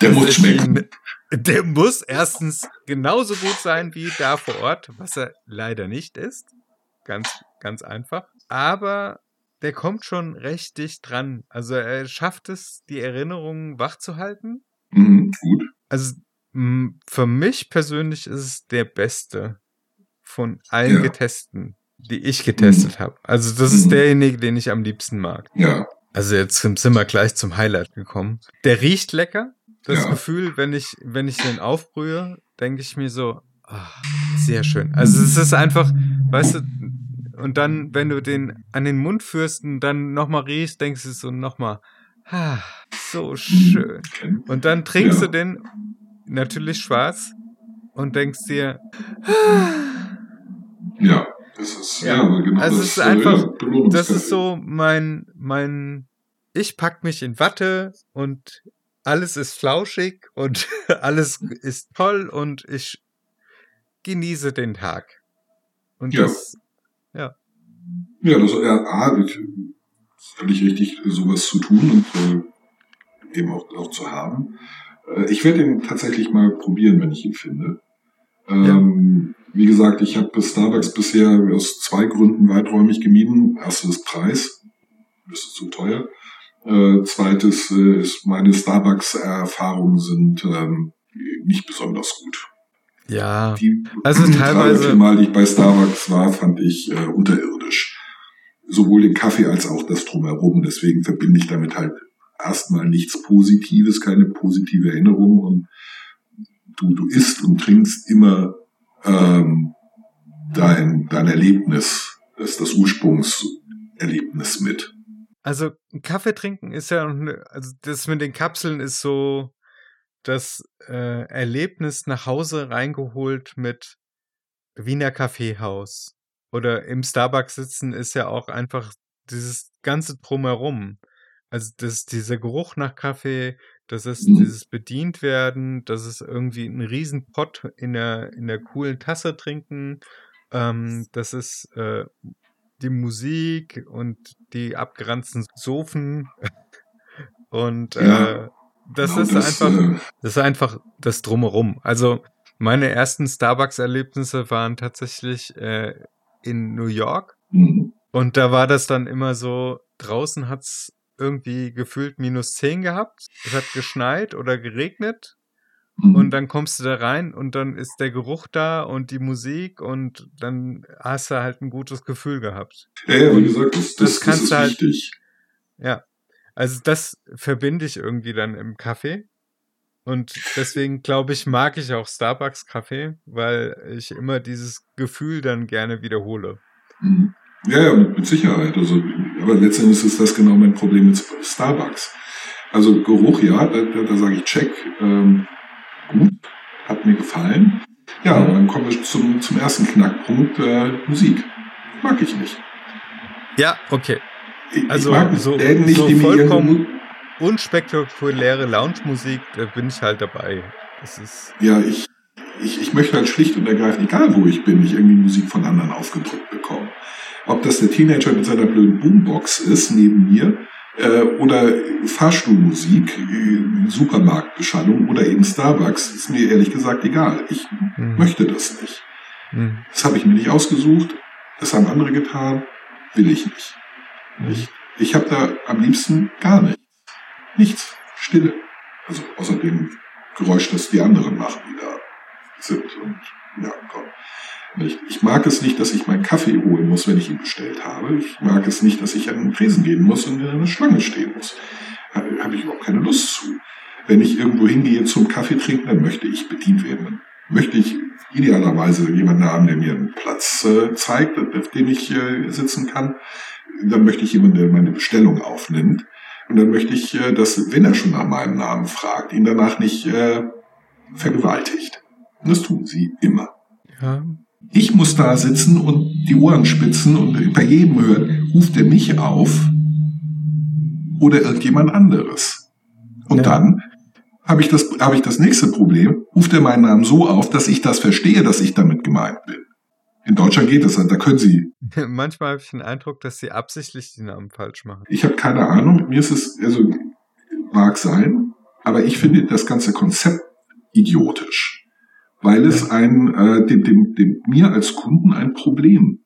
Der 0.00 0.10
muss 0.10 0.36
schmecken. 0.36 0.88
Der 1.30 1.62
muss 1.62 2.00
erstens 2.00 2.66
genauso 2.86 3.34
gut 3.34 3.58
sein 3.58 3.94
wie 3.94 4.10
da 4.16 4.38
vor 4.38 4.58
Ort, 4.62 4.88
was 4.96 5.18
er 5.18 5.34
leider 5.44 5.86
nicht 5.86 6.16
ist. 6.16 6.48
Ganz, 7.04 7.44
ganz 7.60 7.82
einfach. 7.82 8.26
Aber 8.48 9.20
der 9.62 9.72
kommt 9.72 10.04
schon 10.04 10.36
recht 10.36 10.76
dicht 10.78 11.08
dran. 11.08 11.44
Also 11.48 11.74
er 11.74 12.06
schafft 12.06 12.48
es, 12.48 12.82
die 12.88 13.00
Erinnerungen 13.00 13.78
wach 13.78 13.96
zu 13.96 14.16
halten. 14.16 14.64
Mhm. 14.90 15.32
Gut. 15.40 15.62
Also 15.88 16.14
für 17.08 17.26
mich 17.26 17.68
persönlich 17.70 18.26
ist 18.26 18.40
es 18.40 18.66
der 18.66 18.84
beste 18.84 19.58
von 20.22 20.60
allen 20.70 20.96
Ja. 20.96 21.00
Getesten, 21.02 21.76
die 21.98 22.18
ich 22.24 22.44
getestet 22.44 22.98
habe. 22.98 23.16
Also 23.22 23.54
das 23.62 23.72
ist 23.72 23.86
Mhm. 23.86 23.90
derjenige, 23.90 24.36
den 24.38 24.56
ich 24.56 24.70
am 24.70 24.82
liebsten 24.82 25.18
mag. 25.18 25.48
Ja. 25.54 25.86
Also 26.12 26.34
jetzt 26.34 26.56
sind 26.60 26.82
wir 26.94 27.04
gleich 27.04 27.34
zum 27.34 27.56
Highlight 27.58 27.92
gekommen. 27.92 28.40
Der 28.64 28.80
riecht 28.80 29.12
lecker. 29.12 29.52
Das 29.84 30.02
Ja. 30.04 30.10
Gefühl, 30.10 30.56
wenn 30.56 30.72
ich, 30.72 30.96
wenn 31.04 31.28
ich 31.28 31.36
den 31.36 31.58
aufbrühe, 31.60 32.38
denke 32.58 32.80
ich 32.82 32.96
mir 32.96 33.10
so, 33.10 33.40
ah, 33.64 33.86
sehr 34.38 34.64
schön. 34.64 34.94
Also 34.94 35.22
es 35.22 35.36
ist 35.36 35.52
einfach, 35.52 35.92
weißt 36.30 36.54
du, 36.56 36.60
und 37.36 37.56
dann, 37.58 37.94
wenn 37.94 38.08
du 38.08 38.20
den 38.20 38.64
an 38.72 38.84
den 38.84 38.98
Mund 38.98 39.22
führst 39.22 39.64
und 39.64 39.80
dann 39.80 40.12
nochmal 40.14 40.42
riechst, 40.42 40.80
denkst 40.80 41.02
du 41.04 41.10
so 41.12 41.30
nochmal, 41.30 41.80
ah, 42.24 42.58
so 43.10 43.36
schön. 43.36 44.02
Und 44.48 44.64
dann 44.64 44.84
trinkst 44.84 45.20
Ja. 45.20 45.26
du 45.26 45.32
den 45.32 45.62
natürlich 46.26 46.78
schwarz 46.80 47.32
und 47.92 48.16
denkst 48.16 48.40
dir, 48.48 48.80
Ja. 50.98 51.26
Das 51.56 51.70
ist, 51.70 52.00
Ja. 52.02 52.16
ja, 52.16 52.40
genau 52.40 52.60
Also 52.60 52.78
das 52.78 52.86
ist 52.88 52.98
einfach- 53.00 53.42
ja. 53.62 53.88
Das 53.90 54.10
ist 54.10 54.28
so 54.28 54.58
mein, 54.60 55.26
mein, 55.34 56.06
ich 56.52 56.76
pack 56.76 57.02
mich 57.02 57.22
in 57.22 57.38
Watte 57.38 57.92
und 58.12 58.62
alles 59.04 59.36
ist 59.38 59.54
flauschig 59.58 60.26
und 60.34 60.68
alles 61.02 61.40
ist 61.40 61.94
toll 61.94 62.28
und 62.28 62.64
ich 62.68 63.02
genieße 64.02 64.52
den 64.52 64.74
Tag. 64.74 65.06
Und 65.98 66.12
Ja. 66.12 66.22
das, 66.22 66.56
Ja, 68.22 68.38
das 68.38 68.52
ja, 68.52 68.84
A, 68.84 69.16
ist 69.18 69.38
völlig 70.36 70.62
richtig, 70.62 71.00
sowas 71.04 71.46
zu 71.46 71.58
tun 71.60 72.04
und 72.14 72.44
äh, 73.34 73.38
eben 73.38 73.50
auch, 73.52 73.66
auch 73.76 73.90
zu 73.90 74.10
haben. 74.10 74.58
Äh, 75.14 75.30
ich 75.30 75.44
werde 75.44 75.62
ihn 75.62 75.82
tatsächlich 75.82 76.30
mal 76.30 76.56
probieren, 76.58 77.00
wenn 77.00 77.12
ich 77.12 77.24
ihn 77.24 77.34
finde. 77.34 77.80
Ähm, 78.48 79.34
Wie 79.52 79.66
gesagt, 79.66 80.02
ich 80.02 80.16
habe 80.16 80.40
Starbucks 80.40 80.92
bisher 80.94 81.40
aus 81.52 81.80
zwei 81.80 82.06
Gründen 82.06 82.48
weiträumig 82.48 83.00
gemieden. 83.00 83.58
Erstes 83.62 84.02
Preis, 84.02 84.62
das 85.28 85.40
ist 85.40 85.54
zu 85.54 85.68
teuer. 85.68 86.08
Äh, 86.64 87.02
zweites 87.04 87.70
äh, 87.70 88.00
ist, 88.00 88.26
meine 88.26 88.52
Starbucks-Erfahrungen 88.52 89.98
sind 89.98 90.44
ähm, 90.44 90.92
nicht 91.44 91.66
besonders 91.66 92.20
gut. 92.22 92.48
Ja, 93.08 93.54
Die 93.54 93.84
Also 94.04 94.24
teilweise- 94.30 94.94
Mal, 94.94 95.16
die 95.16 95.24
ich 95.24 95.32
bei 95.32 95.44
Starbucks 95.46 96.10
war, 96.10 96.32
fand 96.32 96.60
ich 96.60 96.90
äh, 96.92 97.06
unterirdisch. 97.06 97.98
Sowohl 98.68 99.02
den 99.02 99.14
Kaffee 99.14 99.46
als 99.46 99.66
auch 99.68 99.84
das 99.84 100.04
Drumherum. 100.04 100.62
Deswegen 100.62 101.02
verbinde 101.04 101.38
ich 101.38 101.46
damit 101.46 101.76
halt 101.76 101.92
erstmal 102.42 102.88
nichts 102.88 103.22
Positives, 103.22 104.00
keine 104.00 104.26
positive 104.26 104.88
Erinnerung. 104.90 105.38
Und 105.38 105.68
du, 106.78 106.94
du 106.94 107.06
isst 107.08 107.44
und 107.44 107.58
trinkst 107.60 108.10
immer 108.10 108.54
ähm, 109.04 109.72
dein, 110.52 111.06
dein 111.08 111.26
Erlebnis, 111.28 112.18
das, 112.38 112.56
das 112.56 112.74
Ursprungserlebnis 112.74 114.60
mit. 114.60 114.94
also 115.42 115.70
Kaffee 116.02 116.34
trinken 116.34 116.72
ist 116.72 116.90
ja, 116.90 117.12
ne- 117.12 117.44
also 117.50 117.72
das 117.82 118.08
mit 118.08 118.20
den 118.20 118.32
Kapseln 118.32 118.80
ist 118.80 119.00
so 119.00 119.50
das 120.28 120.64
äh, 120.88 121.26
Erlebnis 121.28 122.06
nach 122.06 122.26
Hause 122.26 122.70
reingeholt 122.70 123.54
mit 123.56 123.96
Wiener 124.74 125.10
Kaffeehaus 125.10 126.16
oder 126.52 126.84
im 126.84 127.02
Starbucks 127.02 127.54
sitzen 127.56 127.92
ist 127.92 128.14
ja 128.14 128.28
auch 128.28 128.48
einfach 128.48 128.92
dieses 129.30 129.72
ganze 129.82 130.18
Drumherum. 130.18 130.98
Also 131.50 131.72
das, 131.76 132.06
dieser 132.06 132.38
Geruch 132.38 132.76
nach 132.76 132.94
Kaffee, 132.94 133.56
das 133.86 134.06
ist 134.06 134.26
Mhm. 134.28 134.36
dieses 134.38 134.64
bedient 134.64 135.22
werden, 135.22 135.84
das 135.84 136.04
ist 136.06 136.20
irgendwie 136.20 136.66
ein 136.66 136.80
riesen 136.80 137.30
Pott 137.30 137.64
in 137.76 137.92
der, 137.92 138.32
in 138.32 138.48
der 138.48 138.60
coolen 138.60 138.98
Tasse 138.98 139.36
trinken, 139.36 140.00
ähm, 140.52 141.06
das 141.12 141.34
ist 141.34 141.70
äh, 141.76 142.04
die 142.82 142.90
Musik 142.90 143.84
und 143.88 144.36
die 144.52 144.76
abgeranzten 144.76 145.46
Sofen 145.54 146.28
und 147.50 147.96
Ja, 147.96 148.46
äh, 148.46 148.48
das 148.94 149.10
Genau 149.14 149.22
ist 149.22 149.36
einfach 149.36 149.72
äh, 149.72 149.98
das 150.22 150.32
ist 150.32 150.38
einfach 150.38 150.78
das 150.98 151.22
Drumherum. 151.22 151.80
Also 151.82 152.22
meine 152.58 152.88
ersten 152.90 153.26
Starbucks-Erlebnisse 153.26 154.50
waren 154.50 154.76
tatsächlich 154.76 155.54
äh, 155.56 155.94
in 156.42 156.74
New 156.74 156.86
York. 156.86 157.36
mhm. 157.50 157.92
Und 158.12 158.38
da 158.38 158.50
war 158.50 158.66
das 158.66 158.86
dann 158.86 159.06
immer 159.06 159.34
so, 159.34 159.78
draußen 159.98 160.48
hat's 160.48 160.90
irgendwie 161.18 161.72
gefühlt 161.74 162.18
minus 162.18 162.54
10 162.54 162.80
gehabt. 162.82 163.26
Es 163.44 163.52
hat 163.52 163.64
geschneit 163.74 164.34
oder 164.34 164.56
geregnet. 164.56 165.36
Mhm. 165.98 166.14
Und 166.14 166.30
dann 166.30 166.48
kommst 166.48 166.78
du 166.78 166.84
da 166.84 166.94
rein 166.94 167.34
und 167.34 167.54
dann 167.54 167.76
ist 167.76 167.96
der 168.00 168.10
Geruch 168.10 168.46
da 168.46 168.82
und 168.82 169.10
die 169.10 169.18
Musik 169.18 169.80
und 169.82 170.28
dann 170.38 170.86
hast 171.00 171.30
du 171.30 171.34
halt 171.42 171.60
ein 171.60 171.68
gutes 171.70 172.04
Gefühl 172.04 172.40
gehabt. 172.40 172.88
ja, 173.06 173.16
ja, 173.16 173.36
wie 173.36 173.42
gesagt, 173.44 173.74
das, 173.76 173.94
das, 173.94 173.94
das 173.96 173.96
das, 173.96 174.20
kannst 174.20 174.42
ist 174.44 174.50
du 174.52 174.56
halt- 174.56 174.70
wichtig. 174.72 175.10
Ja. 175.78 176.02
Also 176.56 176.80
das 176.82 177.22
verbinde 177.34 177.84
ich 177.84 177.98
irgendwie 177.98 178.32
dann 178.32 178.54
im 178.54 178.76
Kaffee. 178.76 179.28
Und 180.04 180.32
deswegen 180.56 181.02
glaube 181.02 181.32
ich, 181.32 181.46
mag 181.46 181.76
ich 181.76 181.92
auch 181.92 182.08
Starbucks 182.08 182.66
Kaffee, 182.66 183.18
weil 183.26 183.76
ich 183.96 184.10
immer 184.10 184.40
dieses 184.40 184.86
Gefühl 184.96 185.42
dann 185.42 185.66
gerne 185.66 186.00
wiederhole. 186.00 186.58
Mhm. 187.00 187.34
Ja, 187.66 187.82
ja, 187.82 187.94
mit, 187.94 188.16
mit 188.16 188.26
Sicherheit. 188.26 188.76
Also, 188.76 189.02
aber 189.42 189.54
letztendlich 189.54 190.02
ist 190.04 190.18
das 190.18 190.34
genau 190.34 190.54
mein 190.54 190.74
Problem 190.74 191.08
mit 191.08 191.24
Starbucks. 191.42 192.14
Also 192.72 193.02
Geruch, 193.02 193.42
ja, 193.42 193.66
da, 193.66 193.82
da, 193.82 194.02
da 194.02 194.16
sage 194.16 194.36
ich 194.36 194.44
check. 194.44 194.72
Ähm, 195.00 195.46
gut, 196.08 196.32
hat 196.86 197.04
mir 197.04 197.16
gefallen. 197.16 197.82
Ja, 198.22 198.36
und 198.36 198.54
dann 198.54 198.66
kommen 198.66 198.88
wir 198.88 199.02
zum, 199.02 199.40
zum 199.40 199.58
ersten 199.58 199.86
Knackpunkt, 199.86 200.58
äh, 200.58 200.92
Musik. 201.06 201.44
Mag 202.02 202.22
ich 202.22 202.34
nicht. 202.36 202.56
Ja, 203.58 203.76
okay. 203.90 204.20
Ich, 204.72 204.90
Also 204.90 205.14
ich 205.32 205.38
so, 205.38 205.58
so 205.58 206.08
vollkommen 206.20 206.86
unspektakuläre 207.38 208.66
Lounge-Musik, 208.66 209.40
da 209.56 209.66
bin 209.66 209.88
ich 209.88 210.00
halt 210.02 210.20
dabei. 210.20 210.62
Das 211.00 211.18
ist, 211.18 211.54
Ja, 211.60 211.80
ich, 211.80 212.06
ich, 212.62 212.80
ich 212.80 212.94
möchte 212.94 213.16
halt 213.16 213.28
schlicht 213.28 213.56
und 213.56 213.66
ergreifend, 213.66 214.08
egal 214.08 214.34
wo 214.34 214.46
ich 214.46 214.64
bin, 214.64 214.80
nicht 214.80 214.94
irgendwie 214.94 215.16
Musik 215.16 215.48
von 215.48 215.64
anderen 215.64 215.90
aufgedrückt 215.90 216.50
bekommen. 216.50 216.88
Ob 217.46 217.62
das 217.62 217.78
der 217.78 217.90
Teenager 217.90 218.32
mit 218.32 218.46
seiner 218.46 218.66
blöden 218.66 218.98
Boombox 218.98 219.60
ist 219.60 219.90
neben 219.90 220.32
mir 220.32 220.56
äh, 220.96 221.20
oder 221.38 221.72
Fahrstuhlmusik, 222.04 223.16
äh, 223.18 223.88
Supermarktbeschallung 223.90 225.08
oder 225.08 225.26
eben 225.26 225.44
Starbucks, 225.44 226.14
ist 226.14 226.30
mir 226.30 226.50
ehrlich 226.50 226.72
gesagt 226.72 227.04
egal. 227.04 227.44
Ich 227.50 227.66
hm, 227.94 228.16
möchte 228.16 228.46
das 228.46 228.80
nicht. 228.80 229.02
hm, 229.50 229.78
Das 229.92 230.04
habe 230.04 230.16
ich 230.16 230.26
mir 230.26 230.34
nicht 230.34 230.48
ausgesucht, 230.48 231.14
das 231.60 231.72
haben 231.72 231.86
andere 231.86 232.10
getan, 232.10 232.64
will 233.14 233.30
ich 233.30 233.46
nicht. 233.46 233.76
Hm. 234.38 234.68
Ich, 234.98 235.14
habe 235.14 235.28
da 235.28 235.52
am 235.66 235.80
liebsten 235.80 236.30
gar 236.40 236.62
nichts. 236.62 236.82
Nichts. 237.56 237.96
Stille. 238.16 238.54
Also 239.06 239.22
außer 239.36 239.56
dem 239.56 239.90
Geräusch, 240.36 240.70
das 240.70 240.90
die 240.90 241.00
anderen 241.00 241.36
machen, 241.36 241.60
die 241.68 241.76
da 241.80 241.96
sind. 242.58 242.84
Und 243.02 243.20
ja, 243.62 243.72
komm. 243.90 244.04
Ich, 244.78 244.98
ich 245.08 245.22
mag 245.22 245.46
es 245.46 245.62
nicht, 245.62 245.80
dass 245.80 245.92
ich 245.92 246.06
meinen 246.06 246.22
Kaffee 246.22 246.56
holen 246.62 246.88
muss, 246.88 247.08
wenn 247.08 247.16
ich 247.16 247.30
ihn 247.30 247.38
bestellt 247.38 247.84
habe. 247.84 248.16
Ich 248.16 248.40
mag 248.40 248.66
es 248.66 248.82
nicht, 248.82 249.00
dass 249.00 249.14
ich 249.14 249.30
an 249.30 249.36
den 249.36 249.52
Tresen 249.52 249.84
gehen 249.84 250.02
muss 250.02 250.26
und 250.26 250.40
in 250.40 250.48
einer 250.48 250.66
Schlange 250.66 251.00
stehen 251.00 251.32
muss. 251.34 251.56
Da 252.12 252.22
habe 252.42 252.56
ich 252.56 252.64
überhaupt 252.64 252.84
keine 252.84 253.00
Lust 253.00 253.34
zu. 253.34 253.58
Wenn 254.06 254.20
ich 254.20 254.38
irgendwo 254.38 254.68
hingehe 254.68 255.04
zum 255.04 255.28
Kaffee 255.28 255.56
trinken, 255.56 255.88
dann 255.88 256.02
möchte 256.02 256.26
ich 256.28 256.48
bedient 256.48 256.84
werden. 256.84 257.04
Dann 257.06 257.20
möchte 257.48 257.78
ich 257.78 257.96
idealerweise 258.34 259.10
jemanden 259.10 259.44
haben, 259.44 259.66
der 259.66 259.76
mir 259.76 259.92
einen 259.92 260.12
Platz 260.14 260.64
äh, 260.64 260.94
zeigt, 260.94 261.38
auf 261.38 261.70
dem 261.70 261.88
ich 261.88 262.10
äh, 262.10 262.50
sitzen 262.50 262.86
kann. 262.86 263.16
Dann 263.88 264.04
möchte 264.04 264.24
ich 264.24 264.32
jemanden, 264.32 264.58
der 264.58 264.68
meine 264.68 264.92
Bestellung 264.92 265.40
aufnimmt. 265.42 266.04
Und 266.48 266.56
dann 266.56 266.70
möchte 266.70 266.94
ich, 266.94 267.14
äh, 267.14 267.32
dass, 267.32 267.72
wenn 267.72 267.84
er 267.84 267.94
schon 267.94 268.12
nach 268.12 268.26
meinem 268.26 268.56
Namen 268.56 268.86
fragt, 268.86 269.32
ihn 269.32 269.44
danach 269.44 269.78
nicht 269.78 270.06
äh, 270.06 270.42
vergewaltigt. 271.14 272.02
Und 272.42 272.50
das 272.50 272.62
tun 272.62 272.86
sie 272.86 273.10
immer. 273.20 273.48
Ja, 274.00 274.22
Ich 274.70 274.94
muss 274.94 275.16
da 275.16 275.36
sitzen 275.36 275.80
und 275.80 276.12
die 276.28 276.34
Ohren 276.36 276.64
spitzen 276.64 277.16
und 277.16 277.52
bei 277.52 277.62
jedem 277.62 278.00
hören, 278.04 278.50
ruft 278.54 278.76
er 278.76 278.84
mich 278.84 279.18
auf 279.18 279.66
oder 281.20 281.42
irgendjemand 281.42 281.90
anderes. 281.92 282.70
Und 283.28 283.38
Ja. 283.38 283.42
dann 283.44 283.80
habe 284.44 284.60
ich, 284.60 284.68
das, 284.68 284.88
habe 285.00 285.16
ich 285.16 285.22
das 285.22 285.38
nächste 285.40 285.68
Problem, 285.68 286.22
ruft 286.34 286.52
er 286.52 286.60
meinen 286.60 286.82
Namen 286.82 287.04
so 287.04 287.28
auf, 287.28 287.50
dass 287.50 287.66
ich 287.68 287.80
das 287.80 287.98
verstehe, 287.98 288.42
dass 288.44 288.60
ich 288.60 288.74
damit 288.74 289.02
gemeint 289.02 289.38
bin. 289.46 289.56
In 290.26 290.34
Deutschland 290.34 290.68
geht 290.68 290.84
das, 290.84 290.96
da 290.96 291.16
können 291.16 291.38
sie 291.38 291.72
manchmal 292.08 292.50
habe 292.50 292.60
ich 292.60 292.70
den 292.70 292.82
Eindruck, 292.82 293.20
dass 293.20 293.38
sie 293.38 293.52
absichtlich 293.52 294.12
die 294.14 294.22
Namen 294.22 294.50
falsch 294.50 294.84
machen. 294.84 295.04
Ich 295.08 295.24
habe 295.24 295.36
keine 295.36 295.66
Ahnung. 295.68 296.08
Mir 296.08 296.18
ist 296.18 296.32
es, 296.32 296.58
also 296.60 296.90
mag 297.72 297.96
sein, 297.96 298.52
aber 298.82 299.04
ich 299.04 299.18
finde 299.18 299.46
das 299.46 299.66
ganze 299.66 299.92
Konzept 299.92 300.40
idiotisch, 300.92 301.86
weil 302.42 302.64
es 302.64 302.90
ein, 302.90 303.34
äh, 303.34 303.66
dem, 303.66 303.84
dem, 303.84 304.14
dem, 304.14 304.42
mir 304.48 304.72
als 304.72 304.94
Kunden 304.94 305.32
ein 305.32 305.54
Problem 305.54 306.24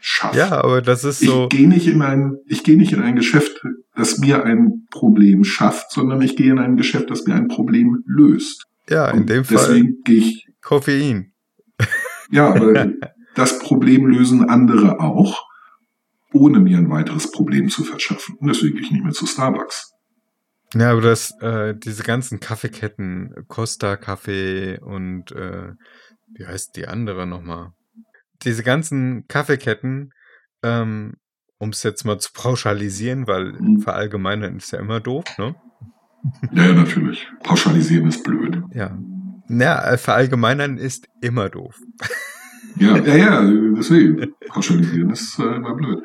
schafft. 0.00 0.36
Ja, 0.36 0.62
aber 0.62 0.80
das 0.80 1.04
ist 1.04 1.20
so. 1.20 1.44
Ich 1.44 1.58
gehe 1.58 1.68
nicht 1.68 1.88
in 1.88 2.00
ein, 2.00 2.38
ich 2.46 2.64
gehe 2.64 2.78
nicht 2.78 2.92
in 2.92 3.02
ein 3.02 3.16
Geschäft, 3.16 3.62
das 3.94 4.18
mir 4.18 4.44
ein 4.44 4.86
Problem 4.90 5.44
schafft, 5.44 5.90
sondern 5.92 6.22
ich 6.22 6.36
gehe 6.36 6.52
in 6.52 6.58
ein 6.58 6.76
Geschäft, 6.76 7.10
das 7.10 7.26
mir 7.26 7.34
ein 7.34 7.48
Problem 7.48 8.02
löst. 8.06 8.66
Ja, 8.88 9.10
in 9.10 9.20
Und 9.20 9.30
dem 9.30 9.44
Fall 9.44 9.56
deswegen 9.58 10.02
gehe 10.04 10.16
ich, 10.16 10.46
Koffein. 10.62 11.32
Ja, 12.30 12.48
aber 12.48 12.92
das 13.34 13.58
Problem 13.58 14.06
lösen 14.06 14.48
andere 14.48 15.00
auch, 15.00 15.44
ohne 16.32 16.60
mir 16.60 16.78
ein 16.78 16.90
weiteres 16.90 17.30
Problem 17.30 17.68
zu 17.68 17.84
verschaffen. 17.84 18.36
Und 18.38 18.48
deswegen 18.48 18.74
gehe 18.74 18.84
ich 18.84 18.90
nicht 18.92 19.02
mehr 19.04 19.12
zu 19.12 19.26
Starbucks. 19.26 19.92
Ja, 20.74 20.92
aber 20.92 21.00
das, 21.00 21.32
äh, 21.40 21.74
diese 21.76 22.04
ganzen 22.04 22.38
Kaffeeketten, 22.38 23.34
Costa 23.48 23.96
Kaffee 23.96 24.78
und 24.78 25.32
äh, 25.32 25.72
wie 26.32 26.46
heißt 26.46 26.76
die 26.76 26.86
andere 26.86 27.26
nochmal? 27.26 27.72
Diese 28.44 28.62
ganzen 28.62 29.26
Kaffeeketten, 29.26 30.12
ähm, 30.62 31.14
um 31.58 31.70
es 31.70 31.82
jetzt 31.82 32.04
mal 32.04 32.18
zu 32.18 32.30
pauschalisieren, 32.32 33.26
weil 33.26 33.52
Mhm. 33.52 33.80
verallgemeinern 33.80 34.56
ist 34.56 34.70
ja 34.70 34.78
immer 34.78 35.00
doof, 35.00 35.24
ne? 35.38 35.56
Ja, 36.52 36.66
ja, 36.66 36.72
natürlich. 36.72 37.26
Pauschalisieren 37.42 38.06
ist 38.06 38.22
blöd. 38.22 38.62
Ja. 38.72 38.96
Ja, 39.50 39.84
äh, 39.84 39.98
verallgemeinern 39.98 40.78
ist 40.78 41.08
immer 41.20 41.48
doof. 41.48 41.76
Ja, 42.76 42.96
ja, 43.04 43.16
ja, 43.16 43.50
deswegen. 43.76 44.32
Pauschalisieren 44.48 45.10
ist 45.10 45.38
äh, 45.38 45.56
immer 45.56 45.74
blöd. 45.74 46.04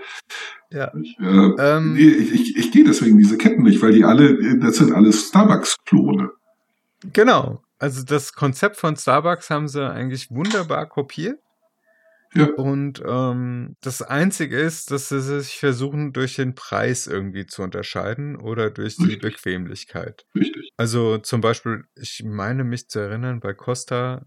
Ja. 0.71 0.91
Ich, 0.99 1.17
äh, 1.19 1.23
Ähm, 1.23 1.93
nee, 1.93 2.07
ich, 2.07 2.33
ich, 2.33 2.57
ich 2.57 2.71
gehe 2.71 2.83
deswegen 2.83 3.17
diese 3.17 3.37
Ketten 3.37 3.63
nicht, 3.63 3.81
weil 3.81 3.91
die 3.91 4.03
alle, 4.03 4.57
das 4.57 4.77
sind 4.77 4.93
alles 4.93 5.27
Starbucks-Klone. 5.27 6.31
Genau. 7.13 7.61
Also 7.77 8.03
das 8.03 8.33
Konzept 8.33 8.77
von 8.77 8.95
Starbucks 8.95 9.49
haben 9.49 9.67
sie 9.67 9.87
eigentlich 9.87 10.31
wunderbar 10.31 10.87
kopiert. 10.87 11.39
Ja. 12.35 12.47
Und 12.55 13.01
ähm, 13.05 13.75
das 13.81 14.01
Einzige 14.01 14.59
ist, 14.59 14.91
dass 14.91 15.09
sie 15.09 15.21
sich 15.21 15.57
versuchen, 15.57 16.13
durch 16.13 16.35
den 16.35 16.55
Preis 16.55 17.07
irgendwie 17.07 17.45
zu 17.45 17.61
unterscheiden 17.61 18.35
oder 18.35 18.69
durch 18.69 18.97
die 18.97 19.03
Richtig. 19.03 19.21
Bequemlichkeit. 19.21 20.25
Richtig. 20.35 20.71
Also 20.77 21.17
zum 21.17 21.41
Beispiel, 21.41 21.85
ich 21.95 22.23
meine 22.25 22.63
mich 22.63 22.89
zu 22.89 22.99
erinnern, 22.99 23.39
bei 23.39 23.53
Costa 23.53 24.25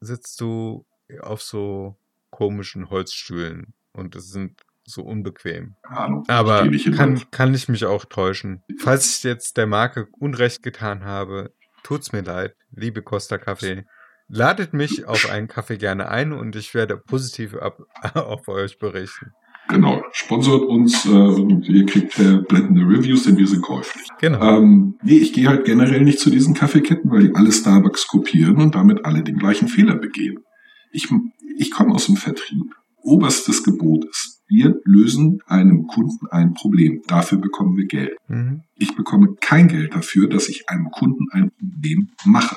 sitzt 0.00 0.40
du 0.40 0.84
auf 1.20 1.42
so 1.42 1.96
komischen 2.30 2.90
Holzstühlen 2.90 3.72
und 3.92 4.14
es 4.16 4.30
sind 4.30 4.60
so 4.84 5.02
unbequem. 5.02 5.74
Ahnung. 5.82 6.24
Aber 6.28 6.68
kann, 6.94 7.22
kann 7.30 7.54
ich 7.54 7.68
mich 7.68 7.84
auch 7.86 8.04
täuschen. 8.04 8.62
Falls 8.78 9.16
ich 9.16 9.24
jetzt 9.24 9.56
der 9.56 9.66
Marke 9.66 10.08
Unrecht 10.18 10.62
getan 10.62 11.04
habe, 11.04 11.52
tut's 11.82 12.12
mir 12.12 12.22
leid, 12.22 12.54
liebe 12.70 13.02
Costa 13.02 13.38
Kaffee. 13.38 13.84
Ladet 14.28 14.72
mich 14.72 15.06
auf 15.06 15.30
einen 15.30 15.48
Kaffee 15.48 15.78
gerne 15.78 16.08
ein 16.08 16.32
und 16.32 16.56
ich 16.56 16.74
werde 16.74 16.96
positiv 16.96 17.54
ab, 17.54 17.78
auf 18.14 18.48
euch 18.48 18.78
berichten. 18.78 19.32
Genau. 19.68 20.04
Sponsort 20.12 20.64
uns 20.68 21.04
äh, 21.06 21.08
und 21.08 21.68
ihr 21.68 21.86
kriegt 21.86 22.18
äh, 22.18 22.38
blendende 22.48 22.82
Reviews, 22.82 23.24
denn 23.24 23.36
wir 23.36 23.46
sind 23.46 23.62
käuflich. 23.62 24.06
Genau. 24.20 24.58
Ähm, 24.58 24.94
nee, 25.02 25.16
ich 25.16 25.32
gehe 25.32 25.48
halt 25.48 25.64
generell 25.64 26.02
nicht 26.02 26.20
zu 26.20 26.30
diesen 26.30 26.54
Kaffeeketten, 26.54 27.10
weil 27.10 27.28
die 27.28 27.34
alle 27.34 27.50
Starbucks 27.50 28.06
kopieren 28.06 28.56
und 28.56 28.74
damit 28.74 29.04
alle 29.04 29.22
den 29.22 29.38
gleichen 29.38 29.68
Fehler 29.68 29.96
begehen. 29.96 30.38
Ich, 30.92 31.08
ich 31.58 31.70
komme 31.72 31.94
aus 31.94 32.06
dem 32.06 32.16
Vertrieb. 32.16 32.74
Oberstes 33.02 33.62
Gebot 33.62 34.04
ist, 34.04 34.42
wir 34.48 34.80
lösen 34.84 35.40
einem 35.46 35.86
Kunden 35.86 36.26
ein 36.28 36.54
Problem. 36.54 37.02
Dafür 37.06 37.38
bekommen 37.38 37.76
wir 37.76 37.86
Geld. 37.86 38.16
Mhm. 38.28 38.62
Ich 38.76 38.94
bekomme 38.94 39.34
kein 39.40 39.68
Geld 39.68 39.94
dafür, 39.94 40.28
dass 40.28 40.48
ich 40.48 40.68
einem 40.68 40.90
Kunden 40.90 41.26
ein 41.32 41.50
Problem 41.50 42.10
mache. 42.24 42.56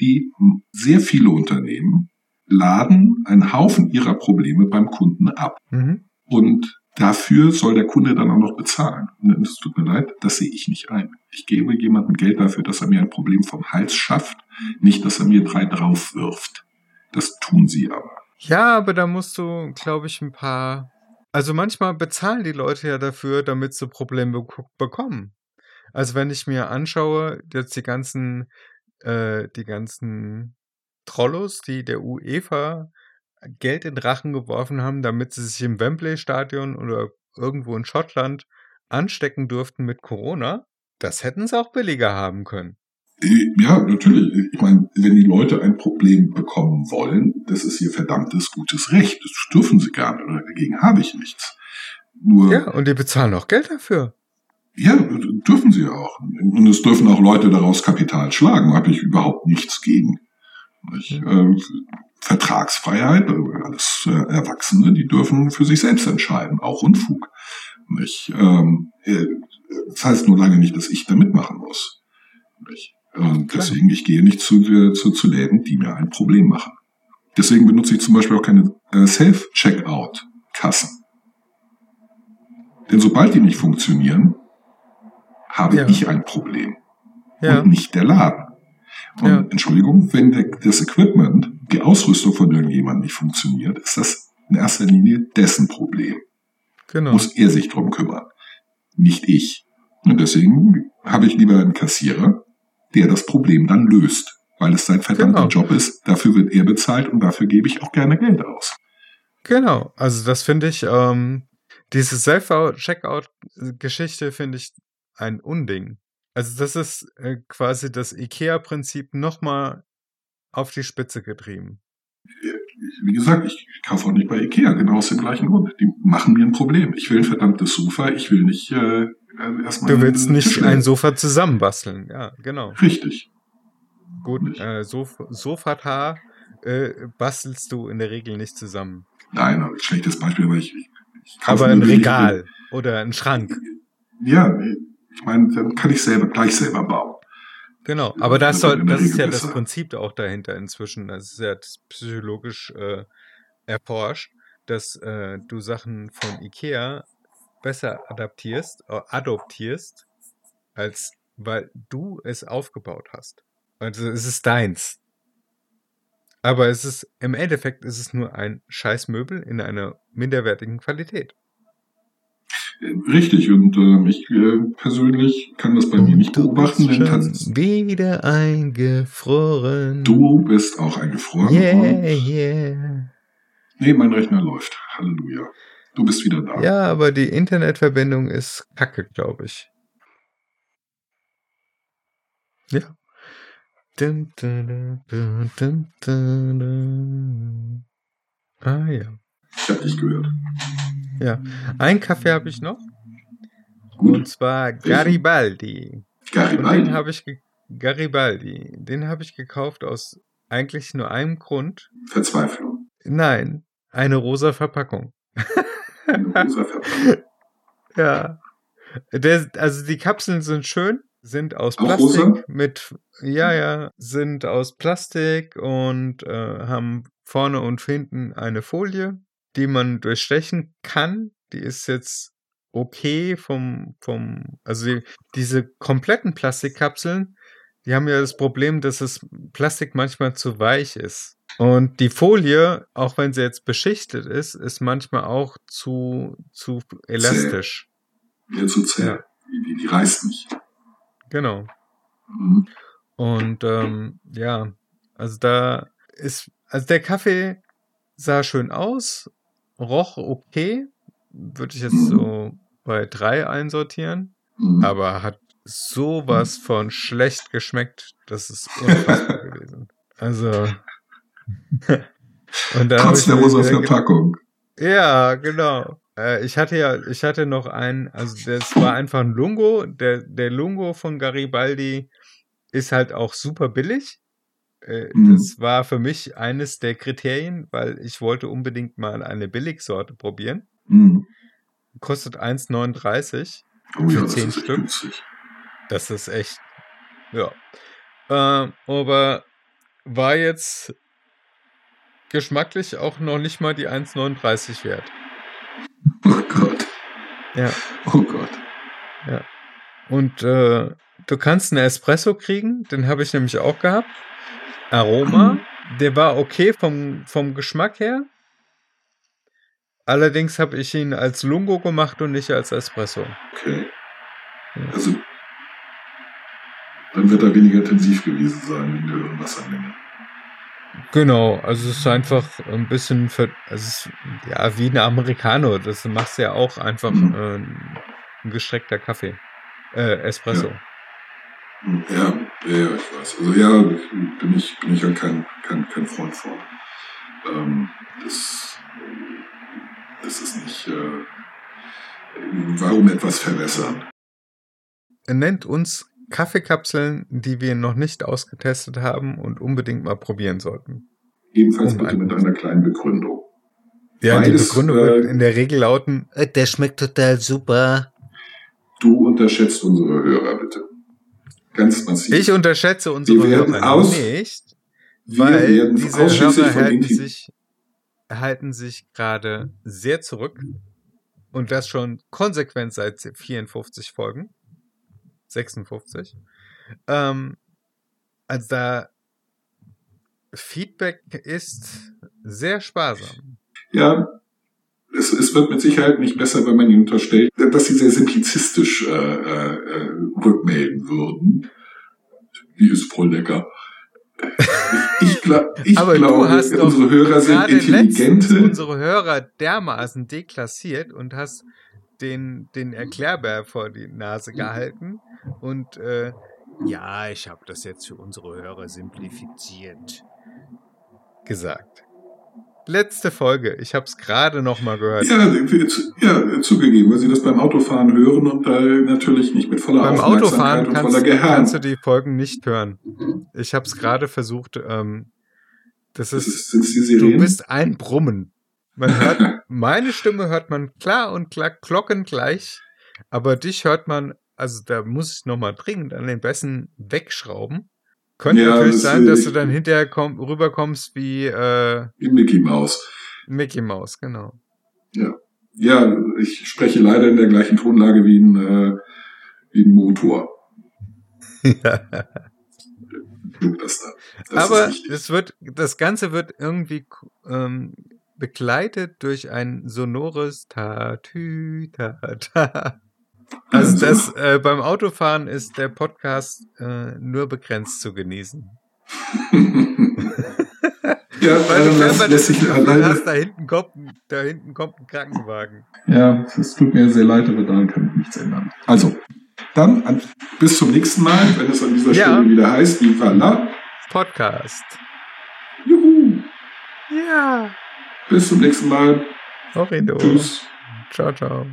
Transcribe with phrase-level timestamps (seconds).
[0.00, 0.30] Die
[0.72, 2.10] sehr viele Unternehmen
[2.46, 5.58] laden einen Haufen ihrer Probleme beim Kunden ab.
[5.70, 6.04] Mhm.
[6.24, 9.08] Und dafür soll der Kunde dann auch noch bezahlen.
[9.20, 11.10] Und es tut mir leid, das sehe ich nicht ein.
[11.30, 14.38] Ich gebe jemandem Geld dafür, dass er mir ein Problem vom Hals schafft,
[14.80, 16.64] nicht, dass er mir drei drauf wirft.
[17.12, 18.10] Das tun sie aber.
[18.38, 20.90] Ja, aber da musst du, glaube ich, ein paar.
[21.32, 25.34] Also manchmal bezahlen die Leute ja dafür, damit sie Probleme bek bekommen.
[25.92, 28.48] Also wenn ich mir anschaue, jetzt die ganzen,
[29.00, 30.56] äh, die ganzen
[31.04, 32.90] Trollos, die der UEFA
[33.60, 38.46] Geld in den Rachen geworfen haben, damit sie sich im Wembley-Stadion oder irgendwo in Schottland
[38.88, 40.66] anstecken durften mit Corona,
[40.98, 42.76] das hätten sie auch billiger haben können.
[43.20, 44.50] Äh, Ja, natürlich.
[44.52, 49.20] Ich meine, wenn die Leute ein Problem bekommen wollen, das ist ihr verdammtes gutes Recht.
[49.22, 50.42] Das dürfen sie gerne.
[50.46, 51.56] Dagegen habe ich nichts.
[52.20, 54.14] Nur, Ja, und die bezahlen auch Geld dafür.
[54.80, 56.20] Ja, dürfen sie auch.
[56.20, 58.74] Und es dürfen auch Leute daraus Kapital schlagen.
[58.74, 60.18] Habe ich überhaupt nichts gegen.
[60.92, 61.20] Nicht?
[61.26, 61.56] Äh,
[62.20, 67.28] Vertragsfreiheit, äh, alles äh, Erwachsene, die dürfen für sich selbst entscheiden, auch Unfug.
[67.88, 68.32] Nicht?
[68.36, 69.26] Ähm, äh,
[69.90, 72.02] das heißt nur lange nicht, dass ich da mitmachen muss.
[72.68, 72.94] Nicht?
[73.14, 76.72] Und deswegen, ich gehe nicht zu, zu, zu Läden, die mir ein Problem machen.
[77.36, 80.90] Deswegen benutze ich zum Beispiel auch keine äh, Self-Checkout-Kassen.
[82.90, 84.34] Denn sobald die nicht funktionieren,
[85.58, 85.88] habe ja.
[85.88, 86.76] ich ein Problem.
[87.40, 87.60] Ja.
[87.60, 88.46] Und nicht der Laden.
[89.20, 89.38] Und ja.
[89.50, 94.86] Entschuldigung, wenn der, das Equipment, die Ausrüstung von irgendjemandem nicht funktioniert, ist das in erster
[94.86, 96.16] Linie dessen Problem.
[96.88, 97.12] Genau.
[97.12, 98.24] Muss er sich drum kümmern.
[98.96, 99.66] Nicht ich.
[100.04, 102.42] Und deswegen habe ich lieber einen Kassierer,
[102.94, 104.34] der das Problem dann löst.
[104.58, 105.62] Weil es sein verdammter genau.
[105.62, 106.08] Job ist.
[106.08, 108.76] Dafür wird er bezahlt und dafür gebe ich auch gerne Geld aus.
[109.44, 109.92] Genau.
[109.96, 111.44] Also das finde ich, ähm,
[111.92, 114.72] diese Self-Checkout-Geschichte finde ich
[115.18, 115.98] ein Unding.
[116.34, 119.84] Also das ist äh, quasi das IKEA-Prinzip nochmal
[120.52, 121.80] auf die Spitze getrieben.
[123.04, 125.74] Wie gesagt, ich kaufe auch nicht bei IKEA, genau aus dem gleichen Grund.
[125.80, 126.94] Die machen mir ein Problem.
[126.94, 129.06] Ich will ein verdammtes Sofa, ich will nicht äh,
[129.64, 129.92] erstmal.
[129.92, 132.70] Du willst nicht ein Sofa zusammenbasteln, ja, genau.
[132.80, 133.30] Richtig.
[134.22, 136.18] Gut, äh, Sof Sofata
[136.62, 139.06] äh, bastelst du in der Regel nicht zusammen.
[139.32, 140.74] Nein, ein schlechtes Beispiel, aber ich,
[141.24, 143.52] ich kaufe Aber ein Regal oder ein Schrank.
[144.24, 144.58] Ja,
[145.18, 147.16] ich meine, dann kann ich selber gleich selber bauen.
[147.84, 149.46] Genau, aber das, soll, das ist ja besser.
[149.46, 151.08] das Prinzip auch dahinter inzwischen.
[151.08, 151.56] Das ist ja
[151.88, 153.04] psychologisch äh,
[153.66, 154.32] erforscht,
[154.66, 157.04] dass äh, du Sachen von Ikea
[157.62, 160.06] besser adaptierst, äh, adoptierst,
[160.74, 163.42] als weil du es aufgebaut hast.
[163.78, 165.00] Also es ist deins.
[166.42, 171.34] Aber es ist, im Endeffekt ist es nur ein Scheißmöbel in einer minderwertigen Qualität.
[172.80, 176.86] Richtig, und äh, ich äh, persönlich kann das bei und mir nicht beobachten.
[176.86, 180.04] Denn schon wieder eingefroren.
[180.04, 181.52] Du bist auch eingefroren.
[181.52, 183.10] Yeah, yeah.
[183.80, 184.78] Nee, mein Rechner läuft.
[184.96, 185.48] Halleluja.
[185.96, 186.60] Du bist wieder da.
[186.62, 189.68] Ja, aber die Internetverbindung ist kacke, glaube ich.
[192.70, 192.82] Ja.
[198.60, 199.18] Ah ja.
[199.56, 200.26] Ich habe dich gehört.
[201.20, 201.42] Ja.
[201.78, 202.78] Ein Kaffee habe ich noch.
[203.96, 204.14] Gut.
[204.14, 206.04] Und zwar Garibaldi.
[206.32, 206.78] Garibaldi.
[206.78, 207.24] Und den habe ich
[207.76, 208.76] Garibaldi.
[208.78, 211.90] Den habe ich gekauft aus eigentlich nur einem Grund.
[212.06, 212.88] Verzweiflung.
[213.04, 215.12] Nein, eine rosa Verpackung.
[216.06, 217.24] Eine rosa Verpackung.
[217.96, 218.38] ja.
[219.12, 222.42] Der, also die Kapseln sind schön, sind aus Plastik rosa?
[222.46, 229.20] mit ja ja sind aus Plastik und äh, haben vorne und hinten eine Folie
[229.58, 231.32] die man durchstechen kann.
[231.52, 232.32] Die ist jetzt
[232.72, 235.02] okay vom, vom, also die,
[235.34, 237.36] diese kompletten Plastikkapseln,
[237.84, 241.36] die haben ja das Problem, dass das Plastik manchmal zu weich ist.
[241.56, 247.88] Und die Folie, auch wenn sie jetzt beschichtet ist, ist manchmal auch zu, zu elastisch.
[248.52, 248.60] Zäh.
[248.60, 249.06] Ja, zu zäh.
[249.06, 249.24] Ja.
[249.46, 250.48] Die, die, reißt nicht.
[251.30, 251.66] Genau.
[252.28, 252.68] Mhm.
[253.16, 254.72] Und ähm, ja,
[255.14, 257.62] also da ist, also der Kaffee
[258.16, 259.30] sah schön aus,
[259.78, 260.86] roch okay.
[261.30, 262.52] Würde ich jetzt so
[262.84, 264.34] bei drei einsortieren.
[264.56, 264.84] Mhm.
[264.84, 268.14] Aber hat sowas von schlecht geschmeckt.
[268.26, 269.88] Das ist unfassbar gewesen.
[270.18, 270.50] Also.
[272.74, 274.36] und dann Trotz der rosa Verpackung.
[274.78, 276.00] Ja, genau.
[276.18, 279.86] Äh, ich hatte ja, ich hatte noch einen, also das war einfach ein Lungo.
[279.86, 282.10] Der, der Lungo von Garibaldi
[282.72, 284.18] ist halt auch super billig.
[284.82, 285.32] Äh, mhm.
[285.32, 290.68] Das war für mich eines der Kriterien, weil ich wollte unbedingt mal eine Billigsorte probieren.
[290.86, 291.26] Mhm.
[292.00, 293.62] Kostet 1,39
[293.98, 294.66] oh, für ja, 10 Stück.
[294.66, 295.22] Günstig.
[295.88, 296.60] Das ist echt,
[297.32, 297.50] ja.
[298.28, 299.44] Äh, aber
[300.04, 300.94] war jetzt
[302.28, 305.10] geschmacklich auch noch nicht mal die 1,39 wert.
[306.24, 306.86] Oh Gott.
[307.54, 307.70] Ja.
[308.06, 308.50] Oh Gott.
[309.26, 309.44] Ja.
[310.08, 310.90] Und äh,
[311.26, 314.08] du kannst einen Espresso kriegen, den habe ich nämlich auch gehabt.
[314.90, 315.58] Aroma,
[316.00, 318.22] der war okay vom, vom Geschmack her.
[320.06, 323.26] Allerdings habe ich ihn als Lungo gemacht und nicht als Espresso.
[323.52, 323.86] Okay.
[324.92, 325.14] Also,
[327.12, 329.94] dann wird er weniger intensiv gewesen sein in der Wassermenge.
[331.12, 334.10] Genau, also es ist einfach ein bisschen, für, also ist,
[334.48, 335.78] ja, wie ein Americano.
[335.78, 337.34] Das machst du ja auch einfach mhm.
[337.34, 337.54] äh,
[338.44, 339.36] ein gestreckter Kaffee.
[339.94, 340.68] Äh, Espresso.
[340.68, 342.16] Ja.
[342.16, 342.32] Ja,
[342.66, 343.36] ja, ich weiß.
[343.38, 346.52] Also ja, bin ich, bin ich halt kein, kein, kein Freund von.
[347.50, 347.88] Ähm,
[348.22, 348.78] das,
[350.22, 351.24] das ist nicht, äh,
[352.80, 354.04] warum etwas verwässern?
[355.34, 361.08] nennt uns Kaffeekapseln, die wir noch nicht ausgetestet haben und unbedingt mal probieren sollten.
[361.52, 363.42] Ebenfalls Um bitte mit einer kleinen Begründung.
[364.20, 368.12] Ja, die Beides, Begründung äh, wird in der Regel lauten, "Äh, der schmeckt total super.
[369.00, 370.87] Du unterschätzt unsere Hörer bitte.
[371.78, 372.34] Ganz massiv.
[372.34, 374.76] Ich unterschätze unsere Wir werden Hörer aus- nicht,
[375.24, 377.52] Wir weil werden diese Hörer halten sich,
[378.30, 380.60] halten sich gerade sehr zurück
[381.52, 384.50] und das schon konsequent seit 54 Folgen.
[385.46, 386.36] 56.
[387.06, 387.56] Ähm,
[388.48, 389.08] also da
[390.54, 392.12] Feedback ist
[392.42, 393.58] sehr sparsam.
[393.92, 394.37] Ja,
[395.18, 399.06] es, es wird mit Sicherheit nicht besser, wenn man ihnen unterstellt, dass sie sehr simplizistisch
[399.06, 400.10] äh, äh,
[400.44, 401.70] rückmelden würden.
[402.78, 403.66] Die ist voll lecker.
[405.20, 405.52] Ich, ich,
[405.84, 408.62] ich Aber glaube, du hast unsere Hörer sind intelligente.
[408.62, 411.64] unsere Hörer dermaßen deklassiert und hast
[412.20, 415.18] den, den Erklärbär vor die Nase gehalten
[415.60, 416.32] und äh,
[416.86, 420.22] ja, ich habe das jetzt für unsere Hörer simplifiziert
[421.44, 422.04] gesagt.
[422.88, 425.26] Letzte Folge, ich habe es gerade noch mal gehört.
[425.26, 425.46] Ja,
[426.20, 430.18] ja, zugegeben, weil sie das beim Autofahren hören und da natürlich nicht mit voller Beim
[430.18, 432.98] Aufmerksamkeit Autofahren und kannst, kannst du die Folgen nicht hören.
[433.52, 434.80] Ich habe es gerade versucht.
[434.88, 435.32] Ähm,
[436.14, 438.52] das das ist, ist, sind die du bist ein Brummen.
[438.96, 442.80] Man hört, meine Stimme hört man klar und klar, glockengleich,
[443.28, 447.90] aber dich hört man, also da muss ich nochmal dringend an den Bässen wegschrauben.
[448.38, 452.60] Könnte Ja, natürlich das, sein, dass du dann hinterher komm, rüberkommst wie äh, Wie Mickey
[452.60, 453.06] Mouse.
[453.48, 454.54] Mickey Mouse, genau.
[455.74, 458.96] Ja, ich spreche leider in der gleichen Tonlage wie ein, äh,
[459.72, 460.48] wie ein Motor.
[463.60, 464.12] Das da.
[464.50, 467.06] Das Aber es wird, das Ganze wird irgendwie
[467.48, 467.94] ähm,
[468.36, 473.00] begleitet durch ein sonores Tatü, ta, ta.
[473.70, 478.68] Also das äh, beim Autofahren ist der Podcast äh, nur begrenzt zu genießen.
[481.40, 483.04] ja, Weil du lässt, lässt das sich alleine.
[483.06, 485.84] hast, da hinten kommt, ein- da hinten kommt ein Krankenwagen.
[486.06, 488.70] Ja, es tut mir sehr leid, aber daran kann ich nichts ändern.
[488.86, 489.16] Also,
[489.74, 490.20] dann an,
[490.58, 492.24] bis zum nächsten Mal, wenn es an dieser Ja.
[492.34, 493.68] Stelle wieder heißt, Viva la.
[494.10, 494.84] Podcast.
[495.84, 496.42] Juhu.
[497.10, 497.70] Ja.
[498.28, 499.24] Bis zum nächsten Mal.
[499.74, 500.16] Horrido.
[500.16, 500.66] Tschüss.
[501.10, 501.66] Ciao, ciao.